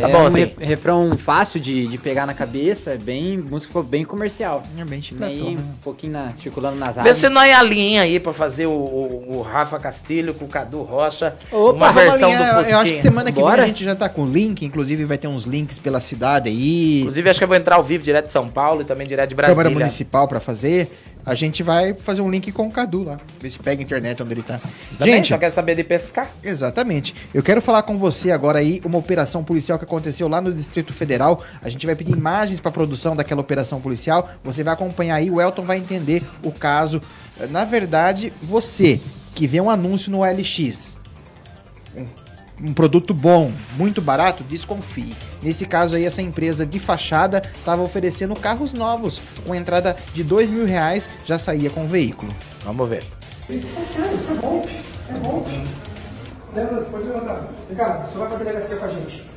Tá 0.02 0.10
é 0.10 0.12
bom 0.12 0.24
um 0.24 0.26
assim? 0.26 0.40
re- 0.40 0.54
refrão 0.66 1.16
fácil 1.18 1.60
de, 1.60 1.88
de 1.88 1.98
pegar 1.98 2.26
na 2.26 2.34
cabeça, 2.34 2.92
é 2.92 2.98
bem. 2.98 3.38
Música 3.38 3.68
ficou 3.68 3.84
bem 3.84 4.04
comercial. 4.04 4.64
É 4.78 4.84
bem 4.84 5.02
Nem 5.20 5.58
um 5.58 5.62
pouquinho 5.84 6.14
na- 6.14 6.32
circulando 6.42 6.78
nas 6.78 6.96
Vê 6.96 7.02
rádios. 7.02 7.18
se 7.18 7.30
nós 7.30 7.54
alinha 7.56 8.02
aí 8.02 8.20
pra 8.20 8.34
fazer 8.34 8.66
o, 8.66 8.72
o- 8.72 9.38
o 9.38 9.42
Rafa 9.42 9.78
Castilho 9.78 10.34
com 10.34 10.46
o 10.46 10.48
Cadu 10.48 10.82
Rocha. 10.82 11.36
Opa, 11.52 11.74
uma 11.74 11.92
versão 11.92 12.20
Romalinha, 12.32 12.38
do 12.38 12.44
eu- 12.44 12.54
Fusquinha. 12.56 12.76
Eu 12.76 12.80
acho 12.82 12.92
que 12.94 12.98
semana 12.98 13.32
que 13.32 13.40
Bora? 13.40 13.56
vem 13.58 13.66
a 13.66 13.68
gente 13.68 13.84
já 13.84 13.96
tá 13.96 14.10
com 14.10 14.26
link, 14.26 14.66
inclusive 14.66 15.06
vai 15.06 15.18
ter 15.18 15.28
uns 15.28 15.44
links 15.44 15.78
pela 15.80 16.00
cidade 16.00 16.50
aí. 16.50 17.02
Inclusive, 17.02 17.30
acho 17.30 17.40
que 17.40 17.44
eu 17.44 17.48
vou 17.48 17.58
entrar 17.58 17.76
ao 17.76 17.84
vivo 17.84 18.04
direto 18.04 18.28
de 18.28 18.32
São 18.34 18.50
Paulo 18.50 18.82
e 18.82 18.86
também 18.86 19.06
direto 19.08 19.30
de 19.30 19.36
Brasília. 19.36 19.64
Câmara 19.64 19.80
Municipal 19.80 20.28
pra 20.28 20.40
fazer. 20.40 20.92
A 21.26 21.36
gente 21.36 21.64
vai 21.64 21.94
fazer 21.94 22.22
um 22.22 22.30
link 22.30 22.52
com 22.52 22.68
o 22.68 22.72
Cadu 22.72 23.04
lá. 23.04 23.18
Ver 23.40 23.50
se 23.50 23.60
pega 23.60 23.82
a 23.82 23.84
internet 23.84 24.22
onde 24.22 24.34
ele 24.34 24.44
tá. 24.44 24.60
Também 24.98 25.16
gente, 25.16 25.30
só 25.30 25.38
quer 25.38 25.52
saber 25.52 25.76
de 25.76 25.84
pescar. 25.84 26.30
Exatamente. 26.44 27.16
Eu 27.34 27.42
quero 27.42 27.62
falar 27.62 27.84
com 27.84 27.98
você 27.98 28.32
agora 28.32 28.60
aí 28.60 28.82
uma 28.84 28.98
operação 28.98 29.44
policial 29.44 29.78
que 29.78 29.86
aconteceu 29.86 30.28
lá 30.28 30.42
no 30.42 30.54
Distrito 30.54 30.94
Federal. 30.94 31.42
A 31.62 31.70
gente 31.70 31.86
vai 31.86 31.96
pedir 31.96 32.14
imagens 32.14 32.60
para 32.60 32.72
produção 32.72 33.16
daquela 33.16 33.42
operação 33.42 33.80
policial. 33.80 34.30
Você 34.44 34.64
vai 34.64 34.74
acompanhar 34.74 35.16
aí, 35.16 35.32
o 35.32 35.40
Elton 35.40 35.64
vai 35.64 35.78
entender 35.78 36.22
o 36.44 36.52
caso. 36.52 37.02
Na 37.50 37.66
verdade, 37.66 38.34
você 38.42 39.00
que 39.34 39.48
vê 39.48 39.60
um 39.60 39.70
anúncio 39.70 40.12
no 40.12 40.24
LX, 40.24 40.98
um, 42.64 42.74
produto 42.74 43.14
bom, 43.14 43.52
muito 43.76 44.02
barato, 44.02 44.44
desconfie. 44.44 45.14
Nesse 45.42 45.66
caso 45.66 45.96
aí, 45.96 46.06
essa 46.06 46.22
empresa 46.22 46.66
de 46.66 46.80
fachada 46.80 47.44
estava 47.54 47.82
oferecendo 47.82 48.36
carros 48.36 48.74
novos, 48.74 49.22
com 49.46 49.54
entrada 49.54 49.96
de 50.14 50.24
dois 50.24 50.50
mil 50.50 50.66
reais, 50.66 51.10
já 51.26 51.38
saía 51.38 51.70
com 51.70 51.86
o 51.86 51.88
veículo. 51.88 52.34
Vamos 52.64 52.88
ver. 52.88 53.04
É 53.50 53.54
sério, 53.84 54.18
isso 54.18 54.32
é 54.32 54.36
bom. 54.36 54.66
É. 55.10 55.84
Lembra, 56.56 56.82
pode 56.84 57.04
levantar. 57.06 57.48
Ricardo, 57.70 58.08
você 58.08 58.18
vai 58.18 58.28
pra 58.28 58.38
delegacia 58.38 58.78
com 58.78 58.86
a 58.86 58.90
gente. 58.90 59.28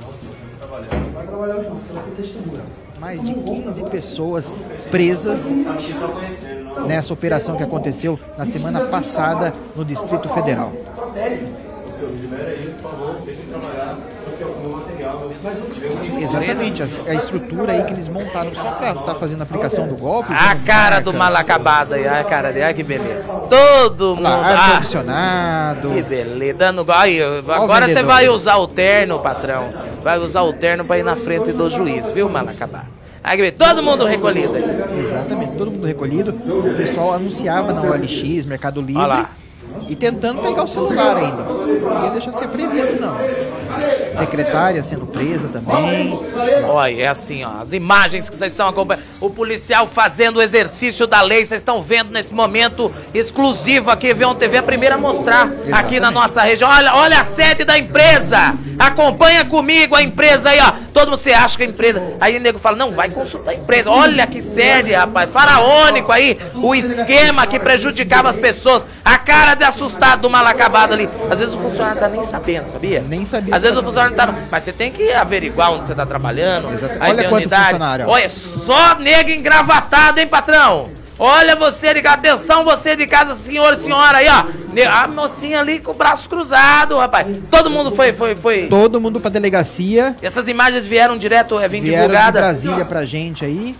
Não, 0.00 1.12
vai 1.12 1.26
trabalhar 1.26 1.56
hoje 1.56 1.68
não, 1.68 1.76
você 1.76 1.92
vai 1.92 2.02
ser 2.02 2.10
testemunha. 2.10 2.64
Mais 2.98 3.22
de 3.22 3.34
15 3.34 3.84
pessoas 3.84 4.52
presas 4.90 5.52
nessa 6.86 7.12
operação 7.12 7.56
que 7.56 7.62
aconteceu 7.62 8.18
na 8.36 8.44
semana 8.44 8.86
passada 8.86 9.54
no 9.76 9.84
Distrito 9.84 10.28
Federal. 10.28 10.72
Exatamente, 16.18 16.82
a, 16.82 16.86
a 17.06 17.14
estrutura 17.14 17.72
aí 17.72 17.84
que 17.84 17.92
eles 17.92 18.08
montaram 18.08 18.54
só 18.54 18.70
para 18.72 18.92
estar 18.92 19.14
fazendo 19.14 19.40
a 19.40 19.44
aplicação 19.44 19.86
do 19.86 19.96
golpe. 19.96 20.32
A 20.32 20.56
cara 20.56 21.00
do 21.00 21.12
mal 21.12 21.34
acabado 21.36 21.94
aí, 21.94 22.06
a 22.06 22.24
cara 22.24 22.52
dele, 22.52 22.64
olha 22.64 22.74
que 22.74 22.82
beleza. 22.82 23.32
Todo 23.48 24.16
mundo. 24.16 24.22
Lá, 24.22 24.40
ah, 24.42 24.66
ar-condicionado. 24.66 25.90
que 25.90 26.02
beleza. 26.02 26.54
Dando, 26.54 26.84
aí, 26.92 27.22
o 27.22 27.52
agora 27.52 27.88
você 27.88 28.02
vai 28.02 28.28
usar 28.28 28.56
o 28.56 28.66
terno, 28.66 29.18
patrão. 29.18 29.70
Vai 30.02 30.18
usar 30.18 30.42
o 30.42 30.52
terno 30.52 30.84
pra 30.84 30.98
ir 30.98 31.04
na 31.04 31.16
frente 31.16 31.52
do 31.52 31.70
juiz, 31.70 32.08
viu, 32.10 32.28
mal 32.28 32.48
acabado? 32.48 32.88
Aí, 33.22 33.36
que 33.36 33.42
beleza. 33.42 33.56
todo 33.56 33.82
mundo 33.82 34.04
recolhido. 34.04 34.54
Exatamente, 34.98 35.56
todo 35.56 35.70
mundo 35.70 35.86
recolhido. 35.86 36.30
O 36.30 36.74
pessoal 36.76 37.14
anunciava 37.14 37.72
na 37.72 37.82
OLX, 37.82 38.46
Mercado 38.46 38.80
Livre. 38.80 39.02
Olha 39.02 39.06
lá. 39.06 39.30
E 39.88 39.96
tentando 39.96 40.40
pegar 40.40 40.64
o 40.64 40.68
celular 40.68 41.16
ainda. 41.16 41.42
Não 41.42 42.04
ia 42.04 42.10
deixar 42.10 42.32
ser 42.32 42.44
apreendido, 42.44 43.00
não. 43.00 43.16
Secretária 44.16 44.82
sendo 44.82 45.06
presa 45.06 45.48
também. 45.48 46.18
Olha, 46.68 47.02
é 47.02 47.08
assim, 47.08 47.44
ó, 47.44 47.60
as 47.60 47.72
imagens 47.72 48.28
que 48.28 48.36
vocês 48.36 48.52
estão 48.52 48.68
acompanhando. 48.68 49.04
O 49.20 49.28
policial 49.28 49.86
fazendo 49.86 50.36
o 50.36 50.42
exercício 50.42 51.06
da 51.06 51.20
lei, 51.20 51.44
vocês 51.44 51.60
estão 51.60 51.82
vendo 51.82 52.12
nesse 52.12 52.32
momento 52.32 52.92
exclusivo 53.12 53.90
aqui, 53.90 54.14
Vion 54.14 54.34
TV, 54.34 54.58
a 54.58 54.62
primeira 54.62 54.94
a 54.94 54.98
mostrar 54.98 55.50
aqui 55.72 55.98
na 55.98 56.10
nossa 56.10 56.42
região. 56.42 56.70
Olha, 56.70 56.94
olha 56.94 57.20
a 57.20 57.24
sede 57.24 57.64
da 57.64 57.76
empresa. 57.76 58.54
Acompanha 58.78 59.44
comigo 59.44 59.94
a 59.94 60.02
empresa 60.02 60.50
aí, 60.50 60.60
ó. 60.60 60.72
Todo 60.92 61.10
mundo 61.10 61.18
você 61.18 61.32
acha 61.32 61.56
que 61.56 61.64
a 61.64 61.66
empresa. 61.66 62.02
Aí 62.20 62.36
o 62.36 62.40
nego 62.40 62.58
fala: 62.58 62.76
"Não, 62.76 62.92
vai 62.92 63.10
consultar 63.10 63.50
a 63.50 63.54
empresa". 63.54 63.90
Olha 63.90 64.26
que 64.26 64.40
séria, 64.40 65.00
rapaz. 65.00 65.30
Faraônico 65.30 66.12
aí, 66.12 66.38
o 66.54 66.74
esquema 66.74 67.46
que 67.46 67.58
prejudicava 67.58 68.30
as 68.30 68.36
pessoas. 68.36 68.84
A 69.04 69.18
cara 69.18 69.54
de 69.54 69.63
assustado 69.64 70.22
do 70.22 70.30
mal 70.30 70.46
acabado 70.46 70.92
ali. 70.92 71.08
Às 71.30 71.40
vezes 71.40 71.54
o 71.54 71.58
funcionário 71.58 72.00
tá 72.00 72.08
nem 72.08 72.22
sabendo, 72.24 72.70
sabia? 72.72 73.04
Nem 73.08 73.24
sabia. 73.24 73.56
Às 73.56 73.62
vezes 73.62 73.76
o 73.76 73.82
funcionário 73.82 74.16
tá. 74.16 74.34
Mas 74.50 74.62
você 74.62 74.72
tem 74.72 74.90
que 74.92 75.12
averiguar 75.12 75.72
onde 75.72 75.86
você 75.86 75.94
tá 75.94 76.06
trabalhando. 76.06 76.68
Aí 77.00 77.10
Olha 77.10 77.28
quanto 77.28 77.42
unidade. 77.42 77.64
funcionário. 77.64 78.08
Olha, 78.08 78.28
só 78.30 78.94
nego 78.96 79.30
engravatado, 79.30 80.20
hein, 80.20 80.26
patrão? 80.26 80.90
Olha 81.18 81.54
você 81.54 81.94
de 81.94 82.06
atenção 82.06 82.64
você 82.64 82.96
de 82.96 83.06
casa, 83.06 83.34
senhor 83.36 83.74
e 83.74 83.80
senhora 83.80 84.18
aí, 84.18 84.28
ó. 84.28 84.44
A 84.82 85.06
mocinha 85.06 85.60
ali 85.60 85.78
com 85.78 85.92
o 85.92 85.94
braço 85.94 86.28
cruzado, 86.28 86.96
rapaz. 86.96 87.26
Todo 87.50 87.70
mundo 87.70 87.92
foi, 87.92 88.12
foi, 88.12 88.34
foi. 88.34 88.66
Todo 88.66 89.00
mundo 89.00 89.20
pra 89.20 89.30
delegacia. 89.30 90.16
Essas 90.20 90.48
imagens 90.48 90.86
vieram 90.86 91.16
direto, 91.16 91.58
é, 91.58 91.68
vim 91.68 91.80
Vieram 91.80 92.06
de 92.06 92.08
divulgada. 92.08 92.40
Brasília 92.40 92.84
pra 92.84 93.04
gente 93.04 93.44
aí. 93.44 93.74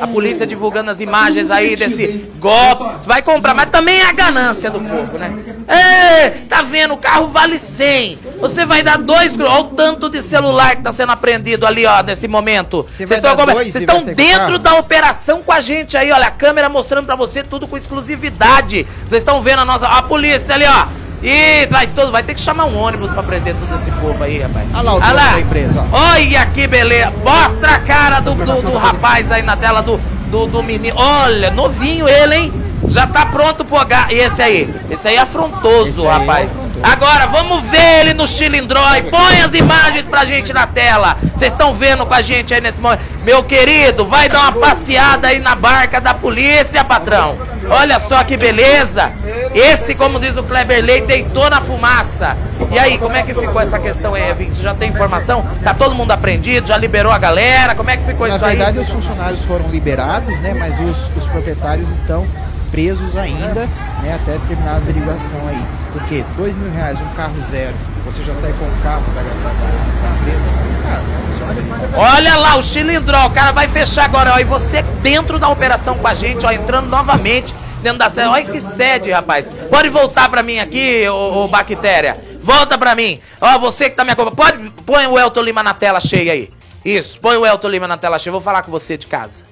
A 0.00 0.06
polícia 0.06 0.46
divulgando 0.46 0.90
as 0.90 1.00
imagens 1.00 1.50
aí 1.50 1.76
desse 1.76 2.28
golpe. 2.38 3.06
Vai 3.06 3.22
comprar, 3.22 3.54
mas 3.54 3.70
também 3.70 4.00
é 4.00 4.06
a 4.06 4.12
ganância 4.12 4.70
do 4.70 4.80
povo, 4.80 5.18
né? 5.18 5.32
É, 5.68 6.30
tá 6.48 6.62
vendo? 6.62 6.94
O 6.94 6.96
carro 6.96 7.28
vale 7.28 7.58
100. 7.58 8.18
Você 8.40 8.66
vai 8.66 8.82
dar 8.82 8.98
dois. 8.98 9.38
Olha 9.38 9.60
o 9.60 9.64
tanto 9.64 10.08
de 10.08 10.22
celular 10.22 10.76
que 10.76 10.82
tá 10.82 10.92
sendo 10.92 11.12
apreendido 11.12 11.66
ali, 11.66 11.86
ó, 11.86 12.02
nesse 12.02 12.26
momento. 12.26 12.86
Vocês 12.90 13.10
estão 13.10 14.04
com 14.04 14.12
dentro 14.12 14.58
da 14.58 14.74
operação 14.74 15.42
com 15.42 15.52
a 15.52 15.60
gente 15.60 15.96
aí, 15.96 16.10
olha. 16.10 16.26
A 16.26 16.30
câmera 16.30 16.68
mostrando 16.68 17.06
pra 17.06 17.16
você 17.16 17.42
tudo 17.42 17.66
com 17.66 17.76
exclusividade. 17.76 18.86
Vocês 19.06 19.22
estão 19.22 19.42
vendo 19.42 19.60
a 19.60 19.64
nossa. 19.64 19.86
A 19.86 20.02
polícia 20.02 20.39
ali, 20.48 20.64
ó. 20.66 20.86
E 21.22 21.66
vai 21.66 21.86
todo, 21.86 22.10
vai 22.10 22.22
ter 22.22 22.32
que 22.34 22.40
chamar 22.40 22.64
um 22.64 22.78
ônibus 22.78 23.10
pra 23.10 23.22
prender 23.22 23.54
todo 23.54 23.78
esse 23.78 23.90
povo 23.90 24.22
aí, 24.24 24.38
rapaz. 24.40 24.66
Olha 24.72 24.82
lá 24.82 24.92
o 24.92 24.96
Olha 24.96 25.12
lá. 25.12 25.32
da 25.32 25.40
empresa, 25.40 25.86
ó. 25.92 26.12
Olha 26.12 26.46
que 26.46 26.66
beleza. 26.66 27.12
Mostra 27.22 27.72
a 27.74 27.78
cara 27.80 28.20
do, 28.20 28.34
do, 28.34 28.62
do 28.62 28.76
rapaz 28.78 29.30
aí 29.30 29.42
na 29.42 29.56
tela 29.56 29.82
do, 29.82 30.00
do, 30.30 30.46
do 30.46 30.62
menino. 30.62 30.96
Olha, 30.96 31.50
novinho 31.50 32.08
ele, 32.08 32.34
hein? 32.36 32.52
Já 32.88 33.06
tá 33.06 33.26
pronto 33.26 33.64
pro 33.66 33.76
H. 33.78 34.06
E 34.10 34.14
esse 34.18 34.40
aí? 34.40 34.74
Esse 34.88 35.08
aí 35.08 35.16
é 35.16 35.20
afrontoso, 35.20 36.06
rapaz. 36.06 36.58
Agora, 36.82 37.26
vamos 37.26 37.62
ver 37.64 38.00
ele 38.00 38.14
no 38.14 38.26
Chilindrói. 38.26 39.02
Põe 39.02 39.42
as 39.42 39.52
imagens 39.54 40.06
pra 40.06 40.24
gente 40.24 40.52
na 40.52 40.66
tela. 40.66 41.16
Vocês 41.36 41.52
estão 41.52 41.74
vendo 41.74 42.06
com 42.06 42.14
a 42.14 42.22
gente 42.22 42.54
aí 42.54 42.60
nesse 42.60 42.80
momento. 42.80 43.02
Meu 43.22 43.42
querido, 43.44 44.06
vai 44.06 44.28
dar 44.28 44.40
uma 44.40 44.52
passeada 44.52 45.28
aí 45.28 45.40
na 45.40 45.54
barca 45.54 46.00
da 46.00 46.14
polícia, 46.14 46.82
patrão. 46.82 47.36
Olha 47.68 48.00
só 48.00 48.24
que 48.24 48.36
beleza. 48.36 49.12
Esse, 49.54 49.94
como 49.94 50.18
diz 50.18 50.36
o 50.36 50.42
Kleber 50.42 50.82
Leite, 50.82 51.06
deitou 51.06 51.48
na 51.50 51.60
fumaça. 51.60 52.36
E 52.70 52.78
aí, 52.78 52.98
como 52.98 53.14
é 53.14 53.22
que 53.22 53.34
ficou 53.34 53.60
essa 53.60 53.78
questão 53.78 54.14
aí, 54.14 54.30
Evin? 54.30 54.50
Você 54.50 54.62
já 54.62 54.74
tem 54.74 54.88
informação? 54.90 55.44
Tá 55.62 55.74
todo 55.74 55.94
mundo 55.94 56.12
apreendido? 56.12 56.66
Já 56.68 56.76
liberou 56.76 57.12
a 57.12 57.18
galera? 57.18 57.74
Como 57.74 57.90
é 57.90 57.96
que 57.96 58.04
ficou 58.04 58.26
Na 58.26 58.36
isso 58.36 58.44
verdade, 58.44 58.78
aí? 58.78 58.84
os 58.84 58.90
funcionários 58.90 59.42
foram 59.42 59.68
liberados, 59.68 60.38
né? 60.40 60.54
Mas 60.54 60.78
os, 60.80 61.10
os 61.16 61.26
proprietários 61.30 61.90
estão 61.90 62.26
presos 62.70 63.16
ainda, 63.16 63.66
né? 64.02 64.14
Até 64.22 64.38
terminar 64.46 64.72
a 64.72 64.76
averiguação 64.76 65.38
aí. 65.48 65.62
Porque 65.92 66.24
dois 66.36 66.54
mil 66.56 66.70
reais, 66.72 66.98
um 67.00 67.08
carro 67.14 67.34
zero, 67.50 67.74
você 68.04 68.22
já 68.22 68.34
sai 68.34 68.52
com 68.52 68.64
o 68.66 68.76
carro 68.82 69.02
da, 69.14 69.22
da, 69.22 69.28
da- 69.30 69.52
da 69.52 70.80
cara, 70.82 71.02
funciona. 71.26 71.96
Olha 71.96 72.36
lá 72.36 72.56
o 72.56 72.62
Chilindró, 72.62 73.26
o 73.26 73.30
cara 73.30 73.52
vai 73.52 73.68
fechar 73.68 74.04
agora, 74.04 74.34
ó. 74.34 74.38
E 74.38 74.44
você 74.44 74.82
dentro 75.02 75.38
da 75.38 75.48
operação 75.48 75.96
com 75.98 76.06
a 76.06 76.14
gente, 76.14 76.44
ó, 76.46 76.50
entrando 76.50 76.88
novamente 76.88 77.54
dentro 77.82 77.98
da 77.98 78.08
sede. 78.10 78.28
Olha 78.28 78.44
que 78.44 78.60
sede, 78.60 79.10
rapaz. 79.10 79.48
Pode 79.68 79.88
voltar 79.88 80.28
pra 80.28 80.42
mim 80.42 80.58
aqui, 80.58 81.08
ô, 81.08 81.44
ô 81.44 81.48
Bactéria. 81.48 82.16
Volta 82.42 82.78
pra 82.78 82.94
mim. 82.94 83.20
Ó, 83.40 83.58
você 83.58 83.90
que 83.90 83.96
tá 83.96 84.04
me 84.04 84.12
acompanhando. 84.12 84.36
Pode, 84.36 84.70
põe 84.86 85.06
o 85.06 85.18
Elton 85.18 85.42
Lima 85.42 85.62
na 85.62 85.74
tela 85.74 86.00
cheia 86.00 86.32
aí. 86.32 86.50
Isso, 86.84 87.18
põe 87.20 87.36
o 87.36 87.44
Elton 87.44 87.68
Lima 87.68 87.86
na 87.88 87.96
tela 87.96 88.18
cheia. 88.18 88.32
Vou 88.32 88.40
falar 88.40 88.62
com 88.62 88.70
você 88.70 88.96
de 88.96 89.06
casa. 89.06 89.44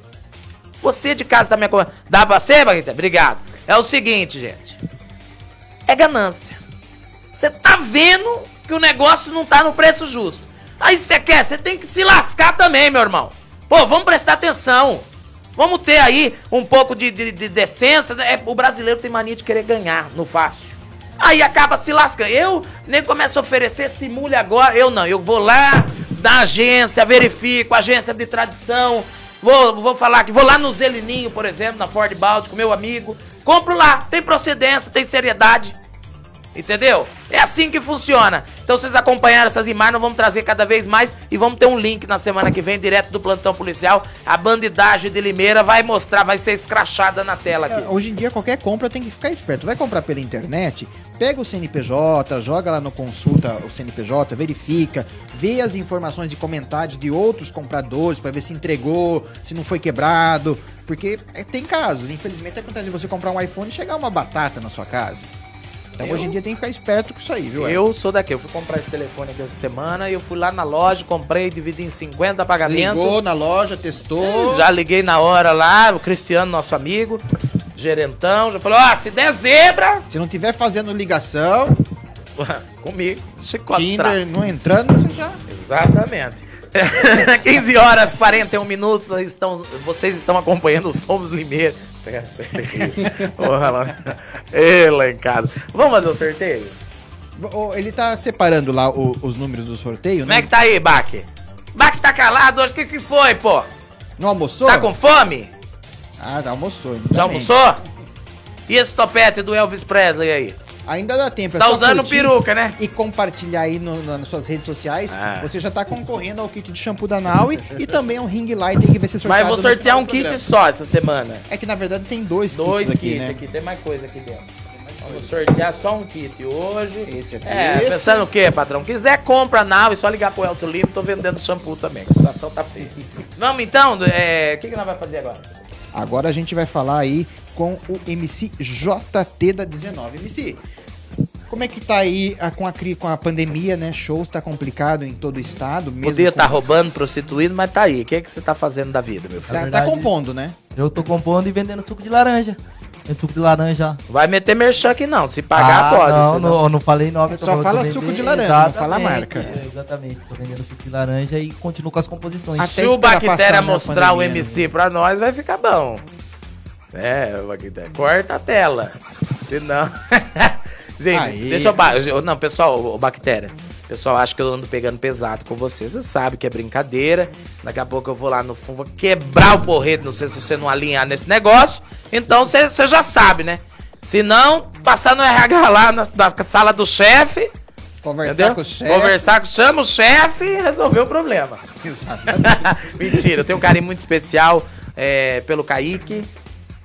Você 0.83 1.15
de 1.15 1.25
casa 1.25 1.51
tá 1.51 1.57
me 1.57 1.67
acompanhando. 1.67 1.93
Dá 2.09 2.25
pra 2.25 2.41
ser, 2.41 2.65
Bactéria? 2.65 2.93
Obrigado. 2.93 3.41
É 3.67 3.77
o 3.77 3.85
seguinte, 3.85 4.39
gente. 4.39 4.79
É 5.87 5.95
ganância. 5.95 6.59
Você 7.33 7.51
tá 7.51 7.77
vendo 7.77 8.43
que 8.67 8.75
o 8.75 8.79
negócio 8.79 9.33
não 9.33 9.45
tá 9.45 9.63
no 9.65 9.73
preço 9.73 10.07
justo. 10.07 10.47
Aí 10.79 10.97
você 10.97 11.19
quer, 11.19 11.45
você 11.45 11.59
tem 11.59 11.79
que 11.79 11.87
se 11.87 12.05
lascar 12.05 12.57
também, 12.57 12.91
meu 12.91 13.01
irmão. 13.01 13.31
Pô, 13.69 13.87
vamos 13.87 14.05
prestar 14.05 14.35
atenção. 14.35 15.01
Vamos 15.55 15.81
ter 15.83 15.99
aí 15.99 16.39
um 16.53 16.65
pouco 16.65 16.95
de, 16.95 17.11
de, 17.11 17.33
de 17.33 17.49
decência. 17.49 18.15
É, 18.23 18.41
o 18.47 18.55
brasileiro 18.55 19.01
tem 19.01 19.11
mania 19.11 19.35
de 19.35 19.43
querer 19.43 19.65
ganhar 19.65 20.09
no 20.15 20.25
fácil. 20.25 20.69
Aí 21.19 21.43
acaba 21.43 21.77
se 21.77 21.93
lascando. 21.93 22.31
Eu 22.31 22.65
nem 22.87 23.03
começo 23.03 23.39
a 23.39 23.43
oferecer, 23.43 23.91
simule 23.91 24.37
agora. 24.37 24.77
Eu 24.77 24.89
não, 24.91 25.05
eu 25.07 25.19
vou 25.19 25.39
lá, 25.41 25.85
na 26.23 26.43
agência, 26.43 27.05
verifico, 27.05 27.75
agência 27.75 28.15
de 28.15 28.25
tradição. 28.25 29.05
Vou, 29.43 29.77
vou 29.77 29.95
falar 29.95 30.25
que 30.25 30.33
vou 30.33 30.45
lá 30.45 30.59
no 30.59 30.73
Zelininho, 30.73 31.31
por 31.31 31.45
exemplo, 31.45 31.79
na 31.79 31.87
Ford 31.87 32.13
Báltico, 32.17 32.57
meu 32.57 32.73
amigo. 32.73 33.17
Compro 33.45 33.77
lá, 33.77 34.07
tem 34.11 34.21
procedência, 34.21 34.91
tem 34.91 35.05
seriedade. 35.05 35.75
Entendeu? 36.59 37.07
É 37.31 37.39
assim 37.39 37.71
que 37.71 37.81
funciona. 37.81 38.45
Então 38.65 38.77
vocês 38.77 38.97
acompanharam 38.97 39.49
essas 39.49 39.69
imagens, 39.69 40.01
vamos 40.01 40.17
trazer 40.17 40.43
cada 40.43 40.67
vez 40.67 40.89
mais 40.89 41.13
e 41.31 41.37
vamos 41.37 41.57
ter 41.57 41.67
um 41.67 41.79
link 41.79 42.05
na 42.05 42.19
semana 42.19 42.51
que 42.51 42.61
vem, 42.61 42.81
direto 42.81 43.13
do 43.13 43.21
plantão 43.21 43.55
policial. 43.55 44.03
A 44.27 44.37
bandidagem 44.37 45.09
de 45.09 45.21
Limeira 45.21 45.63
vai 45.63 45.85
mostrar, 45.85 46.25
vai 46.25 46.37
ser 46.37 46.53
escrachada 46.53 47.23
na 47.23 47.37
tela 47.37 47.67
aqui. 47.67 47.81
É, 47.81 47.89
Hoje 47.89 48.11
em 48.11 48.15
dia, 48.15 48.29
qualquer 48.29 48.59
compra 48.59 48.91
tem 48.91 49.01
que 49.01 49.11
ficar 49.11 49.31
esperto. 49.31 49.67
Vai 49.67 49.77
comprar 49.77 50.03
pela 50.03 50.19
internet, 50.19 50.89
pega 51.17 51.41
o 51.41 51.45
CNPJ, 51.45 52.41
joga 52.41 52.73
lá 52.73 52.81
no 52.81 52.91
consulta 52.91 53.57
o 53.65 53.71
CNPJ, 53.71 54.35
verifica, 54.35 55.07
vê 55.35 55.61
as 55.61 55.77
informações 55.77 56.29
de 56.29 56.35
comentários 56.35 56.99
de 56.99 57.09
outros 57.09 57.53
compradores 57.53 58.19
para 58.19 58.33
ver 58.33 58.41
se 58.41 58.53
entregou, 58.53 59.25
se 59.45 59.55
não 59.55 59.63
foi 59.63 59.79
quebrado. 59.79 60.59
Porque 60.89 61.21
é, 61.35 61.45
tem 61.45 61.63
casos, 61.63 62.11
infelizmente 62.11 62.59
acontece 62.59 62.87
de 62.87 62.91
você 62.91 63.07
comprar 63.07 63.31
um 63.31 63.41
iPhone 63.41 63.69
e 63.69 63.73
chegar 63.73 63.95
uma 63.95 64.11
batata 64.11 64.61
na 64.61 64.71
sua 64.71 64.87
casa. 64.87 65.25
Então 65.99 66.07
Eu- 66.07 66.15
hoje 66.15 66.27
em 66.27 66.31
dia 66.31 66.41
tem 66.41 66.53
que 66.55 66.61
ficar 66.61 66.69
esperto 66.71 67.13
com 67.13 67.19
isso 67.19 67.33
aí, 67.33 67.49
viu? 67.51 67.69
Eu 67.69 67.93
sou 67.93 68.13
daqui, 68.13 68.33
eu 68.33 68.39
fui 68.39 68.49
comprar 68.53 68.79
esse 68.79 68.89
telefone 68.89 69.33
aqui 69.33 69.43
essa 69.43 69.57
semana 69.61 70.09
e 70.09 70.13
eu 70.13 70.21
fui 70.21 70.39
lá 70.39 70.53
na 70.53 70.63
loja, 70.63 71.05
comprei, 71.05 71.51
dividi 71.51 71.83
em 71.83 71.91
50 71.91 72.45
pagamentos. 72.45 72.97
Ligou 72.97 73.21
na 73.21 73.33
loja, 73.33 73.77
testou. 73.77 74.55
Já 74.57 74.71
liguei 74.71 75.03
na 75.03 75.19
hora 75.19 75.51
lá, 75.51 75.93
o 75.93 75.99
Cristiano, 75.99 76.53
nosso 76.53 76.73
amigo, 76.77 77.21
gerentão, 77.77 78.53
já 78.53 78.61
falou, 78.61 78.79
ó, 78.79 78.95
se 78.95 79.11
der 79.11 79.33
zebra... 79.33 80.01
Se 80.09 80.21
não 80.21 80.29
tiver 80.29 80.55
fazendo 80.55 80.93
ligação, 80.93 81.77
Comigo, 82.81 83.21
chicote 83.43 83.83
Tinder 83.83 84.25
não 84.25 84.47
entrando, 84.47 84.93
você 84.95 85.13
já... 85.15 85.33
Exatamente. 85.51 86.48
15 87.43 87.77
horas 87.77 88.15
41 88.15 88.65
minutos, 88.65 89.09
estamos, 89.21 89.67
vocês 89.85 90.17
estão 90.17 90.37
acompanhando 90.39 90.89
o 90.91 90.93
Somos 90.97 91.31
Limeira. 91.31 91.75
Você 92.03 92.11
é- 92.11 92.25
é. 93.25 93.29
Porra, 93.29 93.71
lá. 93.71 93.97
Lá 94.93 95.11
em 95.11 95.17
casa. 95.17 95.51
Vamos 95.73 95.93
fazer 95.93 96.09
o 96.09 96.15
sorteio? 96.17 96.67
Ele 97.75 97.93
tá 97.93 98.17
separando 98.17 98.73
lá 98.73 98.89
o- 98.91 99.17
os 99.23 99.37
números 99.37 99.67
do 99.67 99.77
sorteio, 99.77 100.21
Como 100.21 100.33
é 100.33 100.43
que 100.43 100.49
tá 100.49 100.59
aí, 100.59 100.79
Baque? 100.81 101.25
Baque 101.75 102.01
tá 102.01 102.13
calado 102.13 102.61
hoje, 102.61 102.73
o 102.73 102.75
que 102.75 102.85
que 102.87 103.01
foi, 103.01 103.35
pô? 103.35 103.63
Não 104.19 104.29
almoçou? 104.31 104.67
Tá 104.67 104.79
com 104.79 104.93
fome? 104.93 105.49
Ah, 106.21 106.41
já 106.43 106.51
almoçou. 106.51 106.95
Já 106.97 107.01
bem. 107.11 107.21
almoçou? 107.21 107.77
E 108.69 108.77
esse 108.77 108.93
topete 108.93 109.41
do 109.43 109.55
Elvis 109.55 109.85
Presley 109.85 110.31
aí? 110.33 110.55
Ainda 110.89 111.17
dá 111.17 111.31
tempo. 111.31 111.53
Você 111.53 111.59
tá 111.59 111.67
só 111.67 111.75
usando 111.75 112.03
peruca, 112.03 112.55
né? 112.55 112.75
E 112.81 112.89
compartilhar 112.89 113.61
aí 113.63 113.79
no- 113.79 114.03
na- 114.03 114.19
nas 114.19 114.29
suas 114.29 114.47
redes 114.47 114.65
sociais. 114.67 115.13
Ah. 115.15 115.39
Você 115.43 115.61
já 115.61 115.71
tá 115.71 115.85
concorrendo 115.85 116.41
ao 116.41 116.49
kit 116.49 116.73
de 116.73 116.79
shampoo 116.79 117.07
da 117.07 117.21
Naui 117.21 117.59
e 117.79 117.87
também 117.87 118.17
ao 118.17 118.25
ring 118.27 118.55
light 118.55 118.81
que 118.81 118.99
vai 118.99 119.09
ser 119.09 119.17
Mas 119.19 119.23
sorteado. 119.23 119.41
eu 119.43 119.47
vou 119.49 119.57
no 119.59 119.63
sortear 119.63 119.97
um 119.99 120.07
kit 120.07 120.39
só 120.39 120.67
essa 120.69 120.85
semana. 120.85 121.37
É 121.51 121.57
que 121.57 121.67
na 121.67 121.75
verdade 121.75 122.05
tem 122.05 122.25
dois, 122.25 122.57
Dois 122.57 122.85
kits 122.87 122.97
aqui, 122.97 123.11
kits 123.13 123.23
né? 123.25 123.31
aqui, 123.31 123.47
tem 123.49 123.61
mais 123.61 123.79
coisa 123.81 124.07
aqui 124.07 124.19
dentro. 124.21 124.45
Vamos 125.11 125.29
sortear 125.29 125.73
só 125.81 125.95
um 125.97 126.05
kit 126.05 126.45
hoje. 126.45 127.05
Esse 127.17 127.37
é 127.37 127.41
É, 127.47 127.77
desse. 127.79 127.91
pensando 127.93 128.25
o 128.25 128.27
quê, 128.27 128.51
patrão? 128.51 128.83
Quiser, 128.85 129.19
compra 129.19 129.65
na 129.65 129.91
e 129.93 129.97
só 129.97 130.09
ligar 130.09 130.33
pro 130.33 130.45
Elton 130.45 130.67
Lima, 130.67 130.89
tô 130.93 131.01
vendendo 131.03 131.39
shampoo 131.41 131.77
também, 131.77 132.05
a 132.09 132.13
situação 132.13 132.51
tá 132.51 132.63
feia. 132.65 132.91
Vamos 133.39 133.63
então, 133.63 133.99
é, 134.13 134.55
o 134.57 134.61
que, 134.61 134.69
que 134.69 134.77
nós 134.77 134.85
vamos 134.85 135.01
fazer 135.01 135.19
agora? 135.19 135.39
Agora 135.93 136.29
a 136.29 136.33
gente 136.33 136.55
vai 136.55 136.67
falar 136.67 136.99
aí 136.99 137.27
com 137.55 137.73
o 137.89 137.99
MC 138.07 138.51
JT 138.59 139.53
da 139.53 139.65
19. 139.65 140.19
MC, 140.19 140.57
como 141.49 141.65
é 141.65 141.69
que 141.69 141.81
tá 141.81 141.97
aí 141.99 142.37
a- 142.39 142.51
com, 142.51 142.67
a, 142.67 142.73
com 142.99 143.09
a 143.09 143.17
pandemia, 143.17 143.77
né? 143.77 143.93
Shows 143.93 144.29
tá 144.29 144.41
complicado 144.41 145.05
em 145.05 145.11
todo 145.11 145.37
o 145.37 145.41
estado. 145.41 145.91
Mesmo 145.91 146.05
Podia 146.11 146.27
com- 146.31 146.35
estar 146.37 146.47
roubando, 146.47 146.93
prostituindo, 146.93 147.55
mas 147.55 147.71
tá 147.73 147.83
aí. 147.83 148.03
O 148.03 148.05
que, 148.05 148.17
é 148.17 148.21
que 148.21 148.31
você 148.31 148.41
tá 148.41 148.55
fazendo 148.55 148.93
da 148.93 149.01
vida, 149.01 149.29
meu 149.31 149.41
filho? 149.41 149.47
Tá, 149.49 149.55
Na 149.55 149.63
verdade, 149.63 149.87
tá 149.87 149.91
compondo, 149.91 150.33
né? 150.35 150.53
Eu 150.77 150.89
tô 150.91 151.03
compondo 151.03 151.49
e 151.49 151.53
vendendo 151.53 151.83
suco 151.87 152.03
de 152.03 152.09
laranja. 152.09 152.57
Vendo 153.09 153.19
suco 153.19 153.33
de 153.33 153.41
laranja. 153.41 153.97
Vai 154.11 154.27
meter 154.27 154.55
merchan 154.55 154.91
aqui 154.91 155.07
não, 155.07 155.29
se 155.31 155.41
pagar 155.41 155.87
Ah, 155.93 155.97
pode. 155.97 156.13
Não, 156.13 156.35
senão- 156.35 156.51
não, 156.51 156.63
eu 156.65 156.69
não 156.69 156.79
falei 156.81 157.11
nome. 157.11 157.39
Só 157.39 157.47
falando 157.47 157.63
fala 157.63 157.85
suco 157.87 158.13
de 158.13 158.21
laranja, 158.23 158.65
não 158.65 158.73
fala 158.73 158.97
a 158.97 158.99
marca. 158.99 159.39
é, 159.41 159.63
Exatamente, 159.65 160.17
tô 160.29 160.35
vendendo 160.35 160.63
suco 160.63 160.83
de 160.83 160.91
laranja 160.91 161.39
e 161.39 161.51
continuo 161.53 161.91
com 161.91 161.99
as 161.99 162.07
composições. 162.07 162.63
Se 162.71 162.85
o 162.87 162.99
Bactéria 162.99 163.63
mostrar 163.63 164.13
o 164.13 164.23
MC 164.23 164.69
pra 164.69 164.91
nós, 164.91 165.19
vai 165.19 165.33
ficar 165.33 165.57
bom. 165.57 165.97
É, 166.93 167.33
Bactéria. 167.47 167.91
Corta 167.97 168.35
a 168.35 168.39
tela. 168.39 168.93
Senão. 169.47 169.91
Gente, 171.01 171.19
Aí. 171.23 171.49
deixa 171.49 171.75
eu- 172.07 172.21
Não, 172.23 172.37
pessoal, 172.37 172.79
o 172.95 172.99
Bactéria. 172.99 173.49
Pessoal, 173.89 174.19
acho 174.19 174.37
que 174.37 174.43
eu 174.43 174.53
ando 174.53 174.67
pegando 174.67 174.99
pesado 174.99 175.47
com 175.47 175.57
você. 175.57 175.89
Você 175.89 176.03
sabe 176.03 176.37
que 176.37 176.47
é 176.47 176.51
brincadeira. 176.51 177.31
Daqui 177.65 177.81
a 177.81 177.87
pouco 177.87 178.11
eu 178.11 178.15
vou 178.15 178.29
lá 178.29 178.43
no 178.43 178.55
fundo, 178.55 178.77
vou 178.77 178.87
quebrar 178.87 179.57
o 179.57 179.63
porrete. 179.63 180.05
Não 180.05 180.13
sei 180.13 180.29
se 180.29 180.39
você 180.39 180.59
não 180.59 180.69
alinhar 180.69 181.07
nesse 181.07 181.27
negócio. 181.27 181.83
Então 182.13 182.45
você 182.45 182.87
já 182.87 183.03
sabe, 183.03 183.43
né? 183.43 183.59
Se 184.03 184.23
não, 184.23 184.71
passar 184.85 185.17
no 185.17 185.23
RH 185.23 185.69
lá 185.71 185.93
na, 185.93 186.07
na 186.15 186.45
sala 186.45 186.71
do 186.71 186.85
chefe. 186.85 187.51
Conversar 188.03 188.33
entendeu? 188.35 188.55
com 188.55 188.61
o 188.61 188.65
chefe. 188.65 188.93
Conversar 188.93 189.41
com 189.41 189.47
chama 189.47 189.81
o 189.81 189.85
chefe 189.85 190.45
e 190.45 190.61
resolver 190.61 191.01
o 191.01 191.07
problema. 191.07 191.59
Mentira, 193.01 193.41
eu 193.41 193.45
tenho 193.45 193.57
um 193.57 193.61
carinho 193.61 193.87
muito 193.87 194.01
especial 194.01 194.63
é, 194.95 195.41
pelo 195.43 195.65
Kaique. 195.65 196.23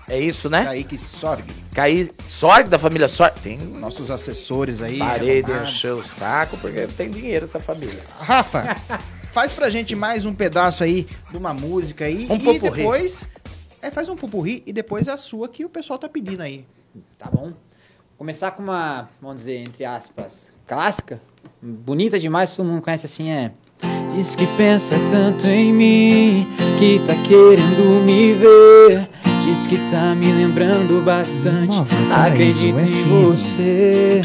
É 0.08 0.20
isso, 0.20 0.50
né? 0.50 0.64
Kaique 0.66 0.98
Sorg. 1.00 1.44
Kaique 1.74 2.14
Sorg, 2.28 2.70
da 2.70 2.78
família 2.78 3.08
Sorg. 3.08 3.34
Tem 3.42 3.58
Nossos 3.58 4.12
assessores 4.12 4.82
aí. 4.82 5.00
parede, 5.00 5.48
renomados. 5.48 5.74
encher 5.76 5.94
o 5.94 6.04
saco, 6.06 6.58
porque 6.58 6.88
tem 6.88 7.10
dinheiro 7.10 7.46
essa 7.46 7.60
família. 7.60 8.02
Rafa, 8.20 8.76
faz 9.32 9.54
pra 9.54 9.70
gente 9.70 9.96
mais 9.96 10.26
um 10.26 10.34
pedaço 10.34 10.84
aí 10.84 11.08
de 11.32 11.38
uma 11.38 11.54
música 11.54 12.06
aí. 12.06 12.28
Um 12.30 12.36
e 12.36 12.40
pupurri. 12.40 12.78
depois. 12.82 13.28
É, 13.82 13.92
faz 13.92 14.08
um 14.10 14.16
pupurri 14.16 14.62
e 14.66 14.74
depois 14.74 15.08
a 15.10 15.18
sua 15.18 15.48
que 15.50 15.64
o 15.66 15.70
pessoal 15.70 15.98
tá 16.00 16.08
pedindo 16.10 16.42
aí. 16.42 16.66
Tá 17.18 17.30
bom? 17.30 17.54
Começar 18.18 18.52
com 18.52 18.64
uma, 18.64 19.10
vamos 19.22 19.38
dizer, 19.38 19.58
entre 19.58 19.84
aspas, 19.84 20.50
clássica. 20.68 21.22
Bonita 21.62 22.20
demais, 22.20 22.56
todo 22.56 22.66
mundo 22.66 22.82
conhece 22.82 23.06
assim, 23.06 23.30
é. 23.30 23.52
Diz 24.16 24.36
que 24.36 24.46
pensa 24.56 24.96
tanto 25.12 25.48
em 25.48 25.74
mim, 25.74 26.48
que 26.80 27.00
tá 27.06 27.14
querendo 27.28 28.04
me 28.06 28.34
ver. 28.34 29.10
Diz 29.46 29.68
que 29.68 29.78
tá 29.92 30.16
me 30.16 30.32
lembrando 30.32 31.04
bastante. 31.04 31.82
Acredito 32.12 32.80
em 32.80 33.04
você. 33.04 34.22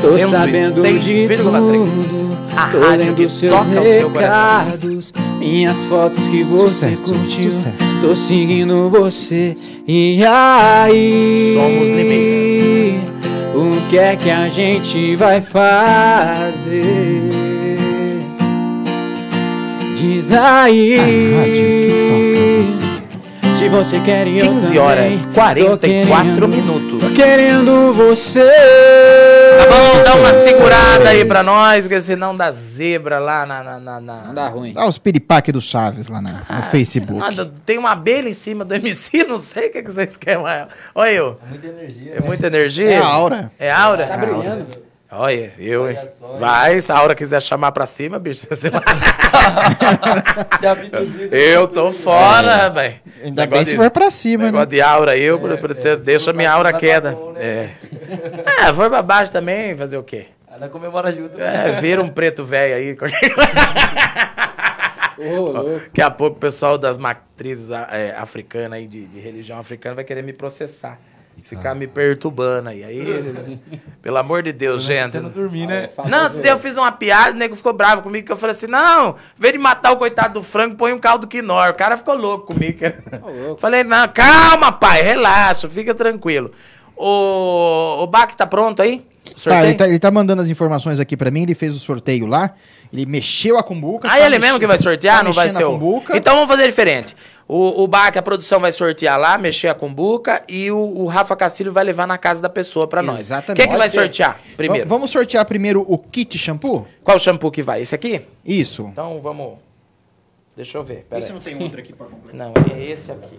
Tô 0.00 0.18
sabendo 0.28 0.82
de 0.82 1.26
106,3. 1.26 1.38
tudo. 1.38 2.38
A 2.56 2.66
Tô 2.68 2.78
lendo 2.78 3.28
seus 3.28 3.52
o 3.52 3.64
seu 3.64 4.10
recados, 4.10 5.12
minhas 5.38 5.78
fotos 5.84 6.18
que 6.26 6.42
você 6.44 6.96
Sucesso, 6.96 7.12
curtiu. 7.14 7.52
sucesso. 7.52 7.74
Tô 8.00 8.14
seguindo 8.14 8.90
você. 8.90 9.54
E 9.86 10.22
aí? 10.24 11.54
Somos 11.56 11.88
Limeira. 11.88 13.18
O 13.54 13.88
que 13.88 13.98
é 13.98 14.16
que 14.16 14.30
a 14.30 14.48
gente 14.48 15.16
vai 15.16 15.40
fazer? 15.40 17.22
Diz 19.96 20.30
aí. 20.32 20.96
Se 23.58 23.68
você 23.68 23.98
quer 24.00 24.26
e 24.28 24.38
eu 24.38 24.46
15 24.52 24.66
também. 24.68 24.80
horas, 24.80 25.26
Tô 25.26 25.32
44 25.32 26.32
querendo- 26.34 26.48
minutos. 26.48 27.02
Tô 27.02 27.10
querendo 27.14 27.92
você. 27.92 28.40
Tá 29.58 29.66
bom, 29.66 30.02
dá 30.04 30.14
uma 30.14 30.32
segurada 30.32 31.08
aí 31.08 31.24
pra 31.24 31.42
nós, 31.42 31.82
porque 31.82 32.00
senão 32.00 32.36
dá 32.36 32.50
zebra 32.52 33.18
lá 33.18 33.44
na. 33.44 33.62
na, 33.64 33.80
na, 33.80 34.00
na- 34.00 34.22
Não 34.26 34.34
dá 34.34 34.48
ruim. 34.48 34.72
Dá 34.72 34.86
os 34.86 34.96
piripaque 34.96 35.50
do 35.50 35.60
Chaves 35.60 36.06
lá 36.06 36.20
na- 36.22 36.42
no 36.48 36.62
Facebook. 36.70 37.18
Nada, 37.18 37.52
tem 37.66 37.76
uma 37.78 37.90
abelha 37.90 38.28
em 38.28 38.34
cima 38.34 38.64
do 38.64 38.72
MC, 38.76 39.24
não 39.24 39.38
sei 39.40 39.68
o 39.68 39.72
que, 39.72 39.82
que 39.82 39.90
vocês 39.90 40.16
querem. 40.16 40.44
Olha 40.94 41.10
eu. 41.10 41.38
Muita 41.48 41.66
energia. 41.66 42.14
É 42.16 42.20
muita 42.20 42.46
energia? 42.46 42.90
É 42.90 42.98
a 42.98 43.06
aura. 43.06 43.50
É 43.58 43.70
aura? 43.70 44.06
Tá 44.06 44.16
brilhando. 44.18 44.66
Olha, 45.10 45.52
eu, 45.58 45.90
hein? 45.90 45.96
Vai, 46.38 46.78
se 46.82 46.92
a 46.92 46.98
aura 46.98 47.14
quiser 47.14 47.40
chamar 47.40 47.72
pra 47.72 47.86
cima, 47.86 48.18
bicho, 48.18 48.46
eu 51.32 51.66
tô 51.68 51.90
fora, 51.92 52.68
velho. 52.68 52.94
Ainda 53.24 53.46
bem 53.46 53.64
se 53.64 53.74
for 53.74 53.90
pra 53.90 54.10
cima, 54.10 54.44
né? 54.44 54.50
Negócio 54.50 54.68
de 54.68 54.82
aura, 54.82 55.16
eu 55.16 55.38
pre- 55.38 55.56
pre- 55.56 55.96
deixa 55.96 56.30
minha 56.32 56.52
aura 56.52 56.74
queda. 56.74 57.16
É. 57.36 57.70
É, 58.66 58.72
for 58.74 58.90
pra 58.90 59.00
baixo 59.00 59.32
também, 59.32 59.74
fazer 59.76 59.96
o 59.96 60.02
quê? 60.02 60.26
Ela 60.52 60.68
comemora 60.68 61.10
junto. 61.10 61.40
É, 61.40 61.80
vira 61.80 62.02
um 62.02 62.08
preto 62.10 62.44
velho 62.44 62.74
aí. 62.74 62.94
Daqui 65.80 66.02
a 66.02 66.10
pouco 66.10 66.36
o 66.36 66.40
pessoal 66.40 66.76
das 66.78 66.98
matrizes 66.98 67.70
é, 67.90 68.14
africanas 68.16 68.74
aí, 68.74 68.86
de, 68.86 69.06
de 69.06 69.18
religião 69.18 69.58
africana, 69.58 69.94
vai 69.96 70.04
querer 70.04 70.22
me 70.22 70.32
processar. 70.32 70.98
Ficar 71.44 71.74
me 71.74 71.86
perturbando 71.86 72.68
aí. 72.68 72.84
Aí, 72.84 73.58
pelo 74.02 74.16
amor 74.18 74.42
de 74.42 74.52
Deus, 74.52 74.82
gente. 74.82 75.12
Você 75.12 75.20
não 75.20 75.30
dormir, 75.30 75.66
né? 75.66 75.90
Não, 76.08 76.28
dia 76.28 76.50
eu 76.50 76.58
fiz 76.58 76.76
uma 76.76 76.92
piada, 76.92 77.32
o 77.32 77.38
nego 77.38 77.56
ficou 77.56 77.72
bravo 77.72 78.02
comigo, 78.02 78.26
que 78.26 78.32
eu 78.32 78.36
falei 78.36 78.54
assim, 78.54 78.66
não, 78.66 79.10
em 79.10 79.40
vez 79.40 79.52
de 79.52 79.58
matar 79.58 79.92
o 79.92 79.96
coitado 79.96 80.34
do 80.34 80.42
frango, 80.42 80.76
põe 80.76 80.92
um 80.92 80.98
caldo 80.98 81.26
quinor. 81.26 81.70
O 81.70 81.74
cara 81.74 81.96
ficou 81.96 82.14
louco 82.14 82.52
comigo. 82.52 82.78
Falei, 83.58 83.82
não, 83.82 84.06
calma, 84.08 84.72
pai, 84.72 85.02
relaxa, 85.02 85.68
fica 85.68 85.94
tranquilo. 85.94 86.52
O, 86.96 88.02
o 88.02 88.06
Bac 88.06 88.34
tá 88.36 88.46
pronto 88.46 88.82
aí? 88.82 89.04
sorteio? 89.36 89.62
Tá, 89.62 89.68
ele, 89.68 89.74
tá, 89.74 89.88
ele 89.88 89.98
tá 89.98 90.10
mandando 90.10 90.42
as 90.42 90.50
informações 90.50 91.00
aqui 91.00 91.16
pra 91.16 91.30
mim, 91.30 91.42
ele 91.42 91.54
fez 91.54 91.74
o 91.74 91.78
sorteio 91.78 92.26
lá, 92.26 92.54
ele 92.92 93.06
mexeu 93.06 93.58
a 93.58 93.62
cumbuca. 93.62 94.08
Ah, 94.08 94.12
tá 94.12 94.16
ele 94.18 94.28
mexendo- 94.30 94.42
mesmo 94.42 94.60
que 94.60 94.66
vai 94.66 94.78
sortear? 94.78 95.18
tá 95.18 95.22
não 95.24 95.32
vai 95.32 95.50
ser 95.50 95.64
o. 95.64 96.02
Então 96.14 96.34
vamos 96.34 96.48
fazer 96.50 96.66
diferente. 96.66 97.16
O, 97.46 97.82
o 97.84 97.88
Bac, 97.88 98.14
a 98.18 98.22
produção 98.22 98.60
vai 98.60 98.70
sortear 98.72 99.18
lá, 99.18 99.38
mexer 99.38 99.68
a 99.68 99.74
cumbuca 99.74 100.42
e 100.46 100.70
o, 100.70 100.76
o 100.78 101.06
Rafa 101.06 101.34
Castilho 101.34 101.72
vai 101.72 101.82
levar 101.82 102.06
na 102.06 102.18
casa 102.18 102.42
da 102.42 102.48
pessoa 102.50 102.86
pra 102.86 103.02
nós. 103.02 103.20
Exatamente. 103.20 103.56
Quem 103.56 103.64
é 103.66 103.72
que 103.72 103.78
vai 103.78 103.88
sortear 103.88 104.38
primeiro? 104.54 104.86
Va- 104.86 104.94
Vamos 104.94 105.10
sortear 105.10 105.44
primeiro 105.46 105.82
o 105.88 105.96
kit 105.96 106.36
shampoo? 106.38 106.86
Qual 107.02 107.18
shampoo 107.18 107.50
que 107.50 107.62
vai? 107.62 107.80
Esse 107.80 107.94
aqui? 107.94 108.20
Isso. 108.44 108.82
Então 108.92 109.18
vamos. 109.22 109.54
Deixa 110.54 110.76
eu 110.76 110.84
ver. 110.84 111.06
Pera 111.08 111.20
Esse 111.20 111.28
aí. 111.28 111.34
não 111.34 111.40
tem 111.40 111.62
outro 111.62 111.80
aqui 111.80 111.92
pra 111.94 112.06
completar. 112.06 112.34
Não, 112.34 112.52
é 112.76 112.84
esse 112.90 113.10
aqui. 113.12 113.38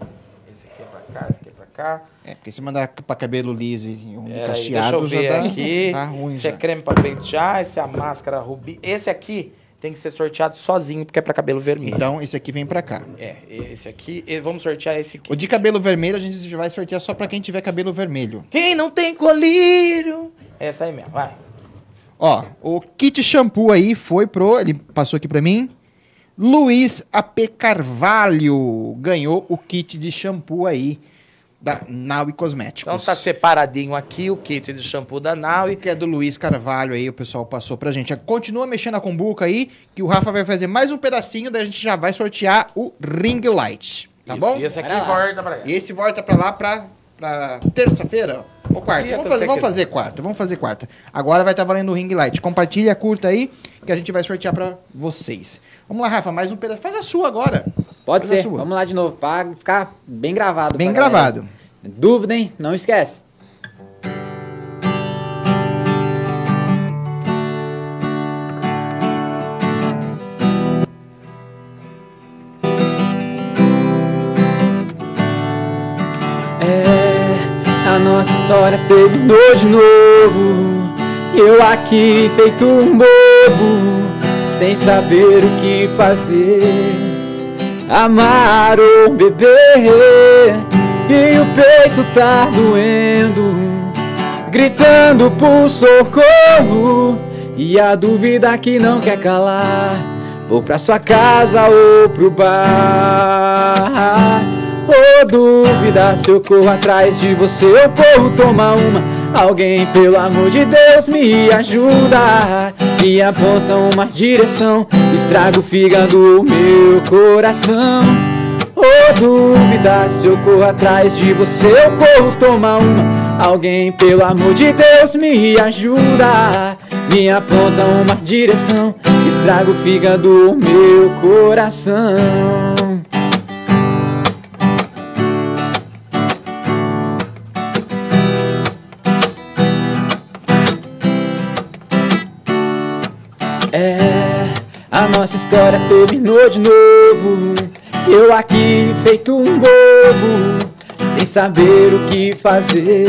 Esse 0.52 0.68
aqui 0.74 0.82
é 0.82 0.86
pra 0.86 1.02
cá, 1.22 1.28
esse 1.30 1.40
aqui 1.42 1.49
cá. 1.80 2.02
É, 2.26 2.36
porque 2.36 2.52
se 2.52 2.62
mandar 2.62 2.90
pra 2.90 3.16
cabelo 3.16 3.54
liso 3.54 3.88
e 3.88 4.18
um 4.18 4.26
Pera 4.26 4.54
aí, 4.54 4.70
deixa 4.70 4.70
eu 4.70 4.74
cacheado 4.74 5.08
já 5.08 5.20
ver 5.22 5.28
tá, 5.30 5.44
aqui. 5.46 5.90
tá 5.94 6.04
ruim 6.04 6.36
esse 6.36 6.48
é 6.48 6.52
já. 6.52 6.58
creme 6.58 6.82
pra 6.82 6.94
pentear, 7.02 7.62
esse 7.62 7.80
é 7.80 7.82
a 7.82 7.88
máscara 7.88 8.40
rubi. 8.40 8.78
Esse 8.84 9.10
aqui 9.10 9.54
tem 9.80 9.94
que 9.94 10.00
ser 10.00 10.12
sorteado 10.12 10.58
sozinho, 10.58 11.06
porque 11.06 11.18
é 11.18 11.22
pra 11.22 11.34
cabelo 11.34 11.60
vermelho. 11.62 11.96
Então 11.96 12.22
esse 12.22 12.36
aqui 12.36 12.52
vem 12.52 12.66
pra 12.66 12.82
cá. 12.82 13.02
É, 13.18 13.38
esse 13.50 13.88
aqui. 13.88 14.26
e 14.28 14.40
Vamos 14.42 14.62
sortear 14.62 15.00
esse 15.00 15.18
aqui. 15.18 15.32
O 15.32 15.36
de 15.36 15.48
cabelo 15.48 15.80
vermelho 15.80 16.18
a 16.18 16.20
gente 16.20 16.54
vai 16.54 16.70
sortear 16.70 17.00
só 17.00 17.14
pra 17.14 17.28
quem 17.28 17.40
tiver 17.40 17.62
cabelo 17.62 17.94
vermelho. 17.94 18.44
Quem 18.50 18.76
não 18.76 18.92
tem 18.92 19.16
colírio? 19.16 20.34
Essa 20.60 20.84
aí 20.84 20.92
mesmo, 20.92 21.12
vai. 21.12 21.34
Ó, 22.22 22.44
o 22.62 22.82
kit 22.82 23.24
shampoo 23.24 23.72
aí 23.72 23.96
foi 23.96 24.28
pro. 24.28 24.60
Ele 24.60 24.74
passou 24.74 25.16
aqui 25.16 25.30
pra 25.30 25.42
mim. 25.42 25.70
Luiz 26.38 27.06
AP 27.12 27.48
Carvalho 27.58 28.96
ganhou 29.00 29.46
o 29.48 29.58
kit 29.58 29.98
de 29.98 30.12
shampoo 30.12 30.66
aí 30.66 31.00
da 31.62 31.82
Naui 31.88 32.32
Cosméticos. 32.32 32.94
Então 32.94 33.06
tá 33.06 33.16
separadinho 33.16 33.94
aqui 33.94 34.32
o 34.32 34.38
kit 34.38 34.72
de 34.72 34.82
shampoo 34.82 35.20
da 35.20 35.36
Naui. 35.36 35.76
Que 35.76 35.90
é 35.90 35.96
do 35.96 36.06
Luiz 36.06 36.38
Carvalho 36.38 36.94
aí, 36.94 37.10
o 37.10 37.14
pessoal 37.14 37.46
passou 37.46 37.78
pra 37.78 37.92
gente. 37.92 38.16
Continua 38.16 38.66
mexendo 38.66 38.96
a 38.96 39.02
cumbuca 39.02 39.46
aí, 39.46 39.70
que 39.94 40.02
o 40.02 40.08
Rafa 40.08 40.32
vai 40.32 40.46
fazer 40.46 40.68
mais 40.68 40.92
um 40.92 40.98
pedacinho, 40.98 41.52
daí 41.52 41.64
a 41.64 41.66
gente 41.66 41.82
já 41.82 41.96
vai 41.96 42.14
sortear 42.14 42.70
o 42.76 42.94
ring 43.02 43.42
light. 43.42 44.10
Tá 44.26 44.34
Isso, 44.36 44.40
bom? 44.42 44.58
e 44.58 44.64
esse 44.64 44.80
aqui 44.80 44.90
Bora 44.90 45.02
lá. 45.02 45.26
volta 45.26 45.44
pra 45.44 45.56
cá. 45.58 45.62
Esse 45.70 45.94
volta 45.94 46.24
pra 46.24 46.36
lá 46.36 46.54
pra, 46.54 46.86
pra 47.18 47.60
terça-feira 47.74 48.46
ou 48.74 48.82
quarta. 48.82 49.10
Vamos 49.10 49.28
fazer, 49.28 49.46
vamos 49.48 49.62
fazer 49.62 49.86
quarta, 49.88 50.22
vamos 50.22 50.38
fazer 50.38 50.56
quarta. 50.58 50.90
Agora 51.12 51.44
vai 51.44 51.52
estar 51.54 51.64
valendo 51.64 51.90
o 51.90 51.94
ring 51.94 52.14
light. 52.14 52.40
Compartilha, 52.40 52.94
curta 52.96 53.28
aí, 53.28 53.52
que 53.86 53.92
a 53.92 53.96
gente 53.96 54.12
vai 54.12 54.24
sortear 54.24 54.54
pra 54.54 54.78
vocês. 54.94 55.60
Vamos 55.88 56.04
lá, 56.04 56.08
Rafa, 56.10 56.32
mais 56.32 56.52
um 56.52 56.56
pedaço. 56.56 56.80
Faz 56.82 56.96
a 56.96 57.02
sua 57.02 57.28
agora. 57.28 57.66
Pode 58.10 58.28
Faz 58.28 58.42
ser. 58.42 58.50
Vamos 58.50 58.74
lá 58.74 58.84
de 58.84 58.96
novo, 58.96 59.16
pra 59.18 59.46
ficar 59.56 59.94
bem 60.08 60.34
gravado. 60.34 60.76
Bem 60.76 60.92
pra 60.92 61.04
galera. 61.04 61.32
gravado. 61.32 61.48
Dúvida, 61.84 62.34
hein? 62.34 62.52
Não 62.58 62.74
esquece. 62.74 63.18
É, 76.62 77.90
a 77.96 78.00
nossa 78.00 78.32
história 78.32 78.80
terminou 78.88 79.56
de 79.56 79.66
novo. 79.66 80.90
Eu 81.38 81.62
aqui 81.62 82.32
feito 82.36 82.66
um 82.66 82.98
bobo, 82.98 83.08
sem 84.58 84.76
saber 84.76 85.44
o 85.44 85.62
que 85.62 85.88
fazer. 85.96 87.19
Amar 87.90 88.78
ou 88.80 89.12
beber, 89.12 89.50
e 91.10 91.40
o 91.40 91.46
peito 91.56 92.06
tá 92.14 92.48
doendo, 92.54 93.52
gritando 94.52 95.32
por 95.32 95.68
socorro. 95.68 97.20
E 97.58 97.80
a 97.80 97.96
dúvida 97.96 98.56
que 98.60 98.78
não 98.78 99.02
quer 99.02 99.20
calar. 99.20 99.96
Vou 100.48 100.62
pra 100.62 100.78
sua 100.78 101.00
casa 101.00 101.64
ou 101.68 102.10
pro 102.10 102.30
bar. 102.30 103.82
Ô 104.88 105.26
dúvida, 105.26 106.16
se 106.18 106.30
eu 106.30 106.40
corro 106.42 106.70
atrás 106.70 107.20
de 107.20 107.34
você, 107.34 107.66
eu 107.66 107.90
corro 107.90 108.30
tomar 108.38 108.76
uma. 108.76 109.02
Alguém, 109.34 109.86
pelo 109.88 110.18
amor 110.18 110.50
de 110.50 110.66
Deus, 110.66 111.08
me 111.08 111.52
ajuda. 111.52 112.74
Me 113.02 113.22
aponta 113.22 113.76
uma 113.94 114.06
direção, 114.06 114.86
estraga 115.14 115.60
o 115.60 115.64
fígado, 115.64 116.44
meu 116.44 117.02
coração. 117.08 118.02
Ô 118.76 119.14
dúvida, 119.20 120.08
se 120.10 120.28
eu 120.28 120.38
corro 120.38 120.64
atrás 120.64 121.16
de 121.18 121.34
você, 121.34 121.68
eu 121.68 121.92
corro 121.98 122.36
tomar 122.38 122.78
uma. 122.78 123.44
Alguém, 123.44 123.92
pelo 123.92 124.24
amor 124.24 124.54
de 124.54 124.74
Deus, 124.74 125.16
me 125.16 125.58
ajuda. 125.60 126.78
Me 127.14 127.30
aponta 127.30 127.84
uma 127.84 128.16
direção, 128.24 128.94
estraga 129.28 129.72
o 129.72 129.76
fígado, 129.76 130.58
meu 130.58 131.10
coração. 131.22 132.16
A 145.00 145.08
nossa 145.08 145.38
história 145.38 145.80
terminou 145.88 146.50
de 146.50 146.60
novo. 146.60 147.56
Eu 148.06 148.34
aqui 148.34 148.94
feito 149.04 149.34
um 149.34 149.58
bobo, 149.58 150.60
sem 151.16 151.26
saber 151.26 151.94
o 151.94 152.00
que 152.10 152.36
fazer. 152.36 153.08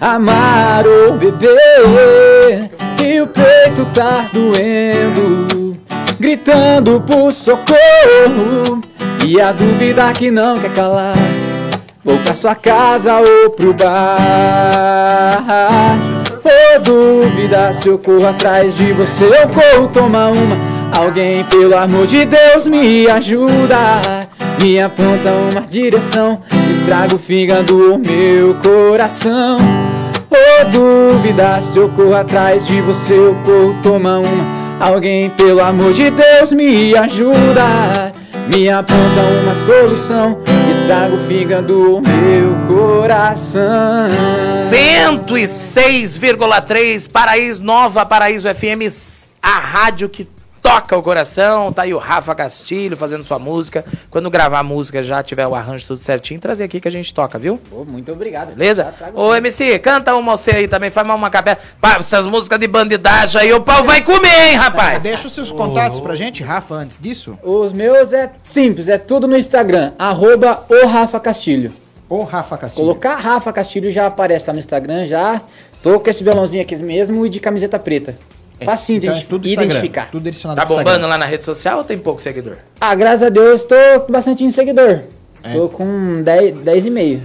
Amar 0.00 0.86
ou 0.86 1.14
beber, 1.14 2.70
e 3.02 3.20
o 3.20 3.26
peito 3.26 3.84
tá 3.92 4.30
doendo, 4.32 5.76
gritando 6.20 7.00
por 7.00 7.32
socorro. 7.32 8.80
E 9.26 9.40
a 9.40 9.50
dúvida 9.52 10.12
que 10.12 10.30
não 10.30 10.58
quer 10.58 10.72
calar. 10.72 11.16
Vou 12.04 12.16
pra 12.18 12.34
sua 12.34 12.54
casa 12.54 13.18
ou 13.18 13.50
pro 13.50 13.74
bar. 13.74 13.90
Ô 16.42 16.80
dúvida, 16.80 17.74
se 17.74 17.88
eu 17.88 17.98
corro 17.98 18.26
atrás 18.26 18.74
de 18.76 18.92
você, 18.92 19.24
eu 19.24 19.48
corro 19.48 19.88
tomar 19.88 20.30
uma. 20.30 20.56
Alguém, 20.96 21.44
pelo 21.44 21.76
amor 21.76 22.06
de 22.06 22.24
Deus, 22.24 22.66
me 22.66 23.06
ajuda. 23.08 24.26
Me 24.60 24.80
aponta 24.80 25.30
uma 25.30 25.60
direção, 25.62 26.40
estraga 26.70 27.14
o 27.14 27.18
fígado, 27.18 27.98
meu 27.98 28.54
coração. 28.62 29.58
Ô 30.30 30.64
dúvida, 30.70 31.60
se 31.62 31.78
eu 31.78 31.88
corro 31.90 32.14
atrás 32.14 32.66
de 32.66 32.80
você, 32.80 33.14
eu 33.14 33.34
corro 33.44 33.76
tomar 33.82 34.20
uma. 34.20 34.60
Alguém, 34.80 35.28
pelo 35.30 35.60
amor 35.60 35.92
de 35.92 36.10
Deus, 36.10 36.52
me 36.52 36.96
ajuda. 36.96 38.12
Me 38.52 38.68
aponta 38.68 39.20
uma 39.42 39.54
solução, 39.54 40.42
estraga 40.70 41.14
o 41.14 41.24
fígado, 41.24 41.96
o 41.96 42.00
meu 42.00 42.56
coração. 42.66 44.08
106,3 44.68 47.08
Paraíso 47.08 47.62
Nova 47.62 48.04
Paraíso 48.04 48.52
FM, 48.52 48.90
a 49.40 49.56
rádio 49.58 50.08
que 50.08 50.26
toca 50.62 50.96
o 50.96 51.02
coração. 51.02 51.72
Tá 51.72 51.82
aí 51.82 51.94
o 51.94 51.98
Rafa 51.98 52.34
Castilho 52.34 52.96
fazendo 52.96 53.24
sua 53.24 53.38
música. 53.38 53.84
Quando 54.10 54.30
gravar 54.30 54.60
a 54.60 54.62
música 54.62 55.02
já 55.02 55.22
tiver 55.22 55.46
o 55.46 55.54
arranjo 55.54 55.86
tudo 55.86 55.98
certinho, 55.98 56.40
trazer 56.40 56.64
aqui 56.64 56.80
que 56.80 56.88
a 56.88 56.90
gente 56.90 57.12
toca, 57.12 57.38
viu? 57.38 57.58
Pô, 57.70 57.84
muito 57.84 58.10
obrigado. 58.12 58.54
Beleza? 58.54 58.94
Ô, 59.14 59.34
MC, 59.34 59.78
canta 59.78 60.14
uma 60.14 60.36
você 60.36 60.52
aí 60.52 60.68
também, 60.68 60.90
faz 60.90 61.06
mais 61.06 61.18
uma 61.18 61.30
capela. 61.30 61.58
Pá, 61.80 61.96
essas 61.98 62.26
músicas 62.26 62.58
de 62.58 62.66
bandidagem 62.66 63.40
aí, 63.40 63.52
o 63.52 63.60
pau 63.60 63.84
vai 63.84 64.02
comer, 64.02 64.50
hein, 64.50 64.56
rapaz? 64.56 65.02
Deixa 65.02 65.26
os 65.26 65.34
seus 65.34 65.52
contatos 65.52 66.00
pra 66.00 66.14
gente, 66.14 66.42
Rafa, 66.42 66.74
antes 66.74 66.98
disso. 66.98 67.38
Os 67.42 67.72
meus 67.72 68.12
é 68.12 68.32
simples, 68.42 68.88
é 68.88 68.98
tudo 68.98 69.26
no 69.28 69.36
Instagram, 69.36 69.92
arroba 69.98 70.64
o 70.68 70.86
Rafa 70.86 71.20
Castilho. 71.20 71.72
O 72.08 72.24
Rafa 72.24 72.56
Castilho. 72.56 72.86
Colocar 72.86 73.16
Rafa 73.16 73.52
Castilho 73.52 73.90
já 73.92 74.06
aparece 74.06 74.46
lá 74.46 74.52
no 74.52 74.58
Instagram, 74.58 75.06
já. 75.06 75.40
Tô 75.82 75.98
com 76.00 76.10
esse 76.10 76.24
violãozinho 76.24 76.62
aqui 76.62 76.76
mesmo 76.76 77.24
e 77.24 77.28
de 77.28 77.38
camiseta 77.38 77.78
preta. 77.78 78.16
Facinho 78.64 79.00
de 79.00 79.06
então 79.06 79.14
é 79.16 79.18
identi- 79.20 79.30
tudo 79.30 79.48
identificar. 79.48 80.08
tudo 80.10 80.22
direcionado 80.22 80.60
Tá 80.60 80.64
bombando 80.66 80.88
Instagram. 80.90 81.06
lá 81.08 81.18
na 81.18 81.26
rede 81.26 81.42
social 81.44 81.78
ou 81.78 81.84
tem 81.84 81.98
pouco 81.98 82.20
seguidor? 82.20 82.56
Ah, 82.80 82.94
graças 82.94 83.22
a 83.22 83.28
Deus, 83.28 83.64
tô 83.64 83.74
com 84.06 84.12
bastante 84.12 84.50
seguidor. 84.52 85.00
Tô 85.54 85.68
com 85.68 86.22
10, 86.22 86.56
10 86.56 86.84
e 86.86 86.90
meio. 86.90 87.22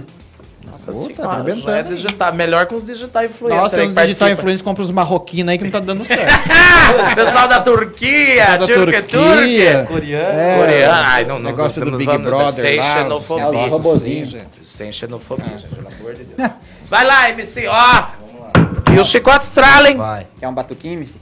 Nossa, 0.70 0.90
Ô, 0.92 1.04
assim, 1.04 1.14
tá 1.14 1.30
arrebentando, 1.30 1.62
já 1.62 1.78
é 1.78 1.82
digital, 1.82 2.32
melhor 2.34 2.66
que 2.66 2.74
os 2.74 2.84
digital 2.86 3.24
influencers. 3.24 3.62
Nossa, 3.62 3.76
tem 3.76 3.92
que 3.94 3.98
uns 4.00 4.06
digital 4.06 4.28
influência 4.30 4.64
compra 4.64 4.82
os 4.82 4.90
marroquinos 4.90 5.50
aí 5.52 5.58
que 5.58 5.64
não 5.64 5.70
tá 5.70 5.80
dando 5.80 6.04
certo. 6.04 6.48
Pessoal 7.14 7.48
da 7.48 7.60
Turquia, 7.60 8.44
Pessoal 8.46 8.58
da 8.58 8.66
Turquia, 8.66 9.02
Turquia. 9.02 9.84
Coreano. 9.86 10.40
É, 10.40 10.56
Coreano. 10.58 10.92
Ai, 11.04 11.24
não, 11.24 11.38
não. 11.38 11.50
negócio 11.50 11.84
do 11.84 11.92
Big 11.96 12.04
vamos- 12.10 12.22
Brother 12.26 12.64
Sem 12.64 12.76
lá, 12.78 12.84
xenofobia. 12.94 13.48
os- 13.48 13.56
é, 13.56 13.64
os 13.64 13.70
robozinhos, 13.70 14.30
Sem- 14.30 14.42
Sem 14.64 14.92
xenofobia, 14.92 15.46
gente, 15.58 15.74
pelo 15.74 15.88
amor 15.88 16.14
de 16.14 16.24
Deus. 16.24 16.50
Vai 16.88 17.04
lá, 17.06 17.30
MC, 17.30 17.66
ó. 17.68 18.04
E 18.94 18.98
o 18.98 19.04
chicote 19.04 19.44
estrala, 19.44 19.88
hein? 19.90 19.96
Vai. 19.96 20.26
Quer 20.38 20.48
um 20.48 20.54
batuquinho, 20.54 20.94
MC? 20.94 21.14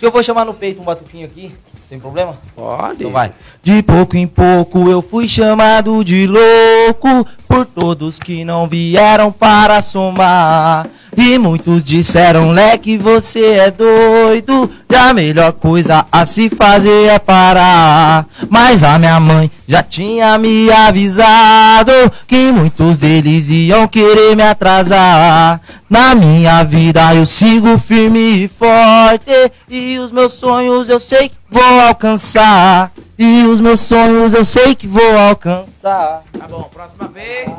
Eu 0.00 0.10
vou 0.10 0.22
chamar 0.22 0.44
no 0.44 0.52
peito 0.52 0.80
um 0.80 0.84
batuquinho 0.84 1.26
aqui, 1.26 1.52
sem 1.88 2.00
problema? 2.00 2.36
Pode. 2.54 2.96
Então 3.00 3.12
vai. 3.12 3.32
De 3.62 3.82
pouco 3.82 4.16
em 4.16 4.26
pouco 4.26 4.90
eu 4.90 5.00
fui 5.00 5.28
chamado 5.28 6.04
de 6.04 6.26
louco 6.26 7.24
por 7.46 7.64
todos 7.64 8.18
que 8.18 8.44
não 8.44 8.66
vieram 8.66 9.30
para 9.30 9.80
somar. 9.80 10.88
E 11.16 11.38
muitos 11.38 11.82
disseram, 11.82 12.50
leque, 12.50 12.98
você 12.98 13.52
é 13.54 13.70
doido. 13.70 14.68
E 14.90 14.94
a 14.94 15.14
melhor 15.14 15.52
coisa 15.52 16.04
a 16.12 16.26
se 16.26 16.50
fazer 16.50 17.06
é 17.06 17.18
parar. 17.18 18.26
Mas 18.50 18.82
a 18.82 18.98
minha 18.98 19.18
mãe 19.18 19.50
já 19.66 19.82
tinha 19.82 20.36
me 20.36 20.70
avisado 20.70 21.92
que 22.26 22.52
muitos 22.52 22.98
deles 22.98 23.48
iam 23.48 23.88
querer 23.88 24.36
me 24.36 24.42
atrasar. 24.42 25.60
Na 25.88 26.14
minha 26.14 26.62
vida 26.64 27.14
eu 27.14 27.24
sigo 27.24 27.78
firme 27.78 28.44
e 28.44 28.48
forte. 28.48 29.52
E 29.70 29.98
os 29.98 30.12
meus 30.12 30.34
sonhos 30.34 30.88
eu 30.88 31.00
sei 31.00 31.30
que 31.30 31.36
vou 31.50 31.80
alcançar. 31.80 32.92
E 33.18 33.44
os 33.44 33.60
meus 33.60 33.80
sonhos 33.80 34.34
eu 34.34 34.44
sei 34.44 34.74
que 34.74 34.86
vou 34.86 35.18
alcançar. 35.18 36.22
Tá 36.38 36.46
bom, 36.48 36.62
próxima 36.64 37.08
vez. 37.08 37.50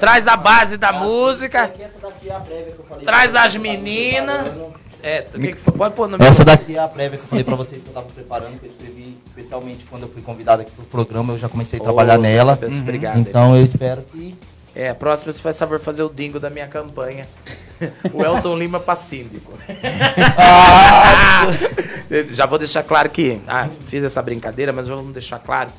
Traz 0.00 0.26
a 0.26 0.36
base 0.36 0.76
da 0.76 0.92
música. 0.92 1.72
Traz 3.04 3.34
as 3.34 3.56
meninas. 3.56 4.48
É, 5.02 5.26
o 5.34 5.38
que? 5.38 5.54
Pode 5.54 5.94
pôr 5.94 6.08
no 6.08 6.16
meu. 6.16 6.26
Essa 6.26 6.44
daqui 6.44 6.76
é 6.76 6.78
a 6.78 6.88
prévia 6.88 7.18
que 7.18 7.24
eu 7.24 7.28
falei 7.28 7.44
pra 7.44 7.54
vocês 7.56 7.82
que 7.82 7.88
eu 7.88 7.92
tava 7.92 8.06
preparando, 8.06 8.58
que 8.58 8.66
eu 8.66 8.70
escrevi 8.70 9.18
especialmente 9.26 9.84
quando 9.90 10.04
eu 10.04 10.08
fui 10.08 10.22
convidado 10.22 10.62
aqui 10.62 10.70
pro 10.70 10.84
programa, 10.86 11.34
eu 11.34 11.38
já 11.38 11.48
comecei 11.48 11.78
a 11.78 11.82
trabalhar 11.82 12.18
Ô, 12.18 12.22
nela. 12.22 12.56
Deus, 12.56 12.78
obrigado. 12.80 13.18
Então 13.18 13.54
eu 13.54 13.62
espero 13.62 14.02
que. 14.10 14.34
É, 14.74 14.88
a 14.88 14.94
próxima 14.94 15.32
você 15.32 15.40
faz 15.40 15.58
favor 15.58 15.78
fazer 15.78 16.02
o 16.02 16.08
dingo 16.08 16.40
da 16.40 16.50
minha 16.50 16.66
campanha. 16.66 17.28
o 18.12 18.24
Elton 18.24 18.56
Lima 18.56 18.80
pra 18.80 18.96
síndico. 18.96 19.52
Já 22.32 22.46
vou 22.46 22.58
deixar 22.58 22.82
claro 22.82 23.08
que. 23.10 23.40
Ah, 23.46 23.68
fiz 23.88 24.02
essa 24.02 24.20
brincadeira, 24.20 24.72
mas 24.72 24.88
vamos 24.88 25.12
deixar 25.12 25.38
claro. 25.38 25.70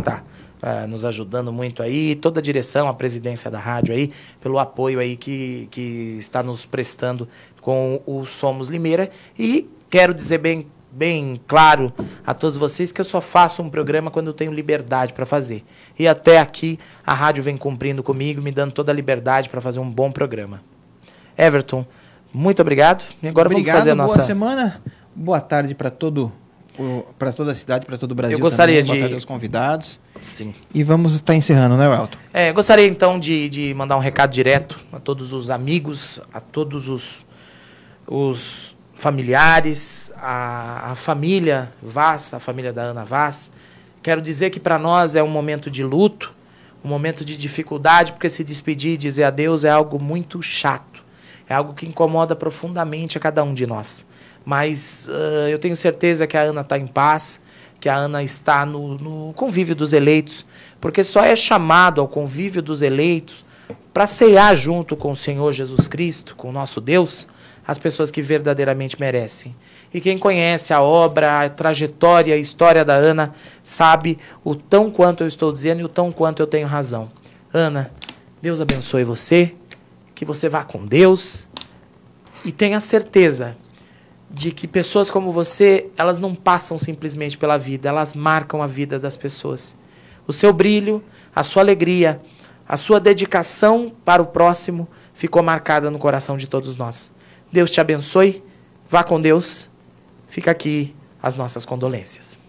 está 0.63 0.87
nos 0.87 1.03
ajudando 1.03 1.51
muito 1.51 1.83
aí. 1.83 2.15
Toda 2.15 2.39
a 2.39 2.43
direção, 2.43 2.87
a 2.87 2.93
presidência 2.93 3.51
da 3.51 3.59
rádio 3.59 3.93
aí, 3.93 4.11
pelo 4.39 4.57
apoio 4.57 4.99
aí 4.99 5.17
que, 5.17 5.67
que 5.69 6.15
está 6.17 6.41
nos 6.41 6.65
prestando 6.65 7.27
com 7.61 8.01
o 8.05 8.25
Somos 8.25 8.69
Limeira. 8.69 9.11
E 9.37 9.69
quero 9.89 10.13
dizer 10.13 10.37
bem, 10.37 10.65
bem 10.89 11.39
claro 11.45 11.91
a 12.25 12.33
todos 12.33 12.55
vocês 12.55 12.93
que 12.93 13.01
eu 13.01 13.05
só 13.05 13.19
faço 13.19 13.61
um 13.61 13.69
programa 13.69 14.09
quando 14.09 14.27
eu 14.27 14.33
tenho 14.33 14.53
liberdade 14.53 15.11
para 15.11 15.25
fazer. 15.25 15.65
E 15.99 16.07
até 16.07 16.39
aqui 16.39 16.79
a 17.05 17.13
rádio 17.13 17.43
vem 17.43 17.57
cumprindo 17.57 18.01
comigo, 18.01 18.41
me 18.41 18.51
dando 18.51 18.71
toda 18.71 18.91
a 18.91 18.95
liberdade 18.95 19.49
para 19.49 19.59
fazer 19.59 19.79
um 19.79 19.89
bom 19.89 20.11
programa. 20.11 20.61
Everton, 21.37 21.85
muito 22.33 22.61
obrigado. 22.61 23.03
E 23.21 23.27
agora 23.27 23.49
Obrigado, 23.49 23.75
vamos 23.75 23.79
fazer 23.79 23.91
a 23.91 23.95
boa 23.95 24.07
nossa. 24.07 24.25
semana. 24.25 24.81
Boa 25.15 25.41
tarde 25.41 25.75
para 25.75 25.91
todo 25.91 26.31
para 27.19 27.31
toda 27.31 27.51
a 27.51 27.55
cidade, 27.55 27.85
para 27.85 27.97
todo 27.97 28.11
o 28.11 28.15
Brasil. 28.15 28.37
Eu 28.37 28.41
gostaria 28.41 28.75
também. 28.81 28.85
Boa 28.87 28.95
de- 28.95 29.01
tarde 29.01 29.13
aos 29.15 29.25
convidados. 29.25 29.99
Sim. 30.21 30.53
E 30.73 30.83
vamos 30.83 31.15
estar 31.15 31.35
encerrando, 31.35 31.75
né, 31.77 31.87
Welton? 31.87 32.17
É, 32.33 32.51
gostaria 32.51 32.87
então 32.87 33.19
de, 33.19 33.47
de 33.49 33.73
mandar 33.73 33.95
um 33.97 33.99
recado 33.99 34.31
direto 34.31 34.79
a 34.91 34.99
todos 34.99 35.33
os 35.33 35.49
amigos, 35.49 36.19
a 36.33 36.39
todos 36.39 36.87
os, 36.89 37.25
os 38.07 38.75
familiares, 38.95 40.11
a, 40.17 40.91
a 40.91 40.95
família 40.95 41.71
Vaz, 41.81 42.33
a 42.33 42.39
família 42.39 42.71
da 42.73 42.83
Ana 42.83 43.03
Vaz. 43.03 43.51
Quero 44.01 44.21
dizer 44.21 44.49
que 44.49 44.59
para 44.59 44.77
nós 44.77 45.15
é 45.15 45.23
um 45.23 45.29
momento 45.29 45.69
de 45.71 45.83
luto, 45.83 46.33
um 46.83 46.89
momento 46.89 47.23
de 47.23 47.37
dificuldade, 47.37 48.11
porque 48.11 48.29
se 48.29 48.43
despedir 48.43 48.93
e 48.93 48.97
dizer 48.97 49.23
adeus 49.23 49.63
é 49.63 49.69
algo 49.69 49.99
muito 50.01 50.41
chato. 50.41 51.01
É 51.47 51.53
algo 51.53 51.73
que 51.73 51.85
incomoda 51.85 52.35
profundamente 52.35 53.17
a 53.17 53.21
cada 53.21 53.43
um 53.43 53.53
de 53.53 53.65
nós. 53.67 54.05
Mas 54.45 55.09
ah, 55.11 55.49
eu 55.49 55.59
tenho 55.59 55.75
certeza 55.75 56.27
que 56.27 56.37
a 56.37 56.41
Ana 56.41 56.61
está 56.61 56.77
em 56.77 56.87
paz, 56.87 57.41
que 57.79 57.89
a 57.89 57.95
Ana 57.95 58.23
está 58.23 58.65
no, 58.65 58.97
no 58.97 59.33
convívio 59.33 59.75
dos 59.75 59.93
eleitos, 59.93 60.45
porque 60.79 61.03
só 61.03 61.23
é 61.23 61.35
chamado 61.35 61.99
ao 61.99 62.07
convívio 62.07 62.61
dos 62.61 62.81
eleitos 62.81 63.45
para 63.93 64.07
cear 64.07 64.55
junto 64.55 64.95
com 64.95 65.11
o 65.11 65.15
Senhor 65.15 65.51
Jesus 65.51 65.87
Cristo, 65.87 66.35
com 66.35 66.49
o 66.49 66.51
nosso 66.51 66.81
Deus, 66.81 67.27
as 67.65 67.77
pessoas 67.77 68.09
que 68.09 68.21
verdadeiramente 68.21 68.99
merecem. 68.99 69.55
E 69.93 70.01
quem 70.01 70.17
conhece 70.17 70.73
a 70.73 70.81
obra, 70.81 71.41
a 71.41 71.49
trajetória, 71.49 72.33
a 72.33 72.37
história 72.37 72.83
da 72.83 72.95
Ana, 72.95 73.33
sabe 73.61 74.17
o 74.43 74.55
tão 74.55 74.89
quanto 74.89 75.21
eu 75.21 75.27
estou 75.27 75.51
dizendo 75.51 75.81
e 75.81 75.83
o 75.83 75.89
tão 75.89 76.11
quanto 76.11 76.41
eu 76.41 76.47
tenho 76.47 76.67
razão. 76.67 77.11
Ana, 77.53 77.91
Deus 78.41 78.59
abençoe 78.59 79.03
você, 79.03 79.53
que 80.15 80.25
você 80.25 80.49
vá 80.49 80.63
com 80.63 80.85
Deus 80.85 81.47
e 82.43 82.51
tenha 82.51 82.79
certeza 82.79 83.55
de 84.33 84.51
que 84.51 84.67
pessoas 84.67 85.11
como 85.11 85.31
você, 85.31 85.91
elas 85.95 86.19
não 86.19 86.33
passam 86.33 86.75
simplesmente 86.75 87.37
pela 87.37 87.55
vida, 87.55 87.87
elas 87.87 88.15
marcam 88.15 88.63
a 88.63 88.67
vida 88.67 88.99
das 88.99 89.15
pessoas. 89.15 89.77
O 90.25 90.33
seu 90.33 90.51
brilho, 90.51 91.03
a 91.35 91.43
sua 91.43 91.61
alegria, 91.61 92.19
a 92.67 92.75
sua 92.75 92.99
dedicação 92.99 93.93
para 94.03 94.23
o 94.23 94.25
próximo 94.25 94.87
ficou 95.13 95.43
marcada 95.43 95.91
no 95.91 95.99
coração 95.99 96.35
de 96.35 96.47
todos 96.47 96.75
nós. 96.75 97.13
Deus 97.51 97.69
te 97.69 97.79
abençoe, 97.79 98.43
vá 98.89 99.03
com 99.03 99.21
Deus. 99.21 99.69
Fica 100.27 100.49
aqui 100.49 100.95
as 101.21 101.35
nossas 101.35 101.63
condolências. 101.63 102.42